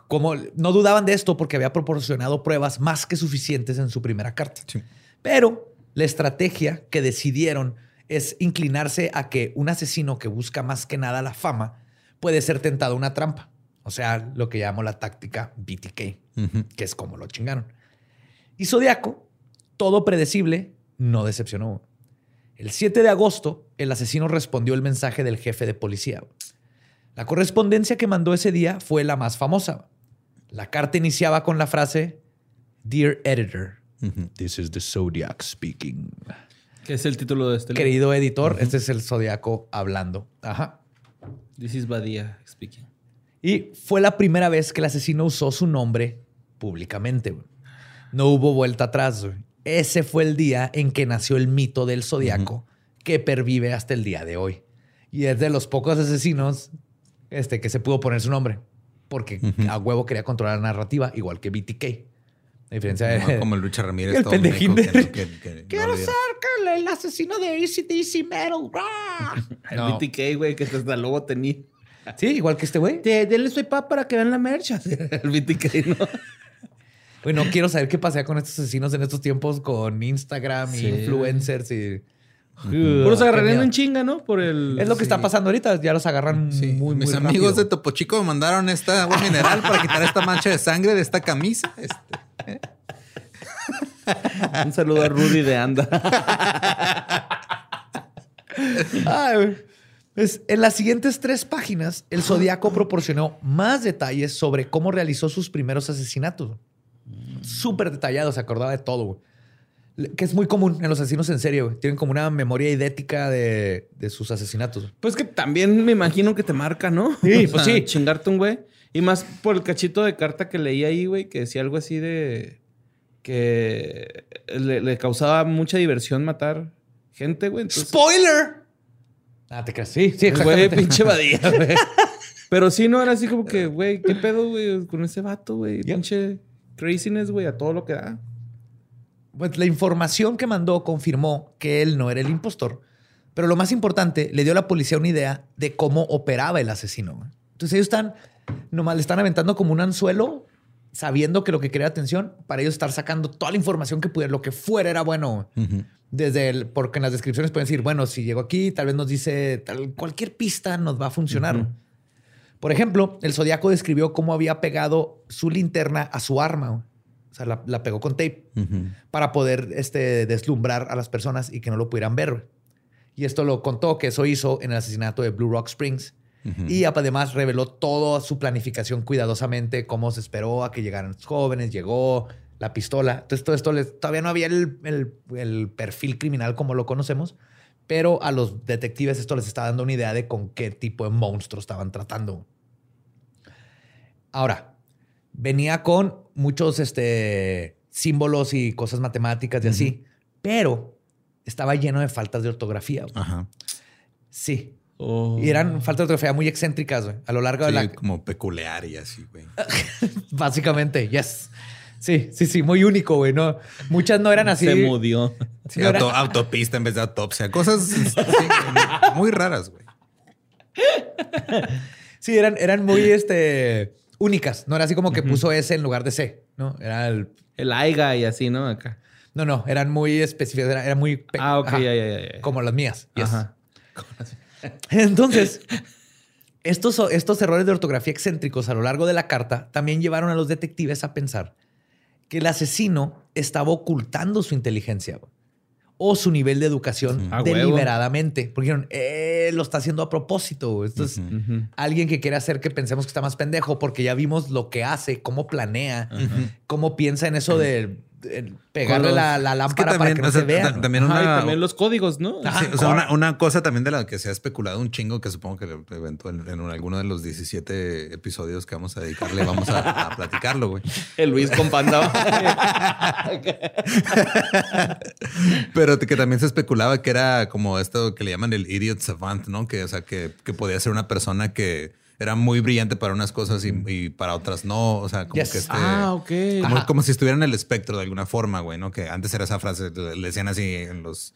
como 0.08 0.34
no 0.56 0.72
dudaban 0.72 1.06
de 1.06 1.12
esto 1.14 1.36
porque 1.36 1.56
había 1.56 1.72
proporcionado 1.72 2.42
pruebas 2.42 2.80
más 2.80 3.06
que 3.06 3.16
suficientes 3.16 3.78
en 3.78 3.88
su 3.90 4.02
primera 4.02 4.34
carta. 4.34 4.60
Sí. 4.66 4.82
Pero 5.22 5.72
la 5.94 6.04
estrategia 6.04 6.82
que 6.90 7.00
decidieron 7.00 7.76
es 8.08 8.36
inclinarse 8.40 9.10
a 9.14 9.28
que 9.28 9.52
un 9.54 9.68
asesino 9.68 10.18
que 10.18 10.28
busca 10.28 10.62
más 10.62 10.84
que 10.86 10.98
nada 10.98 11.22
la 11.22 11.34
fama 11.34 11.78
puede 12.20 12.40
ser 12.42 12.58
tentado 12.60 12.94
a 12.94 12.96
una 12.96 13.14
trampa. 13.14 13.48
O 13.88 13.90
sea, 13.90 14.30
lo 14.34 14.50
que 14.50 14.58
llamo 14.58 14.82
la 14.82 14.98
táctica 14.98 15.54
BTK, 15.56 15.96
que 16.76 16.84
es 16.84 16.94
como 16.94 17.16
lo 17.16 17.26
chingaron. 17.26 17.72
Y 18.58 18.66
Zodiaco, 18.66 19.26
todo 19.78 20.04
predecible, 20.04 20.74
no 20.98 21.24
decepcionó. 21.24 21.80
El 22.56 22.70
7 22.70 23.02
de 23.02 23.08
agosto, 23.08 23.66
el 23.78 23.90
asesino 23.90 24.28
respondió 24.28 24.74
el 24.74 24.82
mensaje 24.82 25.24
del 25.24 25.38
jefe 25.38 25.64
de 25.64 25.72
policía. 25.72 26.22
La 27.14 27.24
correspondencia 27.24 27.96
que 27.96 28.06
mandó 28.06 28.34
ese 28.34 28.52
día 28.52 28.78
fue 28.78 29.04
la 29.04 29.16
más 29.16 29.38
famosa. 29.38 29.88
La 30.50 30.68
carta 30.68 30.98
iniciaba 30.98 31.42
con 31.42 31.56
la 31.56 31.66
frase 31.66 32.20
Dear 32.84 33.20
Editor. 33.24 33.78
This 34.36 34.58
is 34.58 34.70
the 34.70 34.80
Zodiac 34.80 35.42
speaking. 35.42 36.10
¿Qué 36.84 36.92
es 36.92 37.06
el 37.06 37.16
título 37.16 37.48
de 37.48 37.56
este 37.56 37.72
libro? 37.72 37.84
Querido 37.84 38.12
editor, 38.12 38.58
este 38.60 38.76
es 38.76 38.90
el 38.90 39.00
Zodiaco 39.00 39.66
hablando. 39.72 40.28
Ajá. 40.42 40.82
This 41.58 41.74
is 41.74 41.88
Badia 41.88 42.38
speaking. 42.46 42.87
Y 43.42 43.70
fue 43.84 44.00
la 44.00 44.16
primera 44.16 44.48
vez 44.48 44.72
que 44.72 44.80
el 44.80 44.86
asesino 44.86 45.24
usó 45.24 45.50
su 45.52 45.66
nombre 45.66 46.20
públicamente. 46.58 47.36
No 48.12 48.26
hubo 48.26 48.52
vuelta 48.54 48.84
atrás. 48.84 49.26
Ese 49.64 50.02
fue 50.02 50.24
el 50.24 50.36
día 50.36 50.70
en 50.74 50.90
que 50.90 51.06
nació 51.06 51.36
el 51.36 51.46
mito 51.48 51.86
del 51.86 52.02
zodiaco 52.02 52.66
que 53.04 53.18
pervive 53.20 53.72
hasta 53.72 53.94
el 53.94 54.02
día 54.04 54.24
de 54.24 54.36
hoy. 54.36 54.62
Y 55.10 55.26
es 55.26 55.38
de 55.38 55.50
los 55.50 55.66
pocos 55.66 55.98
asesinos 55.98 56.70
este, 57.30 57.60
que 57.60 57.68
se 57.70 57.80
pudo 57.80 58.00
poner 58.00 58.20
su 58.20 58.30
nombre. 58.30 58.58
Porque 59.08 59.40
a 59.68 59.78
huevo 59.78 60.04
quería 60.04 60.22
controlar 60.22 60.56
la 60.58 60.62
narrativa, 60.68 61.12
igual 61.14 61.40
que 61.40 61.48
BTK. 61.50 61.84
A 62.70 62.74
diferencia 62.74 63.06
de... 63.06 63.18
No, 63.34 63.40
como 63.40 63.54
el 63.54 63.62
Lucha 63.62 63.82
Ramírez. 63.82 64.14
El 64.16 64.22
todo 64.22 64.32
pendejín 64.32 64.74
de- 64.74 64.82
que 64.88 64.98
no- 65.00 65.12
que- 65.12 65.40
que 65.40 65.54
no 65.62 65.68
Quiero 65.68 65.92
olvida. 65.92 66.04
ser 66.06 66.14
el 66.78 66.86
asesino 66.88 67.38
de 67.38 67.48
ACDC 67.48 68.28
Metal. 68.28 68.70
El 69.70 69.76
No. 69.78 69.96
BTK, 69.98 70.36
güey, 70.36 70.54
que 70.54 70.64
hasta 70.64 70.96
luego 70.96 71.22
tenía. 71.22 71.54
Sí, 72.16 72.26
igual 72.28 72.56
que 72.56 72.64
este 72.66 72.78
güey. 72.78 73.00
De, 73.02 73.26
denle 73.26 73.50
soy 73.50 73.64
pa 73.64 73.88
para 73.88 74.06
que 74.06 74.16
vean 74.16 74.30
la 74.30 74.38
merch. 74.38 74.70
El 75.22 75.30
BTK, 75.30 75.86
¿no? 75.86 76.08
Bueno, 77.24 77.44
quiero 77.50 77.68
saber 77.68 77.88
qué 77.88 77.98
pasea 77.98 78.24
con 78.24 78.38
estos 78.38 78.58
asesinos 78.58 78.94
en 78.94 79.02
estos 79.02 79.20
tiempos 79.20 79.60
con 79.60 80.02
Instagram 80.02 80.74
y 80.74 80.78
Sí. 80.78 80.86
influencers 80.88 81.70
y. 81.70 82.02
Puros 82.62 83.18
Qué 83.18 83.24
agarrarían 83.24 83.54
miedo. 83.56 83.62
en 83.62 83.70
chinga, 83.70 84.02
¿no? 84.04 84.24
Por 84.24 84.40
el. 84.40 84.78
Es 84.80 84.88
lo 84.88 84.96
que 84.96 85.02
está 85.04 85.20
pasando 85.20 85.48
ahorita. 85.50 85.80
Ya 85.80 85.92
los 85.92 86.06
agarran 86.06 86.50
Sí, 86.52 86.66
muy, 86.72 86.94
muy 86.94 87.06
mis 87.06 87.12
rápido. 87.12 87.28
amigos 87.28 87.56
de 87.56 87.64
Topo 87.66 87.90
Chico 87.92 88.18
me 88.20 88.26
mandaron 88.26 88.68
esta 88.68 89.02
agua 89.04 89.18
mineral 89.18 89.60
para 89.60 89.80
quitar 89.80 90.02
esta 90.02 90.22
mancha 90.22 90.50
de 90.50 90.58
sangre 90.58 90.94
de 90.94 91.00
esta 91.00 91.20
camisa. 91.20 91.72
Este, 91.76 92.60
Un 94.64 94.72
saludo 94.72 95.02
a 95.02 95.08
Rudy 95.08 95.42
de 95.42 95.56
Anda. 95.56 95.88
Ay, 99.06 99.36
güey. 99.36 99.56
Pues, 100.18 100.42
en 100.48 100.60
las 100.60 100.74
siguientes 100.74 101.20
tres 101.20 101.44
páginas, 101.44 102.04
el 102.10 102.22
Zodíaco 102.22 102.72
proporcionó 102.72 103.38
más 103.40 103.84
detalles 103.84 104.32
sobre 104.32 104.68
cómo 104.68 104.90
realizó 104.90 105.28
sus 105.28 105.48
primeros 105.48 105.88
asesinatos. 105.90 106.56
Súper 107.40 107.92
detallado, 107.92 108.32
se 108.32 108.40
acordaba 108.40 108.72
de 108.72 108.78
todo, 108.78 109.04
güey. 109.04 110.10
Que 110.16 110.24
es 110.24 110.34
muy 110.34 110.48
común 110.48 110.78
en 110.82 110.90
los 110.90 110.98
asesinos 110.98 111.30
en 111.30 111.62
güey. 111.62 111.78
Tienen 111.78 111.96
como 111.96 112.10
una 112.10 112.30
memoria 112.30 112.68
idética 112.68 113.30
de, 113.30 113.90
de 113.96 114.10
sus 114.10 114.32
asesinatos. 114.32 114.92
Pues 114.98 115.14
que 115.14 115.22
también 115.22 115.84
me 115.84 115.92
imagino 115.92 116.34
que 116.34 116.42
te 116.42 116.52
marca, 116.52 116.90
¿no? 116.90 117.16
Sí, 117.22 117.46
O 117.46 117.50
pues 117.52 117.64
sea, 117.64 117.74
sí. 117.76 117.84
Chingarte 117.84 118.28
un 118.28 118.38
güey. 118.38 118.58
Y 118.92 119.02
más 119.02 119.24
por 119.40 119.54
el 119.54 119.62
cachito 119.62 120.02
de 120.02 120.16
carta 120.16 120.48
que 120.48 120.58
leí 120.58 120.84
ahí, 120.84 121.06
güey, 121.06 121.28
que 121.28 121.38
decía 121.38 121.60
algo 121.60 121.76
así 121.76 121.98
de 121.98 122.60
que 123.22 124.24
le, 124.48 124.80
le 124.80 124.98
causaba 124.98 125.44
mucha 125.44 125.78
diversión 125.78 126.24
matar 126.24 126.72
gente, 127.12 127.50
güey. 127.50 127.62
Entonces, 127.62 127.86
¡Spoiler! 127.88 128.67
Ah, 129.50 129.64
te 129.64 129.72
creas. 129.72 129.88
Sí, 129.88 130.10
sí, 130.10 130.30
güey, 130.30 130.62
exactamente. 130.64 130.76
pinche 130.76 131.04
badía, 131.04 131.38
güey. 131.56 131.74
Pero 132.50 132.70
sí, 132.70 132.88
no, 132.88 133.02
era 133.02 133.12
así 133.12 133.28
como 133.28 133.44
que, 133.44 133.66
güey, 133.66 134.00
¿qué 134.02 134.14
pedo, 134.14 134.48
güey, 134.48 134.86
con 134.86 135.04
ese 135.04 135.20
vato, 135.20 135.56
güey? 135.56 135.82
Pinche 135.82 136.38
craziness, 136.76 137.30
güey, 137.30 137.46
a 137.46 137.56
todo 137.56 137.72
lo 137.72 137.84
que 137.84 137.94
da. 137.94 138.18
Pues 139.36 139.56
la 139.58 139.66
información 139.66 140.36
que 140.36 140.46
mandó 140.46 140.82
confirmó 140.84 141.54
que 141.58 141.82
él 141.82 141.96
no 141.98 142.10
era 142.10 142.20
el 142.20 142.28
impostor, 142.28 142.80
pero 143.34 143.46
lo 143.46 143.54
más 143.56 143.70
importante, 143.70 144.30
le 144.32 144.42
dio 144.42 144.52
a 144.52 144.54
la 144.54 144.66
policía 144.66 144.98
una 144.98 145.08
idea 145.08 145.44
de 145.56 145.76
cómo 145.76 146.02
operaba 146.02 146.60
el 146.60 146.68
asesino. 146.70 147.14
güey. 147.14 147.30
Entonces 147.52 147.74
ellos 147.74 147.86
están, 147.86 148.14
nomás 148.70 148.96
le 148.96 149.00
están 149.02 149.18
aventando 149.20 149.54
como 149.54 149.72
un 149.72 149.80
anzuelo, 149.80 150.46
sabiendo 150.92 151.44
que 151.44 151.52
lo 151.52 151.60
que 151.60 151.70
quería 151.70 151.86
atención, 151.86 152.32
para 152.46 152.62
ellos 152.62 152.74
estar 152.74 152.90
sacando 152.90 153.30
toda 153.30 153.52
la 153.52 153.58
información 153.58 154.00
que 154.00 154.08
pudiera, 154.08 154.30
lo 154.32 154.42
que 154.42 154.50
fuera 154.52 154.90
era 154.90 155.02
bueno. 155.02 155.48
güey. 155.54 155.84
Desde 156.10 156.48
el, 156.48 156.66
porque 156.66 156.98
en 156.98 157.02
las 157.02 157.12
descripciones 157.12 157.50
pueden 157.50 157.66
decir, 157.66 157.82
bueno, 157.82 158.06
si 158.06 158.24
llegó 158.24 158.40
aquí, 158.40 158.72
tal 158.72 158.86
vez 158.86 158.94
nos 158.94 159.08
dice, 159.08 159.58
tal, 159.58 159.92
cualquier 159.92 160.36
pista 160.36 160.78
nos 160.78 161.00
va 161.00 161.06
a 161.06 161.10
funcionar. 161.10 161.68
Por 162.60 162.72
ejemplo, 162.72 163.18
el 163.22 163.34
Zodíaco 163.34 163.70
describió 163.70 164.12
cómo 164.12 164.32
había 164.32 164.60
pegado 164.60 165.22
su 165.28 165.50
linterna 165.50 166.02
a 166.02 166.18
su 166.20 166.40
arma. 166.40 166.86
O 167.30 167.34
sea, 167.34 167.46
la, 167.46 167.62
la 167.66 167.82
pegó 167.82 168.00
con 168.00 168.16
tape 168.16 168.50
para 169.10 169.32
poder 169.32 169.68
este, 169.74 170.26
deslumbrar 170.26 170.88
a 170.90 170.96
las 170.96 171.08
personas 171.08 171.52
y 171.52 171.60
que 171.60 171.70
no 171.70 171.76
lo 171.76 171.90
pudieran 171.90 172.16
ver. 172.16 172.48
Y 173.14 173.24
esto 173.24 173.44
lo 173.44 173.62
contó 173.62 173.98
que 173.98 174.08
eso 174.08 174.26
hizo 174.26 174.60
en 174.62 174.70
el 174.70 174.78
asesinato 174.78 175.22
de 175.22 175.30
Blue 175.30 175.50
Rock 175.50 175.68
Springs. 175.68 176.14
Y 176.66 176.84
además 176.84 177.34
reveló 177.34 177.66
toda 177.66 178.20
su 178.22 178.38
planificación 178.38 179.02
cuidadosamente, 179.02 179.86
cómo 179.86 180.10
se 180.10 180.20
esperó 180.20 180.64
a 180.64 180.72
que 180.72 180.82
llegaran 180.82 181.12
los 181.12 181.26
jóvenes, 181.26 181.70
llegó 181.70 182.28
la 182.58 182.72
pistola. 182.72 183.20
Entonces 183.22 183.44
todo 183.44 183.54
esto 183.56 183.72
les- 183.72 183.98
todavía 184.00 184.22
no 184.22 184.28
había 184.28 184.46
el, 184.46 184.78
el- 184.84 185.14
el 185.36 185.70
perfil 185.70 186.18
criminal 186.18 186.54
como 186.54 186.74
lo 186.74 186.86
conocemos, 186.86 187.36
pero 187.86 188.22
a 188.22 188.32
los 188.32 188.64
detectives 188.66 189.18
esto 189.18 189.34
les 189.36 189.46
está 189.46 189.64
dando 189.64 189.82
una 189.82 189.92
idea 189.92 190.12
de 190.12 190.28
con 190.28 190.50
qué 190.50 190.70
tipo 190.70 191.04
de 191.04 191.10
monstruo 191.10 191.60
estaban 191.60 191.92
tratando. 191.92 192.46
Ahora, 194.32 194.74
venía 195.32 195.82
con 195.82 196.16
muchos 196.34 196.78
este, 196.78 197.78
símbolos 197.90 198.54
y 198.54 198.72
cosas 198.72 199.00
matemáticas 199.00 199.64
y 199.64 199.68
así, 199.68 200.04
pero 200.42 200.98
estaba 201.44 201.74
lleno 201.74 202.00
de 202.00 202.08
faltas 202.08 202.42
de 202.42 202.50
ortografía. 202.50 203.06
Ajá. 203.14 203.48
Sí. 204.30 204.74
Oh. 204.98 205.38
Y 205.40 205.48
eran 205.48 205.80
faltas 205.80 206.08
de 206.08 206.14
ortografía 206.14 206.32
muy 206.32 206.48
excéntricas 206.48 207.04
güey, 207.04 207.16
a 207.24 207.32
lo 207.32 207.40
largo 207.40 207.64
de 207.66 207.72
la... 207.72 207.92
como 207.92 208.24
peculiar 208.24 208.84
y 208.84 208.96
así, 208.96 209.24
güey. 209.32 209.46
Básicamente, 210.32 211.08
yes. 211.08 211.50
Sí, 211.98 212.30
sí, 212.32 212.46
sí, 212.46 212.62
muy 212.62 212.84
único, 212.84 213.16
güey. 213.16 213.32
No, 213.32 213.58
muchas 213.88 214.20
no 214.20 214.32
eran 214.32 214.48
así. 214.48 214.66
Se 214.66 214.74
mudió. 214.76 215.34
Sí, 215.68 215.80
No 215.80 216.10
autopista 216.10 216.76
en 216.76 216.84
vez 216.84 216.94
de 216.94 217.00
autopsia. 217.00 217.50
Cosas 217.50 217.82
sí, 217.84 218.04
muy 219.16 219.30
raras, 219.30 219.70
güey. 219.70 219.84
Sí, 222.20 222.36
eran, 222.36 222.56
eran 222.58 222.84
muy 222.84 223.00
este, 223.02 223.94
únicas. 224.18 224.66
No 224.68 224.76
era 224.76 224.84
así 224.84 224.94
como 224.94 225.12
que 225.12 225.22
puso 225.22 225.52
S 225.52 225.74
en 225.74 225.82
lugar 225.82 226.04
de 226.04 226.10
C, 226.10 226.44
¿no? 226.56 226.76
Era 226.80 227.08
el... 227.08 227.28
El 227.56 227.72
Aiga 227.72 228.14
y 228.14 228.24
así, 228.24 228.50
¿no? 228.50 228.68
Acá. 228.68 228.98
No, 229.34 229.44
no, 229.44 229.64
eran 229.66 229.90
muy 229.90 230.20
específicas, 230.22 230.70
eran, 230.70 230.84
eran 230.84 230.98
muy... 230.98 231.16
pe- 231.16 231.38
Ah, 231.40 231.58
ok, 231.58 231.66
ajá, 231.68 231.78
ya, 231.80 231.94
ya, 231.94 232.20
ya. 232.34 232.40
Como 232.40 232.62
las 232.62 232.72
mías. 232.72 233.08
yes. 233.14 233.24
Ajá. 233.24 233.56
Entonces, 234.90 235.60
estos, 236.62 236.98
estos 237.10 237.42
errores 237.42 237.66
de 237.66 237.72
ortografía 237.72 238.12
excéntricos 238.12 238.68
a 238.68 238.74
lo 238.74 238.82
largo 238.82 239.06
de 239.06 239.12
la 239.12 239.26
carta 239.26 239.68
también 239.72 240.00
llevaron 240.00 240.30
a 240.30 240.34
los 240.34 240.48
detectives 240.48 241.02
a 241.04 241.14
pensar 241.14 241.54
que 242.28 242.38
el 242.38 242.46
asesino 242.46 243.22
estaba 243.34 243.70
ocultando 243.70 244.42
su 244.42 244.54
inteligencia 244.54 245.20
o 246.00 246.14
su 246.14 246.30
nivel 246.30 246.60
de 246.60 246.66
educación 246.66 247.28
A 247.32 247.42
huevo. 247.42 247.56
deliberadamente. 247.56 248.52
Porque 248.54 248.66
dijeron, 248.70 248.86
"Eh, 248.90 249.50
lo 249.52 249.62
está 249.62 249.78
haciendo 249.78 250.02
a 250.02 250.08
propósito. 250.08 250.84
Esto 250.84 251.04
es 251.04 251.20
alguien 251.76 252.06
que 252.08 252.20
quiere 252.20 252.36
hacer 252.36 252.60
que 252.60 252.70
pensemos 252.70 253.04
que 253.06 253.08
está 253.10 253.20
más 253.20 253.34
pendejo 253.34 253.78
porque 253.80 254.02
ya 254.04 254.14
vimos 254.14 254.50
lo 254.50 254.70
que 254.70 254.84
hace, 254.84 255.22
cómo 255.22 255.46
planea, 255.48 256.08
cómo 256.68 256.94
piensa 256.94 257.26
en 257.26 257.34
eso 257.34 257.58
de 257.58 257.98
pegarle 258.72 259.08
los- 259.08 259.16
la, 259.16 259.38
la 259.38 259.54
lámpara 259.54 259.92
para 259.96 259.98
también, 259.98 260.16
que 260.16 260.22
no 260.22 260.28
o 260.28 260.32
sea, 260.32 260.40
se 260.40 260.46
vea. 260.46 260.80
también 260.80 261.04
Ajá, 261.04 261.20
y 261.20 261.24
una, 261.24 261.38
también 261.38 261.60
los 261.60 261.74
códigos, 261.74 262.20
¿no? 262.20 262.40
Ah, 262.44 262.58
Sí, 262.60 262.66
o 262.72 262.76
sea, 262.76 262.88
una, 262.88 263.12
una 263.12 263.38
cosa 263.38 263.62
también 263.62 263.84
de 263.84 263.90
la 263.90 264.06
que 264.06 264.18
se 264.18 264.28
ha 264.28 264.32
especulado 264.32 264.80
un 264.80 264.90
chingo, 264.90 265.20
que 265.20 265.30
supongo 265.30 265.56
que 265.56 265.66
eventual- 265.94 266.46
en 266.48 266.60
alguno 266.70 266.98
de 266.98 267.04
los 267.04 267.22
17 267.22 268.14
episodios 268.14 268.66
que 268.66 268.74
vamos 268.74 268.96
a 268.96 269.00
dedicarle 269.00 269.44
vamos 269.44 269.68
a, 269.68 270.12
a 270.12 270.16
platicarlo, 270.16 270.68
güey. 270.68 270.82
El 271.16 271.30
Luis 271.30 271.50
con 271.50 271.70
panda. 271.70 272.10
Pero 275.74 275.98
que 275.98 276.16
también 276.16 276.40
se 276.40 276.46
especulaba 276.46 277.02
que 277.02 277.10
era 277.10 277.48
como 277.48 277.78
esto 277.78 278.14
que 278.14 278.24
le 278.24 278.30
llaman 278.30 278.52
el 278.52 278.70
idiot 278.70 279.00
savant, 279.00 279.46
¿no? 279.48 279.66
Que, 279.68 279.84
o 279.84 279.88
sea, 279.88 280.02
que, 280.02 280.32
que 280.44 280.54
podía 280.54 280.78
ser 280.80 280.92
una 280.92 281.08
persona 281.08 281.52
que 281.52 281.92
era 282.18 282.34
muy 282.34 282.60
brillante 282.60 282.96
para 282.96 283.12
unas 283.12 283.30
cosas 283.32 283.64
y, 283.64 283.72
y 283.86 284.08
para 284.10 284.34
otras 284.34 284.64
no. 284.64 284.96
O 284.98 285.08
sea, 285.08 285.28
como 285.28 285.40
Yes. 285.42 285.52
que 285.52 285.58
este... 285.58 285.72
ah, 285.74 286.12
ok. 286.14 286.30
Como, 286.62 286.86
como 286.86 287.02
si 287.02 287.12
estuviera 287.12 287.36
en 287.36 287.42
el 287.42 287.54
espectro 287.54 287.96
de 287.96 288.02
alguna 288.02 288.26
forma, 288.26 288.60
güey, 288.60 288.76
¿no? 288.78 288.90
Que 288.90 289.08
antes 289.08 289.32
era 289.34 289.44
esa 289.44 289.58
frase, 289.60 289.90
le 289.90 290.26
decían 290.26 290.48
así 290.48 290.74
en 290.74 291.02
los 291.02 291.34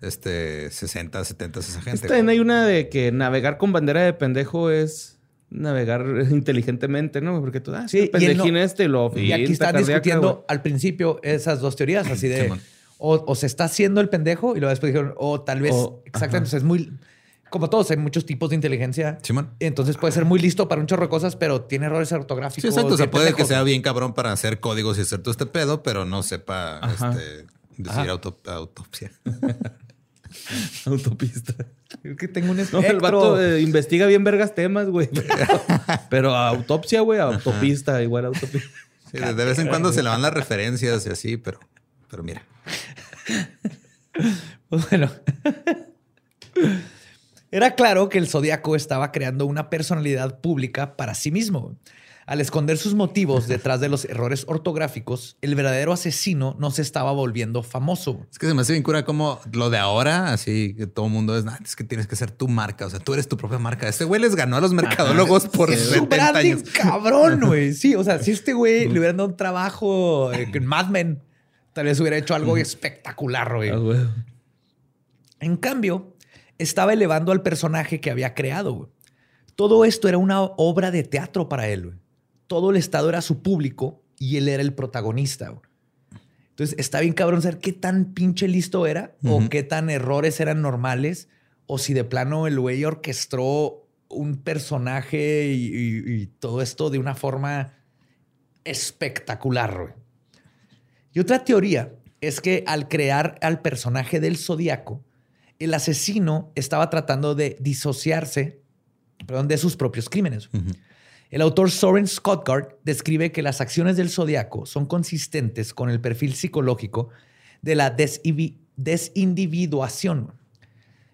este, 0.00 0.70
60, 0.70 1.24
70 1.24 1.60
esa 1.60 1.80
gente. 1.82 2.00
También 2.08 2.24
güey. 2.26 2.36
hay 2.36 2.40
una 2.40 2.66
de 2.66 2.88
que 2.88 3.12
navegar 3.12 3.58
con 3.58 3.72
bandera 3.72 4.02
de 4.02 4.12
pendejo 4.12 4.70
es 4.70 5.18
navegar 5.50 6.04
inteligentemente, 6.30 7.20
¿no? 7.20 7.40
Porque 7.40 7.60
tú, 7.60 7.74
ah, 7.74 7.86
sí, 7.88 8.08
pendejín 8.10 8.54
no- 8.54 8.60
este 8.60 8.88
lo 8.88 9.12
Y 9.16 9.32
aquí 9.32 9.52
están 9.52 9.76
discutiendo 9.76 10.44
al 10.48 10.62
principio 10.62 11.20
esas 11.22 11.60
dos 11.60 11.76
teorías, 11.76 12.06
así 12.08 12.26
de 12.28 12.52
o, 13.04 13.22
o 13.26 13.34
se 13.34 13.46
está 13.46 13.64
haciendo 13.64 14.00
el 14.00 14.08
pendejo 14.08 14.56
y 14.56 14.60
luego 14.60 14.70
después 14.70 14.92
dijeron, 14.92 15.12
o 15.18 15.40
tal 15.42 15.60
vez, 15.60 15.72
O- 15.74 16.02
exactamente, 16.06 16.48
ajá. 16.48 16.56
es 16.56 16.62
muy, 16.62 16.92
como 17.52 17.70
todos, 17.70 17.88
hay 17.92 17.96
muchos 17.98 18.26
tipos 18.26 18.50
de 18.50 18.56
inteligencia. 18.56 19.18
Simón. 19.22 19.50
Entonces 19.60 19.96
puede 19.96 20.12
ser 20.12 20.24
muy 20.24 20.40
listo 20.40 20.68
para 20.68 20.80
un 20.80 20.88
chorro 20.88 21.04
de 21.04 21.08
cosas, 21.08 21.36
pero 21.36 21.62
tiene 21.62 21.86
errores 21.86 22.10
ortográficos. 22.10 22.62
Sí, 22.62 22.68
exacto. 22.68 22.94
O 22.94 22.96
sea, 22.96 23.08
puede 23.10 23.34
que 23.34 23.44
sea 23.44 23.62
bien 23.62 23.82
cabrón 23.82 24.14
para 24.14 24.32
hacer 24.32 24.58
códigos 24.58 24.98
y 24.98 25.02
hacer 25.02 25.20
todo 25.20 25.30
este 25.30 25.46
pedo, 25.46 25.84
pero 25.84 26.04
no 26.04 26.24
sepa 26.24 26.80
este, 26.92 27.46
decir 27.76 28.10
auto- 28.10 28.40
autopsia. 28.46 29.12
Autopista. 30.86 31.54
Es 32.02 32.16
que 32.16 32.26
tengo 32.26 32.52
un 32.52 32.56
No, 32.56 32.62
espectro. 32.62 32.90
el 32.90 33.00
vato 33.00 33.42
eh, 33.42 33.60
investiga 33.60 34.06
bien 34.06 34.24
vergas 34.24 34.54
temas, 34.54 34.88
güey. 34.88 35.10
Pero 36.10 36.34
autopsia, 36.34 37.02
güey, 37.02 37.20
autopista, 37.20 38.02
igual 38.02 38.24
autopista. 38.24 38.66
Sí, 39.10 39.18
de 39.18 39.34
de 39.34 39.44
vez 39.44 39.58
en 39.58 39.68
cuando 39.68 39.92
se 39.92 40.02
le 40.02 40.08
van 40.08 40.22
las 40.22 40.32
referencias 40.32 41.04
y 41.06 41.10
así, 41.10 41.36
pero, 41.36 41.60
pero 42.08 42.22
mira. 42.22 42.42
Bueno. 44.70 45.10
Era 47.52 47.74
claro 47.76 48.08
que 48.08 48.18
el 48.18 48.26
Zodíaco 48.28 48.74
estaba 48.74 49.12
creando 49.12 49.46
una 49.46 49.70
personalidad 49.70 50.40
pública 50.40 50.96
para 50.96 51.14
sí 51.14 51.30
mismo. 51.30 51.76
Al 52.24 52.40
esconder 52.40 52.78
sus 52.78 52.94
motivos 52.94 53.46
detrás 53.48 53.80
de 53.80 53.88
los 53.88 54.04
errores 54.06 54.44
ortográficos, 54.48 55.36
el 55.42 55.54
verdadero 55.54 55.92
asesino 55.92 56.56
no 56.58 56.70
se 56.70 56.80
estaba 56.80 57.12
volviendo 57.12 57.62
famoso. 57.62 58.26
Es 58.30 58.38
que 58.38 58.46
se 58.46 58.54
me 58.54 58.62
hace 58.62 58.72
bien 58.72 58.82
cura 58.82 59.04
como 59.04 59.38
lo 59.52 59.70
de 59.70 59.76
ahora, 59.78 60.32
así 60.32 60.74
que 60.78 60.86
todo 60.86 61.06
el 61.06 61.12
mundo 61.12 61.36
es, 61.36 61.44
"Nah, 61.44 61.58
es 61.62 61.76
que 61.76 61.84
tienes 61.84 62.06
que 62.06 62.16
ser 62.16 62.30
tu 62.30 62.48
marca. 62.48 62.86
O 62.86 62.90
sea, 62.90 63.00
tú 63.00 63.12
eres 63.12 63.28
tu 63.28 63.36
propia 63.36 63.58
marca. 63.58 63.86
Este 63.88 64.04
güey 64.04 64.20
les 64.20 64.34
ganó 64.36 64.56
a 64.56 64.60
los 64.60 64.72
mercadólogos 64.72 65.46
por 65.48 65.72
Es 65.72 65.80
su 65.82 65.94
70 65.94 66.16
branding 66.16 66.52
años. 66.52 66.70
cabrón, 66.70 67.40
güey. 67.46 67.74
Sí, 67.74 67.96
o 67.96 68.04
sea, 68.04 68.18
si 68.20 68.30
este 68.30 68.54
güey 68.54 68.88
le 68.88 68.98
hubieran 68.98 69.16
dado 69.16 69.28
un 69.28 69.36
trabajo 69.36 70.32
eh, 70.32 70.48
en 70.54 70.64
Mad 70.64 70.86
Men, 70.88 71.22
tal 71.74 71.86
vez 71.86 71.98
hubiera 72.00 72.16
hecho 72.16 72.34
algo 72.36 72.56
espectacular, 72.56 73.54
güey. 73.56 73.68
Ah, 73.70 73.76
güey. 73.76 73.98
En 75.40 75.56
cambio, 75.56 76.11
estaba 76.62 76.92
elevando 76.92 77.32
al 77.32 77.42
personaje 77.42 78.00
que 78.00 78.10
había 78.10 78.34
creado. 78.34 78.72
güey. 78.74 78.90
Todo 79.56 79.84
esto 79.84 80.08
era 80.08 80.18
una 80.18 80.40
obra 80.42 80.90
de 80.90 81.02
teatro 81.02 81.48
para 81.48 81.68
él. 81.68 81.86
güey. 81.86 81.98
Todo 82.46 82.70
el 82.70 82.76
estado 82.76 83.08
era 83.08 83.20
su 83.22 83.42
público 83.42 84.02
y 84.18 84.36
él 84.36 84.48
era 84.48 84.62
el 84.62 84.72
protagonista. 84.74 85.48
güey. 85.50 85.62
Entonces, 86.50 86.78
está 86.78 87.00
bien 87.00 87.14
cabrón 87.14 87.42
saber 87.42 87.58
qué 87.58 87.72
tan 87.72 88.12
pinche 88.14 88.46
listo 88.48 88.86
era 88.86 89.14
o 89.24 89.48
qué 89.48 89.62
tan 89.62 89.88
errores 89.90 90.38
eran 90.40 90.60
normales 90.62 91.28
o 91.66 91.78
si 91.78 91.94
de 91.94 92.04
plano 92.04 92.46
el 92.46 92.60
güey 92.60 92.84
orquestó 92.84 93.86
un 94.08 94.36
personaje 94.36 95.46
y, 95.46 95.66
y- 95.74 96.22
y 96.22 96.26
todo 96.26 96.60
esto 96.60 96.90
de 96.90 96.98
una 96.98 97.14
forma 97.14 97.72
espectacular. 98.64 99.76
güey. 99.80 99.92
Y 101.14 101.20
otra 101.20 101.44
teoría 101.44 101.94
es 102.20 102.40
que 102.40 102.64
al 102.66 102.88
crear 102.88 103.38
al 103.40 103.60
personaje 103.62 104.20
del 104.20 104.36
zodiaco, 104.36 105.02
el 105.64 105.74
asesino 105.74 106.52
estaba 106.54 106.90
tratando 106.90 107.34
de 107.34 107.56
disociarse 107.60 108.62
perdón, 109.26 109.48
de 109.48 109.58
sus 109.58 109.76
propios 109.76 110.08
crímenes. 110.08 110.48
El 111.30 111.42
autor 111.42 111.70
Soren 111.70 112.06
Scottgard 112.06 112.76
describe 112.84 113.32
que 113.32 113.42
las 113.42 113.60
acciones 113.60 113.96
del 113.96 114.10
zodiaco 114.10 114.66
son 114.66 114.86
consistentes 114.86 115.72
con 115.72 115.88
el 115.88 116.00
perfil 116.00 116.34
psicológico 116.34 117.08
de 117.62 117.74
la 117.74 117.96
desindividuación. 118.76 120.34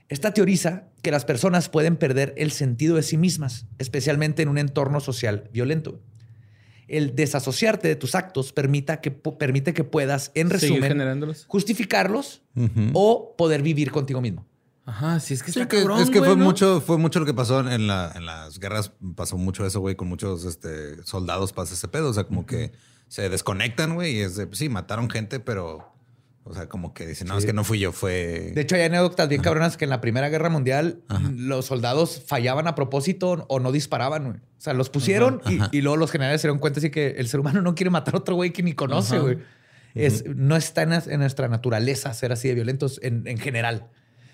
Esta 0.09 0.33
teoriza 0.33 0.89
que 1.03 1.11
las 1.11 1.25
personas 1.25 1.69
pueden 1.69 1.97
perder 1.97 2.35
el 2.37 2.51
sentido 2.51 2.97
de 2.97 3.03
sí 3.03 3.17
mismas, 3.17 3.67
especialmente 3.79 4.43
en 4.43 4.49
un 4.49 4.59
entorno 4.59 5.01
social 5.01 5.49
violento. 5.53 6.01
El 6.89 7.15
desasociarte 7.15 7.87
de 7.87 7.97
tus 7.97 8.15
actos 8.15 8.53
permita 8.53 9.01
que, 9.01 9.11
permite 9.11 9.75
que 9.75 9.85
puedas, 9.85 10.33
en 10.35 10.51
resumen, 10.51 10.83
generándolos. 10.83 11.45
justificarlos 11.47 12.43
o 12.95 13.35
poder 13.37 13.63
vivir 13.63 13.91
contigo 13.91 14.21
mismo. 14.21 14.47
Ajá, 14.87 15.21
sí, 15.21 15.35
es 15.35 15.43
que 15.43 15.53
Sí, 15.53 15.61
está 15.61 15.69
que- 15.69 15.81
cabrón, 15.81 16.01
es 16.01 16.09
que 16.09 16.19
güey, 16.19 16.31
fue 16.31 16.39
¿no? 16.39 16.45
mucho, 16.47 16.81
fue 16.81 16.97
mucho 16.97 17.21
lo 17.21 17.27
que 17.27 17.35
pasó 17.35 17.61
en, 17.61 17.87
la, 17.87 18.11
en 18.17 18.25
las 18.25 18.59
guerras. 18.59 18.93
Pasó 19.15 19.37
mucho 19.37 19.67
eso, 19.67 19.81
güey, 19.81 19.97
con 19.97 20.09
muchos 20.09 20.47
este, 20.47 21.03
soldados 21.05 21.53
pasa 21.53 21.75
ese 21.75 21.89
pedo. 21.89 22.09
O 22.09 22.15
sea, 22.15 22.25
como 22.25 22.47
que 22.47 22.73
se 23.07 23.29
desconectan, 23.29 23.95
güey, 23.97 24.17
y 24.17 24.21
es 24.21 24.37
de, 24.37 24.47
pues 24.47 24.59
sí, 24.59 24.71
mataron 24.71 25.11
gente, 25.11 25.41
pero, 25.41 25.93
o 26.49 26.55
sea, 26.55 26.69
como 26.69 26.95
que 26.95 27.07
dicen, 27.07 27.29
no, 27.29 27.37
es 27.37 27.45
que 27.45 27.53
no 27.53 27.63
fui 27.65 27.79
yo, 27.79 27.93
fue... 27.93 28.53
De 28.55 28.61
hecho, 28.63 28.75
hay 28.77 28.83
anécdotas 28.83 29.29
bien 29.29 29.43
cabronas 29.43 29.77
que 29.77 29.85
en 29.85 29.91
la 29.91 30.01
Primera 30.01 30.29
Guerra 30.29 30.49
Mundial 30.49 31.03
los 31.37 31.67
soldados 31.67 32.23
fallaban 32.27 32.67
a 32.67 32.75
propósito 32.75 33.45
o 33.49 33.61
no 33.61 33.71
disparaban. 33.71 34.25
güey. 34.25 34.37
O 34.37 34.61
sea, 34.61 34.73
los 34.73 34.91
pusieron 34.91 35.41
y, 35.47 35.59
y 35.77 35.83
luego 35.83 35.97
los 35.97 36.11
generales 36.11 36.41
se 36.41 36.49
dieron 36.49 36.59
cuenta 36.59 36.81
así 36.81 36.91
que 36.91 37.09
el 37.19 37.29
ser 37.29 37.41
humano 37.41 37.61
no 37.63 37.75
quiere 37.75 37.91
matar 37.91 38.15
a 38.15 38.19
otro 38.19 38.35
güey 38.35 38.53
que 38.53 38.63
ni 38.63 38.73
conoce, 38.73 39.17
Ajá. 39.17 39.23
güey. 39.25 39.39
Es, 39.95 40.25
no 40.27 40.57
está 40.57 40.83
en, 40.83 40.93
en 40.93 41.21
nuestra 41.21 41.49
naturaleza 41.49 42.13
ser 42.15 42.33
así 42.33 42.49
de 42.49 42.55
violentos 42.55 43.01
en, 43.03 43.27
en 43.27 43.39
general. 43.39 43.89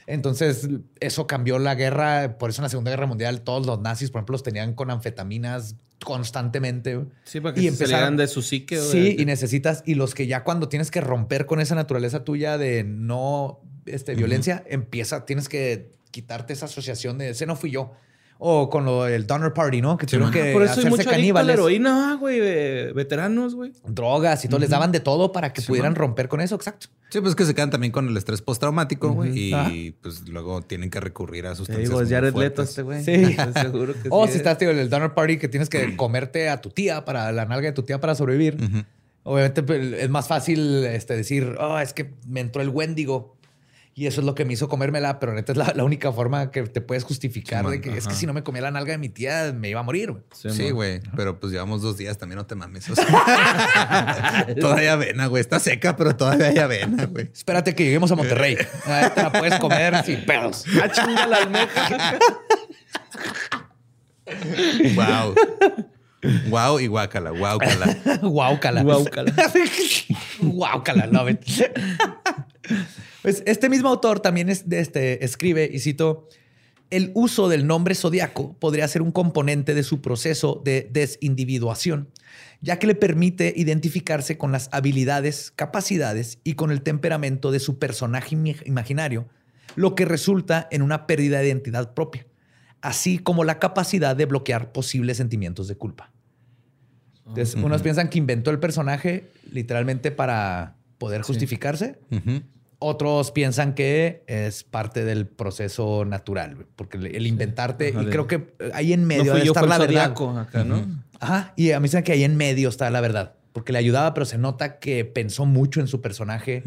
Entonces, 0.07 0.68
eso 1.00 1.26
cambió 1.26 1.59
la 1.59 1.74
guerra. 1.74 2.36
Por 2.38 2.50
eso 2.50 2.61
en 2.61 2.64
la 2.64 2.68
Segunda 2.68 2.90
Guerra 2.90 3.07
Mundial 3.07 3.40
todos 3.42 3.66
los 3.66 3.80
nazis, 3.80 4.11
por 4.11 4.20
ejemplo, 4.20 4.34
los 4.34 4.42
tenían 4.42 4.74
con 4.74 4.90
anfetaminas 4.90 5.76
constantemente. 6.05 7.00
Sí, 7.24 7.40
para 7.40 7.55
que 7.55 7.61
Y 7.61 7.64
se 7.64 7.68
empezaron- 7.70 8.16
de 8.16 8.26
su 8.26 8.42
psique. 8.42 8.78
Sí, 8.78 9.16
y 9.18 9.24
necesitas, 9.24 9.82
y 9.86 9.94
los 9.94 10.14
que 10.14 10.26
ya 10.26 10.44
cuando 10.44 10.68
tienes 10.68 10.90
que 10.90 11.00
romper 11.00 11.46
con 11.46 11.61
esa 11.61 11.74
naturaleza 11.74 12.24
tuya 12.24 12.59
de 12.59 12.84
no 12.84 13.61
este, 13.86 14.14
violencia, 14.14 14.64
empieza, 14.66 15.24
tienes 15.26 15.48
que 15.48 15.92
quitarte 16.11 16.52
esa 16.52 16.66
asociación 16.66 17.18
de 17.18 17.30
ese 17.30 17.44
no 17.46 17.57
fui 17.57 17.70
yo. 17.70 17.92
O 18.39 18.68
con 18.68 18.85
lo 18.85 19.05
del 19.05 19.26
Donner 19.26 19.53
Party, 19.53 19.80
¿no? 19.80 19.97
Que 19.97 20.07
tuvieron 20.07 20.30
man. 20.30 20.32
que 20.32 20.53
Por 20.53 20.62
eso 20.62 20.72
hay 20.72 20.78
hacerse 20.78 20.91
mucho 20.91 21.03
adicto 21.03 21.11
a 21.11 21.12
la 21.12 21.18
caníbales, 21.18 21.55
heroína, 21.55 22.16
güey, 22.20 22.41
de 22.41 22.93
veteranos, 22.95 23.55
güey. 23.55 23.72
drogas 23.87 24.45
y 24.45 24.49
todo. 24.49 24.61
Les 24.61 24.70
daban 24.70 24.93
de 24.93 25.01
todo 25.01 25.32
para 25.32 25.53
que 25.53 25.62
pudieran 25.62 25.95
romper 25.95 26.28
con 26.28 26.41
eso. 26.41 26.55
Exacto. 26.55 26.89
Sí, 27.11 27.20
pues 27.20 27.37
que 27.37 27.45
se 27.45 27.55
quedan 27.55 27.70
también 27.70 27.93
con 27.93 28.09
el 28.09 28.16
estrés 28.16 28.43
postraumático, 28.43 29.12
güey, 29.12 29.39
y 29.39 29.53
Ajá. 29.53 29.70
pues 30.03 30.28
luego 30.28 30.62
tienen 30.62 30.91
que 30.91 30.99
recurrir 30.99 31.47
a 31.47 31.51
Te 31.51 31.57
sustancias 31.57 31.89
digo, 31.89 32.01
es 32.01 32.09
muy 32.09 32.14
Jared 32.14 32.32
fuertes. 32.32 32.59
Leto 32.59 32.62
este 32.62 32.82
güey. 32.82 33.05
Sí. 33.05 33.37
Seguro 33.61 33.95
que 33.95 34.09
O 34.11 34.26
sí. 34.26 34.32
si 34.32 34.39
estás 34.39 34.59
tío, 34.59 34.70
en 34.70 34.78
el 34.78 34.91
Donner 34.91 35.14
Party 35.14 35.39
que 35.39 35.49
tienes 35.49 35.68
que 35.68 35.97
comerte 35.97 36.49
a 36.49 36.61
tu 36.61 36.70
tía 36.70 37.05
para 37.05 37.30
la 37.30 37.45
nalga 37.47 37.68
de 37.68 37.72
tu 37.72 37.85
tía 37.85 38.01
para 38.01 38.14
sobrevivir. 38.16 38.57
Obviamente 39.22 39.62
pues, 39.62 39.93
es 39.93 40.11
más 40.11 40.28
fácil 40.28 40.85
este, 40.85 41.16
decir, 41.16 41.57
oh, 41.59 41.78
es 41.78 41.93
que 41.93 42.12
me 42.26 42.41
entró 42.41 42.61
el 42.62 42.68
Wendigo. 42.68 43.37
Y 43.97 44.07
eso 44.09 44.20
es 44.20 44.26
lo 44.26 44.34
que 44.34 44.45
me 44.45 44.53
hizo 44.55 44.68
comérmela, 44.68 45.20
pero 45.20 45.34
neta 45.34 45.53
es 45.53 45.59
la, 45.59 45.72
la 45.74 45.84
única 45.84 46.11
forma 46.12 46.51
que 46.51 46.64
te 46.64 46.80
puedes 46.80 47.05
justificar 47.05 47.64
Sí, 47.64 47.70
de 47.70 47.80
que 47.80 47.97
es 47.97 48.09
que 48.09 48.14
si 48.14 48.26
no 48.26 48.32
me 48.32 48.42
comía 48.42 48.61
la 48.62 48.72
nalga 48.72 48.90
de 48.90 48.99
mi 48.99 49.09
tía, 49.09 49.53
me 49.57 49.68
iba 49.68 49.78
a 49.78 49.82
morir. 49.84 50.11
güey. 50.11 50.24
Sí, 50.32 50.70
güey, 50.70 51.01
pero 51.14 51.38
pues 51.38 51.53
llevamos 51.53 51.80
dos 51.80 51.97
días, 51.97 52.18
también 52.18 52.38
no 52.38 52.45
te 52.47 52.57
mames. 52.57 52.90
o 52.90 52.95
sea. 52.97 54.47
todavía 54.61 54.95
avena, 54.95 55.26
güey. 55.26 55.40
Está 55.40 55.61
seca, 55.61 55.95
pero 55.97 56.16
todavía 56.16 56.47
hay 56.49 56.59
avena, 56.59 57.05
güey. 57.07 57.30
Espérate 57.32 57.74
que 57.76 57.84
lleguemos 57.84 58.11
a 58.11 58.16
Monterrey. 58.16 58.57
Ahí 58.86 59.11
te 59.14 59.22
la 59.22 59.30
puedes 59.30 59.59
comer 59.61 60.05
sin 60.05 60.24
pedos. 60.26 60.64
Ah, 60.82 60.88
chinga 60.90 61.26
la 61.28 61.36
almeja. 61.36 62.18
Wow. 64.97 65.34
Wow 66.49 66.80
y 66.80 66.86
guácala, 66.88 67.30
guácala. 67.30 67.97
Guáucala. 68.22 68.82
Guáucala. 68.82 69.32
Guáucala, 70.40 71.07
love 71.07 71.30
it. 71.30 71.40
Pues 73.25 73.43
este 73.47 73.70
mismo 73.70 73.89
autor 73.89 74.20
también 74.20 74.51
es 74.51 74.66
este, 74.70 75.25
escribe, 75.25 75.70
y 75.72 75.79
cito, 75.79 76.29
el 76.91 77.11
uso 77.14 77.49
del 77.49 77.66
nombre 77.66 77.95
zodiaco 77.95 78.53
podría 78.59 78.87
ser 78.87 79.01
un 79.01 79.12
componente 79.12 79.72
de 79.72 79.83
su 79.83 80.03
proceso 80.03 80.61
de 80.62 80.91
desindividuación, 80.93 82.11
ya 82.61 82.79
que 82.79 82.87
le 82.87 82.95
permite 82.95 83.55
identificarse 83.57 84.37
con 84.37 84.53
las 84.53 84.68
habilidades, 84.72 85.55
capacidades 85.57 86.39
y 86.45 86.53
con 86.53 86.70
el 86.70 86.83
temperamento 86.83 87.51
de 87.51 87.61
su 87.61 87.79
personaje 87.79 88.37
imaginario, 88.66 89.27
lo 89.75 89.95
que 89.95 90.05
resulta 90.05 90.68
en 90.70 90.83
una 90.83 91.07
pérdida 91.07 91.39
de 91.39 91.47
identidad 91.47 91.95
propia, 91.95 92.27
así 92.83 93.16
como 93.16 93.45
la 93.45 93.59
capacidad 93.59 94.14
de 94.14 94.27
bloquear 94.27 94.70
posibles 94.70 95.16
sentimientos 95.16 95.66
de 95.66 95.77
culpa. 95.77 96.12
Entonces, 97.27 97.55
unos 97.55 97.81
piensan 97.81 98.11
que 98.11 98.18
inventó 98.18 98.51
el 98.51 98.59
personaje 98.59 99.31
literalmente 99.51 100.11
para 100.11 100.77
poder 100.99 101.22
justificarse. 101.22 101.99
Otros 102.79 103.31
piensan 103.31 103.75
que 103.75 104.22
es 104.27 104.62
parte 104.64 105.05
del 105.05 105.27
proceso 105.27 106.05
natural, 106.05 106.66
porque 106.77 106.99
el 106.99 107.27
inventarte, 107.27 107.89
Ajá, 107.91 108.03
y 108.03 108.07
creo 108.07 108.27
que 108.27 108.55
ahí 108.75 108.93
en 108.93 109.05
medio 109.07 109.33
fue 109.33 109.45
la 109.45 109.79
verdad. 109.79 109.87
zodiaco 109.87 110.31
acá, 110.39 110.64
¿no? 110.64 110.85
Ajá, 111.20 111.55
y 111.57 111.70
a 111.72 111.81
mí 111.81 111.89
se 111.89 111.97
me 111.99 112.05
que 112.05 112.12
ahí 112.12 112.25
en 112.25 112.37
medio 112.37 112.68
está 112.68 112.91
la 112.91 113.01
verdad, 113.01 113.35
porque 113.53 113.72
le 113.72 113.79
ayudaba, 113.79 114.12
pero 114.12 114.27
se 114.27 114.37
nota 114.37 114.79
que 114.79 115.05
pensó 115.05 115.47
mucho 115.47 115.81
en 115.81 115.87
su 115.89 116.01
personaje, 116.03 116.62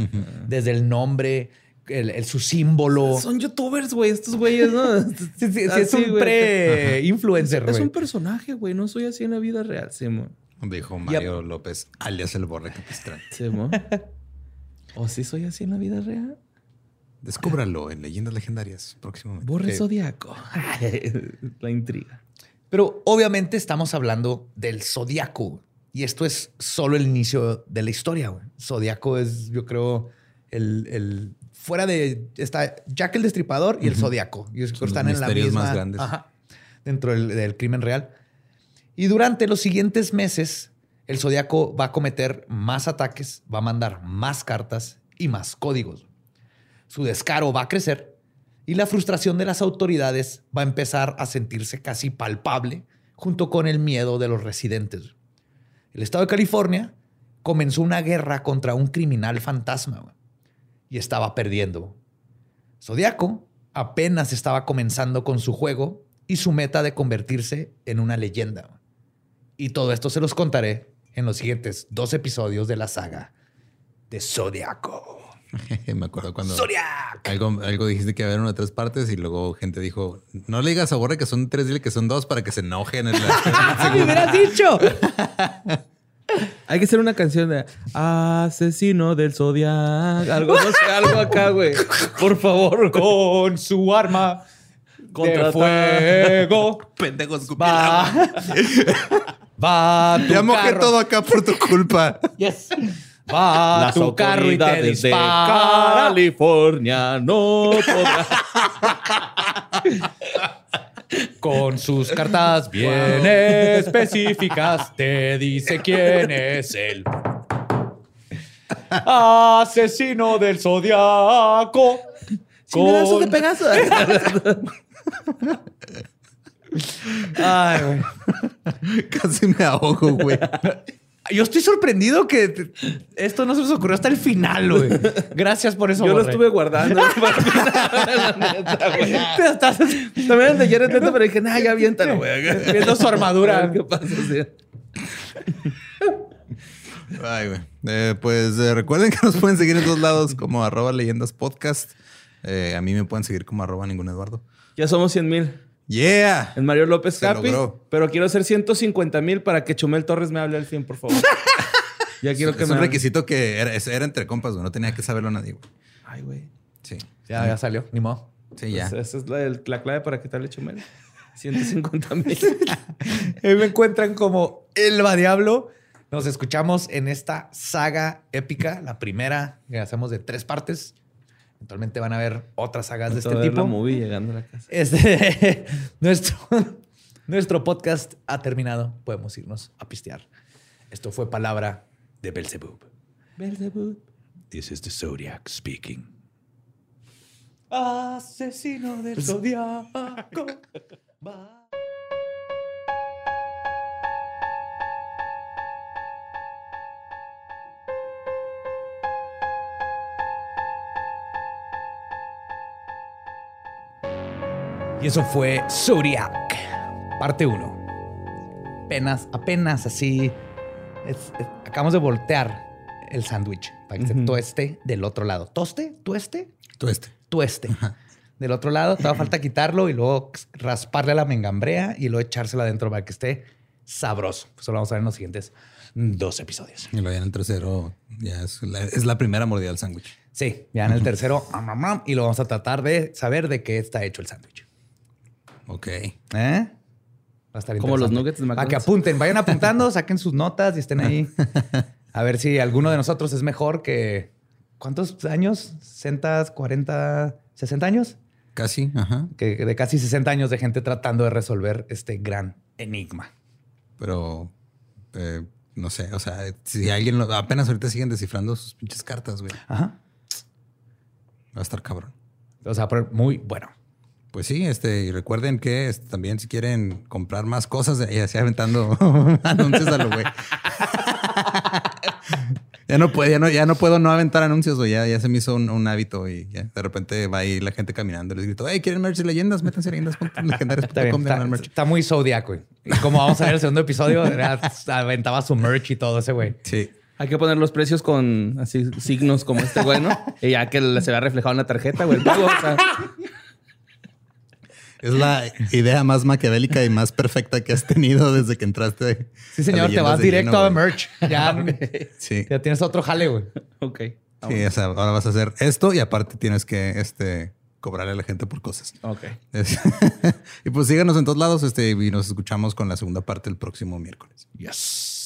desde 0.47 0.72
el 0.72 0.88
nombre, 0.89 1.51
el, 1.88 2.10
el- 2.10 2.26
su 2.26 2.39
símbolo. 2.39 3.18
Son 3.20 3.39
youtubers, 3.39 3.93
güey, 3.93 4.10
estos 4.12 4.36
güeyes, 4.38 4.72
¿no? 4.72 5.01
Sí, 5.38 5.51
sí, 5.51 5.51
sí, 5.51 5.80
es 5.80 5.93
un 5.93 6.10
güey. 6.10 6.22
pre-influencer, 6.22 7.64
Es 7.64 7.72
güey. 7.72 7.84
un 7.84 7.89
personaje, 7.89 8.53
güey. 8.53 8.74
No 8.74 8.88
soy 8.88 9.05
así 9.05 9.24
en 9.24 9.32
la 9.32 9.39
vida 9.39 9.64
real, 9.64 9.91
Simón. 9.91 10.32
Dijo 10.62 10.97
Mario 10.97 11.41
López, 11.43 11.89
alias 11.99 12.34
el 12.36 12.45
borre 12.45 12.72
capistrán. 12.72 13.20
Simón. 13.32 13.70
¿O 14.97 15.07
sí 15.07 15.23
soy 15.23 15.45
así 15.45 15.63
en 15.63 15.69
la 15.71 15.77
vida 15.77 16.01
real? 16.01 16.37
Descúbralo 17.21 17.91
en 17.91 18.01
Leyendas 18.01 18.33
Legendarias 18.33 18.97
próximamente. 19.01 19.45
Borre 19.45 19.71
Sí. 19.71 19.77
zodiaco. 19.77 20.35
la 21.59 21.69
intriga. 21.69 22.23
Pero 22.69 23.01
obviamente 23.05 23.57
estamos 23.57 23.93
hablando 23.93 24.49
del 24.55 24.81
zodiaco. 24.83 25.49
güey. 25.49 25.61
Y 25.93 26.03
esto 26.03 26.25
es 26.25 26.51
solo 26.59 26.95
el 26.95 27.03
inicio 27.07 27.63
de 27.67 27.81
la 27.81 27.89
historia. 27.89 28.29
güey. 28.29 28.43
Zodiaco 28.61 29.17
es, 29.17 29.49
yo 29.49 29.65
creo, 29.65 30.09
el, 30.51 30.87
el- 30.91 31.35
fuera 31.53 31.85
de 31.85 32.29
está 32.37 32.75
Jack 32.87 33.15
el 33.15 33.23
Destripador 33.23 33.79
y 33.81 33.87
el 33.87 33.95
Zodiaco. 33.95 34.49
Y 34.53 34.59
los 34.61 34.81
están 34.81 35.09
en 35.09 35.19
la 35.19 35.27
misma 35.29 35.63
más 35.63 35.73
grandes. 35.73 35.99
ajá, 35.99 36.31
dentro 36.85 37.11
del, 37.11 37.29
del 37.29 37.57
crimen 37.57 37.81
real. 37.81 38.09
Y 38.95 39.07
durante 39.07 39.47
los 39.47 39.59
siguientes 39.59 40.13
meses, 40.13 40.71
el 41.08 41.20
Zodiaco 41.20 41.76
va 41.76 41.86
a 41.86 41.91
cometer 41.93 42.45
más 42.49 42.88
ataques, 42.89 43.43
va 43.51 43.60
a 43.60 43.62
mandar 43.62 44.03
más 44.03 44.43
cartas 44.43 44.99
y 45.18 45.30
más 45.30 45.55
códigos. 45.55 46.08
Su 46.88 47.05
descaro 47.05 47.53
va 47.53 47.62
a 47.62 47.68
crecer 47.70 48.20
y 48.66 48.76
la 48.76 48.86
frustración 48.86 49.38
de 49.38 49.45
las 49.45 49.62
autoridades 49.62 50.43
va 50.55 50.62
a 50.62 50.66
empezar 50.66 51.16
a 51.18 51.26
sentirse 51.26 51.82
casi 51.82 52.10
palpable 52.10 52.86
junto 53.16 53.49
con 53.49 53.68
el 53.68 53.80
miedo 53.80 54.20
de 54.20 54.28
los 54.28 54.43
residentes. 54.43 55.16
El 55.93 56.03
estado 56.03 56.26
de 56.26 56.30
California 56.30 56.93
comenzó 57.41 57.82
una 57.82 58.01
guerra 58.01 58.43
contra 58.43 58.76
un 58.76 58.88
criminal 58.88 59.39
fantasma 59.39 60.14
y 60.89 60.97
estaba 60.97 61.34
perdiendo. 61.34 61.95
Zodiaco 62.84 63.47
apenas 63.74 64.34
estaba 64.34 64.66
comenzando 64.66 65.24
con 65.24 65.39
su 65.39 65.53
juego 65.53 66.05
y 66.28 66.36
su 66.36 66.51
meta 66.51 66.84
de 66.84 66.93
convertirse 66.93 67.74
en 67.86 68.01
una 68.01 68.18
leyenda. 68.18 68.82
Y 69.55 69.70
todo 69.70 69.93
esto 69.93 70.10
se 70.10 70.20
los 70.20 70.36
contaré 70.36 70.96
en 71.18 71.26
los 71.26 71.38
siguientes 71.38 71.88
dos 71.89 72.13
episodios 72.13 72.68
de 72.68 72.76
la 72.76 72.88
saga 72.88 73.34
de 74.11 74.22
Zodiaco. 74.22 75.18
Me 75.88 76.05
acuerdo 76.05 76.34
cuando 76.34 76.53
Zodiac. 76.55 77.28
algo, 77.28 77.59
algo 77.63 77.88
dijiste 77.88 78.13
que 78.13 78.22
iba 78.22 78.30
a 78.30 78.32
haber 78.34 78.41
una 78.41 78.49
de 78.51 78.55
tres 78.55 78.70
partes 78.72 79.09
y 79.11 79.15
luego 79.15 79.53
gente 79.55 79.80
dijo, 79.80 80.22
no 80.45 80.61
le 80.61 80.70
digas 80.70 80.91
a 80.91 80.95
Borre 80.97 81.18
que 81.18 81.26
son 81.26 81.49
tres, 81.49 81.65
dile 81.68 81.82
que 81.82 81.89
son 81.89 82.07
dos 82.07 82.26
para 82.28 82.43
que 82.43 82.51
se 82.51 82.59
enojen. 82.59 83.07
En 83.07 83.13
la- 83.13 83.89
¡Me 83.93 84.03
hubieras 84.03 84.32
dicho! 84.32 84.78
Hay 86.68 86.80
que 86.80 86.86
hacer 86.86 86.99
una 86.99 87.13
canción 87.15 87.49
de 87.49 87.65
Asesino 87.93 89.15
del 89.15 89.34
Zodiac. 89.34 90.30
Algo, 90.30 90.53
no 90.53 90.72
sé, 90.72 90.86
algo 90.93 91.20
acá, 91.20 91.49
güey. 91.49 91.74
Por 92.20 92.38
favor. 92.38 92.91
Con 92.91 93.57
su 93.57 93.95
arma 93.95 94.43
de 94.99 95.11
Contrata- 95.13 95.51
fuego 95.51 96.78
Pendejos, 96.95 97.47
va, 97.49 98.11
va 99.64 100.14
a 100.16 100.18
tu 100.20 100.34
Ya 100.34 100.41
mojé 100.41 100.60
carro. 100.70 100.80
todo 100.80 100.99
acá 100.99 101.22
por 101.22 101.43
tu 101.43 101.58
culpa. 101.58 102.20
Yes. 102.38 102.70
Va 103.34 103.78
a 103.80 103.82
Las 103.88 103.93
tu 103.95 104.16
carro 104.16 104.49
y 104.51 104.58
te 104.58 104.64
de 104.64 104.82
dispara. 104.84 105.93
California 106.08 107.20
no 107.20 107.72
podrán. 107.86 108.26
Con 111.41 111.78
sus 111.78 112.10
cartas 112.12 112.70
bien 112.70 113.26
específicas 113.26 114.95
te 114.95 115.38
dice 115.38 115.82
quién 115.82 116.32
es 116.32 116.74
él. 116.76 117.03
Asesino 118.89 120.38
del 120.38 120.60
zodiaco. 120.60 121.99
Chingadazo 122.66 123.20
de 123.20 123.26
Con- 123.26 123.32
Pegaso. 123.32 123.66
Ay, 127.38 127.82
güey. 127.84 128.01
Casi 129.09 129.47
me 129.47 129.63
ahogo, 129.65 130.11
güey. 130.13 130.39
Yo 131.30 131.43
estoy 131.43 131.59
sorprendido 131.61 132.25
que 132.28 132.47
te- 132.47 132.71
esto 133.17 133.45
no 133.45 133.53
se 133.53 133.59
nos 133.61 133.71
ocurrió 133.71 133.95
hasta 133.95 134.07
el 134.07 134.15
final, 134.15 134.71
güey. 134.71 134.89
Gracias 135.36 135.75
por 135.75 135.91
eso. 135.91 136.05
Yo 136.05 136.13
lo 136.13 136.19
Borre. 136.19 136.32
estuve 136.32 136.47
guardando. 136.49 137.01
También 140.28 140.51
el 140.51 140.57
de 140.57 140.69
Jared 140.69 140.91
Leto, 140.91 141.11
pero 141.11 141.23
dije, 141.23 141.41
nah, 141.41 141.59
ya 141.59 141.71
aviéntalo, 141.71 142.17
güey. 142.17 142.41
viendo 142.71 142.95
su 142.95 143.05
A 143.05 143.09
armadura. 143.09 143.69
¿Qué 143.71 143.84
pasa? 143.84 144.05
Ay, 147.23 147.47
güey. 147.47 147.59
Eh, 147.88 148.15
pues 148.21 148.57
eh, 148.59 148.73
recuerden 148.73 149.11
que 149.11 149.17
nos 149.23 149.38
pueden 149.38 149.57
seguir 149.57 149.78
en 149.78 149.86
dos 149.86 149.99
lados 149.99 150.36
como 150.36 150.63
arroba 150.63 150.91
leyendas 150.91 151.34
podcast. 151.34 151.91
Eh, 152.43 152.75
a 152.78 152.82
mí 152.82 152.93
me 152.93 153.03
pueden 153.05 153.23
seguir 153.23 153.45
como 153.45 153.63
arroba 153.63 153.88
ningún 153.88 154.07
Eduardo. 154.09 154.41
Ya 154.75 154.88
somos 154.88 155.11
100 155.11 155.28
mil. 155.30 155.51
Yeah. 155.88 156.53
En 156.55 156.65
Mario 156.65 156.85
López 156.85 157.15
Se 157.15 157.25
Capi. 157.25 157.49
logró. 157.49 157.85
Pero 157.89 158.09
quiero 158.09 158.25
hacer 158.25 158.43
150 158.43 159.21
mil 159.21 159.41
para 159.41 159.63
que 159.63 159.75
Chumel 159.75 160.05
Torres 160.05 160.31
me 160.31 160.39
hable 160.39 160.57
al 160.57 160.65
fin, 160.65 160.83
por 160.83 160.97
favor. 160.97 161.17
Ya 162.23 162.33
quiero 162.33 162.57
que 162.57 162.63
es 162.63 162.69
me 162.69 162.73
un 162.75 162.81
requisito 162.81 163.27
que 163.27 163.59
era, 163.59 163.75
era 163.75 164.03
entre 164.03 164.25
compas, 164.25 164.53
güey. 164.53 164.63
No 164.63 164.71
tenía 164.71 164.91
que 164.95 165.03
saberlo 165.03 165.29
nadie, 165.29 165.51
güey. 165.51 165.69
Ay, 166.03 166.21
güey. 166.23 166.49
Sí. 166.81 166.97
Ya, 167.29 167.45
ya 167.45 167.57
salió, 167.57 167.85
ni 167.91 167.99
modo. 167.99 168.31
Sí, 168.55 168.71
ya. 168.71 168.89
Pues 168.89 169.07
esa 169.07 169.17
es 169.19 169.29
la, 169.29 169.61
la 169.67 169.83
clave 169.83 170.01
para 170.01 170.19
quitarle 170.19 170.49
chumel. 170.49 170.81
150 171.35 172.15
mil. 172.15 172.38
Ahí 173.43 173.55
me 173.55 173.65
encuentran 173.65 174.15
como 174.15 174.67
El 174.73 175.05
Va 175.05 175.15
Diablo. 175.15 175.69
Nos 176.09 176.25
escuchamos 176.25 176.88
en 176.89 177.07
esta 177.07 177.49
saga 177.51 178.23
épica, 178.31 178.81
la 178.81 178.97
primera 178.97 179.59
que 179.69 179.77
hacemos 179.79 180.09
de 180.09 180.17
tres 180.17 180.43
partes. 180.43 180.95
Eventualmente 181.58 181.99
van 181.99 182.14
a 182.14 182.18
ver 182.18 182.45
otras 182.55 182.86
sagas 182.88 183.14
de 183.14 183.20
este 183.20 183.34
la 183.34 183.41
tipo. 183.41 183.66
movie 183.68 183.99
llegando 183.99 184.32
a 184.32 184.36
la 184.36 184.45
casa. 184.47 184.68
Este, 184.70 185.66
nuestro, 185.99 186.38
nuestro 187.28 187.64
podcast 187.64 188.14
ha 188.28 188.39
terminado. 188.41 188.95
Podemos 189.03 189.38
irnos 189.38 189.72
a 189.80 189.89
pistear. 189.89 190.28
Esto 190.91 191.12
fue 191.12 191.30
palabra 191.30 191.88
de 192.22 192.32
Belzebub. 192.32 192.80
Belzebub. 193.38 193.97
This 194.49 194.72
is 194.72 194.82
the 194.82 194.89
Zodiac 194.89 195.49
speaking. 195.49 196.16
Asesino 197.70 199.03
del 199.03 199.22
Zodiaco. 199.22 200.45
Y 215.01 215.07
eso 215.07 215.23
fue 215.23 215.63
Zodiac, 215.69 216.33
parte 217.19 217.45
1. 217.45 217.85
Apenas, 218.85 219.27
apenas 219.31 219.85
así. 219.85 220.31
es- 221.05 221.31
es- 221.39 221.47
acabamos 221.65 221.93
de 221.93 221.99
voltear 221.99 222.65
el 223.11 223.23
sándwich 223.23 223.71
para 223.87 224.01
que 224.01 224.07
se 224.07 224.13
tueste 224.15 224.79
del 224.83 225.03
otro 225.05 225.23
lado. 225.23 225.47
¿Toste? 225.47 225.95
¿Tueste? 226.03 226.49
Tú 226.77 226.89
este. 226.89 227.09
Tueste. 227.29 227.69
Del 228.39 228.51
otro 228.51 228.71
lado, 228.71 228.97
todavía 228.97 229.17
falta 229.17 229.39
quitarlo 229.39 229.87
y 229.89 229.93
luego 229.93 230.31
rasparle 230.53 231.13
a 231.13 231.15
la 231.15 231.25
mengambrea 231.25 231.95
y 231.97 232.09
luego 232.09 232.27
echársela 232.27 232.63
adentro 232.63 232.89
para 232.89 233.05
que 233.05 233.11
esté 233.13 233.45
sabroso. 233.85 234.47
Eso 234.59 234.71
lo 234.71 234.77
vamos 234.77 234.91
a 234.91 234.95
ver 234.95 234.99
en 234.99 235.05
los 235.05 235.15
siguientes 235.15 235.53
dos 235.95 236.39
episodios. 236.41 236.89
Y 236.91 236.97
luego 236.97 237.11
ya 237.11 237.17
en 237.17 237.23
el 237.23 237.31
tercero 237.31 237.93
ya 238.19 238.41
es 238.43 238.61
la, 238.63 238.83
es 238.83 239.05
la 239.05 239.17
primera 239.17 239.45
mordida 239.45 239.69
del 239.69 239.77
sándwich. 239.77 240.19
Sí, 240.33 240.67
ya 240.73 240.85
en 240.85 240.91
el 240.91 241.01
tercero, 241.01 241.43
y 242.05 242.13
lo 242.15 242.23
vamos 242.23 242.39
a 242.39 242.45
tratar 242.45 242.83
de 242.83 243.11
saber 243.15 243.47
de 243.47 243.63
qué 243.63 243.77
está 243.79 244.03
hecho 244.03 244.21
el 244.21 244.27
sándwich. 244.27 244.66
Ok. 245.68 245.88
¿Eh? 245.88 246.13
Va 246.34 246.70
a 247.53 247.59
estar 247.59 247.78
Como 247.78 247.97
los 247.97 248.11
nuggets 248.11 248.39
de 248.39 248.45
Para 248.47 248.61
que 248.61 248.76
McDonald's. 248.76 248.84
apunten, 248.88 249.20
vayan 249.20 249.38
apuntando, 249.38 249.89
saquen 249.91 250.18
sus 250.18 250.34
notas 250.34 250.76
y 250.76 250.80
estén 250.80 250.99
ahí. 250.99 251.28
A 252.13 252.24
ver 252.24 252.39
si 252.39 252.59
alguno 252.59 252.89
de 252.89 252.97
nosotros 252.97 253.34
es 253.34 253.43
mejor 253.43 253.82
que. 253.84 254.32
¿Cuántos 254.80 255.26
años? 255.26 255.74
¿60, 255.82 256.53
40, 256.53 257.36
60 257.55 257.86
años? 257.86 258.18
Casi, 258.53 258.91
ajá. 258.95 259.28
Que 259.38 259.55
de 259.65 259.76
casi 259.76 259.97
60 259.99 260.30
años 260.32 260.49
de 260.49 260.57
gente 260.59 260.82
tratando 260.82 261.24
de 261.24 261.30
resolver 261.32 261.86
este 261.89 262.18
gran 262.18 262.55
enigma. 262.78 263.32
Pero 263.97 264.51
eh, 265.13 265.43
no 265.76 265.89
sé, 265.89 266.11
o 266.13 266.20
sea, 266.20 266.39
si 266.63 266.89
alguien 266.91 267.18
lo- 267.18 267.32
apenas 267.34 267.68
ahorita 267.68 267.89
siguen 267.89 268.09
descifrando 268.09 268.55
sus 268.55 268.74
pinches 268.76 269.03
cartas, 269.03 269.41
güey. 269.41 269.51
Ajá. 269.68 269.99
Va 271.55 271.59
a 271.59 271.61
estar 271.61 271.82
cabrón. 271.82 272.11
O 272.63 272.74
sea, 272.74 272.88
pero 272.88 273.09
muy 273.11 273.38
bueno. 273.38 273.68
Pues 274.32 274.47
sí, 274.47 274.65
este, 274.65 275.03
y 275.05 275.11
recuerden 275.11 275.59
que 275.59 275.88
este, 275.89 276.07
también 276.09 276.39
si 276.39 276.47
quieren 276.47 277.03
comprar 277.07 277.45
más 277.45 277.67
cosas, 277.67 277.99
y 278.11 278.19
así 278.19 278.38
aventando 278.38 278.97
anuncios 279.43 279.88
a 279.88 279.97
lo 279.97 280.09
güey. 280.09 280.25
ya 282.88 282.97
no 282.97 283.11
puedo, 283.11 283.30
ya 283.30 283.39
no, 283.39 283.49
ya 283.49 283.65
no 283.65 283.75
puedo 283.75 283.99
no 283.99 284.11
aventar 284.11 284.43
anuncios, 284.43 284.78
güey. 284.78 284.91
Ya, 284.91 285.05
ya 285.07 285.19
se 285.19 285.30
me 285.30 285.38
hizo 285.39 285.55
un, 285.55 285.69
un 285.69 285.88
hábito 285.88 286.28
y 286.28 286.47
ya 286.51 286.63
de 286.63 286.82
repente 286.82 287.28
va 287.28 287.39
ahí 287.39 287.59
la 287.59 287.71
gente 287.71 287.93
caminando 287.93 288.34
y 288.34 288.38
les 288.38 288.45
grito, 288.45 288.67
hey, 288.67 288.80
¿quieren 288.82 289.01
merch 289.01 289.17
de 289.17 289.25
leyendas? 289.25 289.63
Métanse 289.63 289.89
a 289.89 289.91
Está, 289.95 290.41
leyendas.legendarias.com 290.41 291.21
está, 291.21 291.45
merch. 291.45 291.67
está 291.67 291.86
muy 291.86 292.03
zodiaco. 292.03 292.53
güey. 292.53 292.61
Y 292.86 292.91
como 292.99 293.17
vamos 293.19 293.39
a 293.41 293.45
ver 293.45 293.55
el 293.55 293.59
segundo 293.59 293.82
episodio, 293.82 294.25
era- 294.25 294.59
aventaba 294.88 295.41
su 295.41 295.55
merch 295.55 295.91
y 295.91 295.95
todo 295.95 296.19
ese 296.19 296.32
güey. 296.32 296.55
Sí. 296.63 296.89
Hay 297.19 297.28
que 297.28 297.38
poner 297.39 297.57
los 297.57 297.71
precios 297.71 298.03
con 298.03 298.57
así 298.59 298.86
signos 298.99 299.43
como 299.43 299.61
este 299.61 299.82
güey, 299.82 299.99
¿no? 299.99 300.09
Y 300.41 300.51
ya 300.51 300.69
que 300.69 300.80
se 301.01 301.09
vea 301.11 301.19
reflejado 301.19 301.51
en 301.51 301.57
la 301.57 301.65
tarjeta, 301.65 302.05
güey. 302.05 302.19
el 302.19 302.23
pago, 302.23 302.45
o 302.45 302.61
sea, 302.61 302.78
Es 305.01 305.13
la 305.13 305.43
idea 305.71 306.03
más 306.03 306.25
maquiavélica 306.25 306.83
y 306.83 306.89
más 306.89 307.11
perfecta 307.11 307.61
que 307.63 307.73
has 307.73 307.85
tenido 307.85 308.33
desde 308.33 308.57
que 308.57 308.65
entraste. 308.65 309.27
Sí, 309.55 309.63
señor, 309.63 309.91
te 309.91 310.01
vas 310.01 310.19
directo 310.19 310.57
a 310.57 310.69
merch. 310.69 311.09
Ya, 311.29 311.55
Sí. 312.17 312.45
ya 312.49 312.61
tienes 312.61 312.81
otro 312.81 313.01
jale, 313.01 313.27
güey. 313.27 313.43
ok. 313.79 314.01
Sí, 314.49 314.63
o 314.65 314.71
sea, 314.71 314.85
ahora 314.85 315.11
vas 315.11 315.25
a 315.25 315.29
hacer 315.29 315.53
esto 315.59 315.93
y 315.93 315.99
aparte 315.99 316.37
tienes 316.37 316.63
que 316.63 316.99
este, 316.99 317.53
cobrarle 317.79 318.11
a 318.11 318.15
la 318.15 318.23
gente 318.23 318.45
por 318.45 318.61
cosas. 318.61 318.93
Ok. 319.01 319.23
Es- 319.53 319.79
y 320.65 320.69
pues 320.69 320.87
síganos 320.87 321.17
en 321.17 321.25
todos 321.25 321.37
lados 321.37 321.63
este, 321.63 321.89
y 321.91 322.11
nos 322.11 322.27
escuchamos 322.27 322.75
con 322.75 322.87
la 322.87 322.97
segunda 322.97 323.21
parte 323.21 323.49
el 323.49 323.57
próximo 323.57 323.97
miércoles. 323.99 324.47
Yes. 324.57 325.16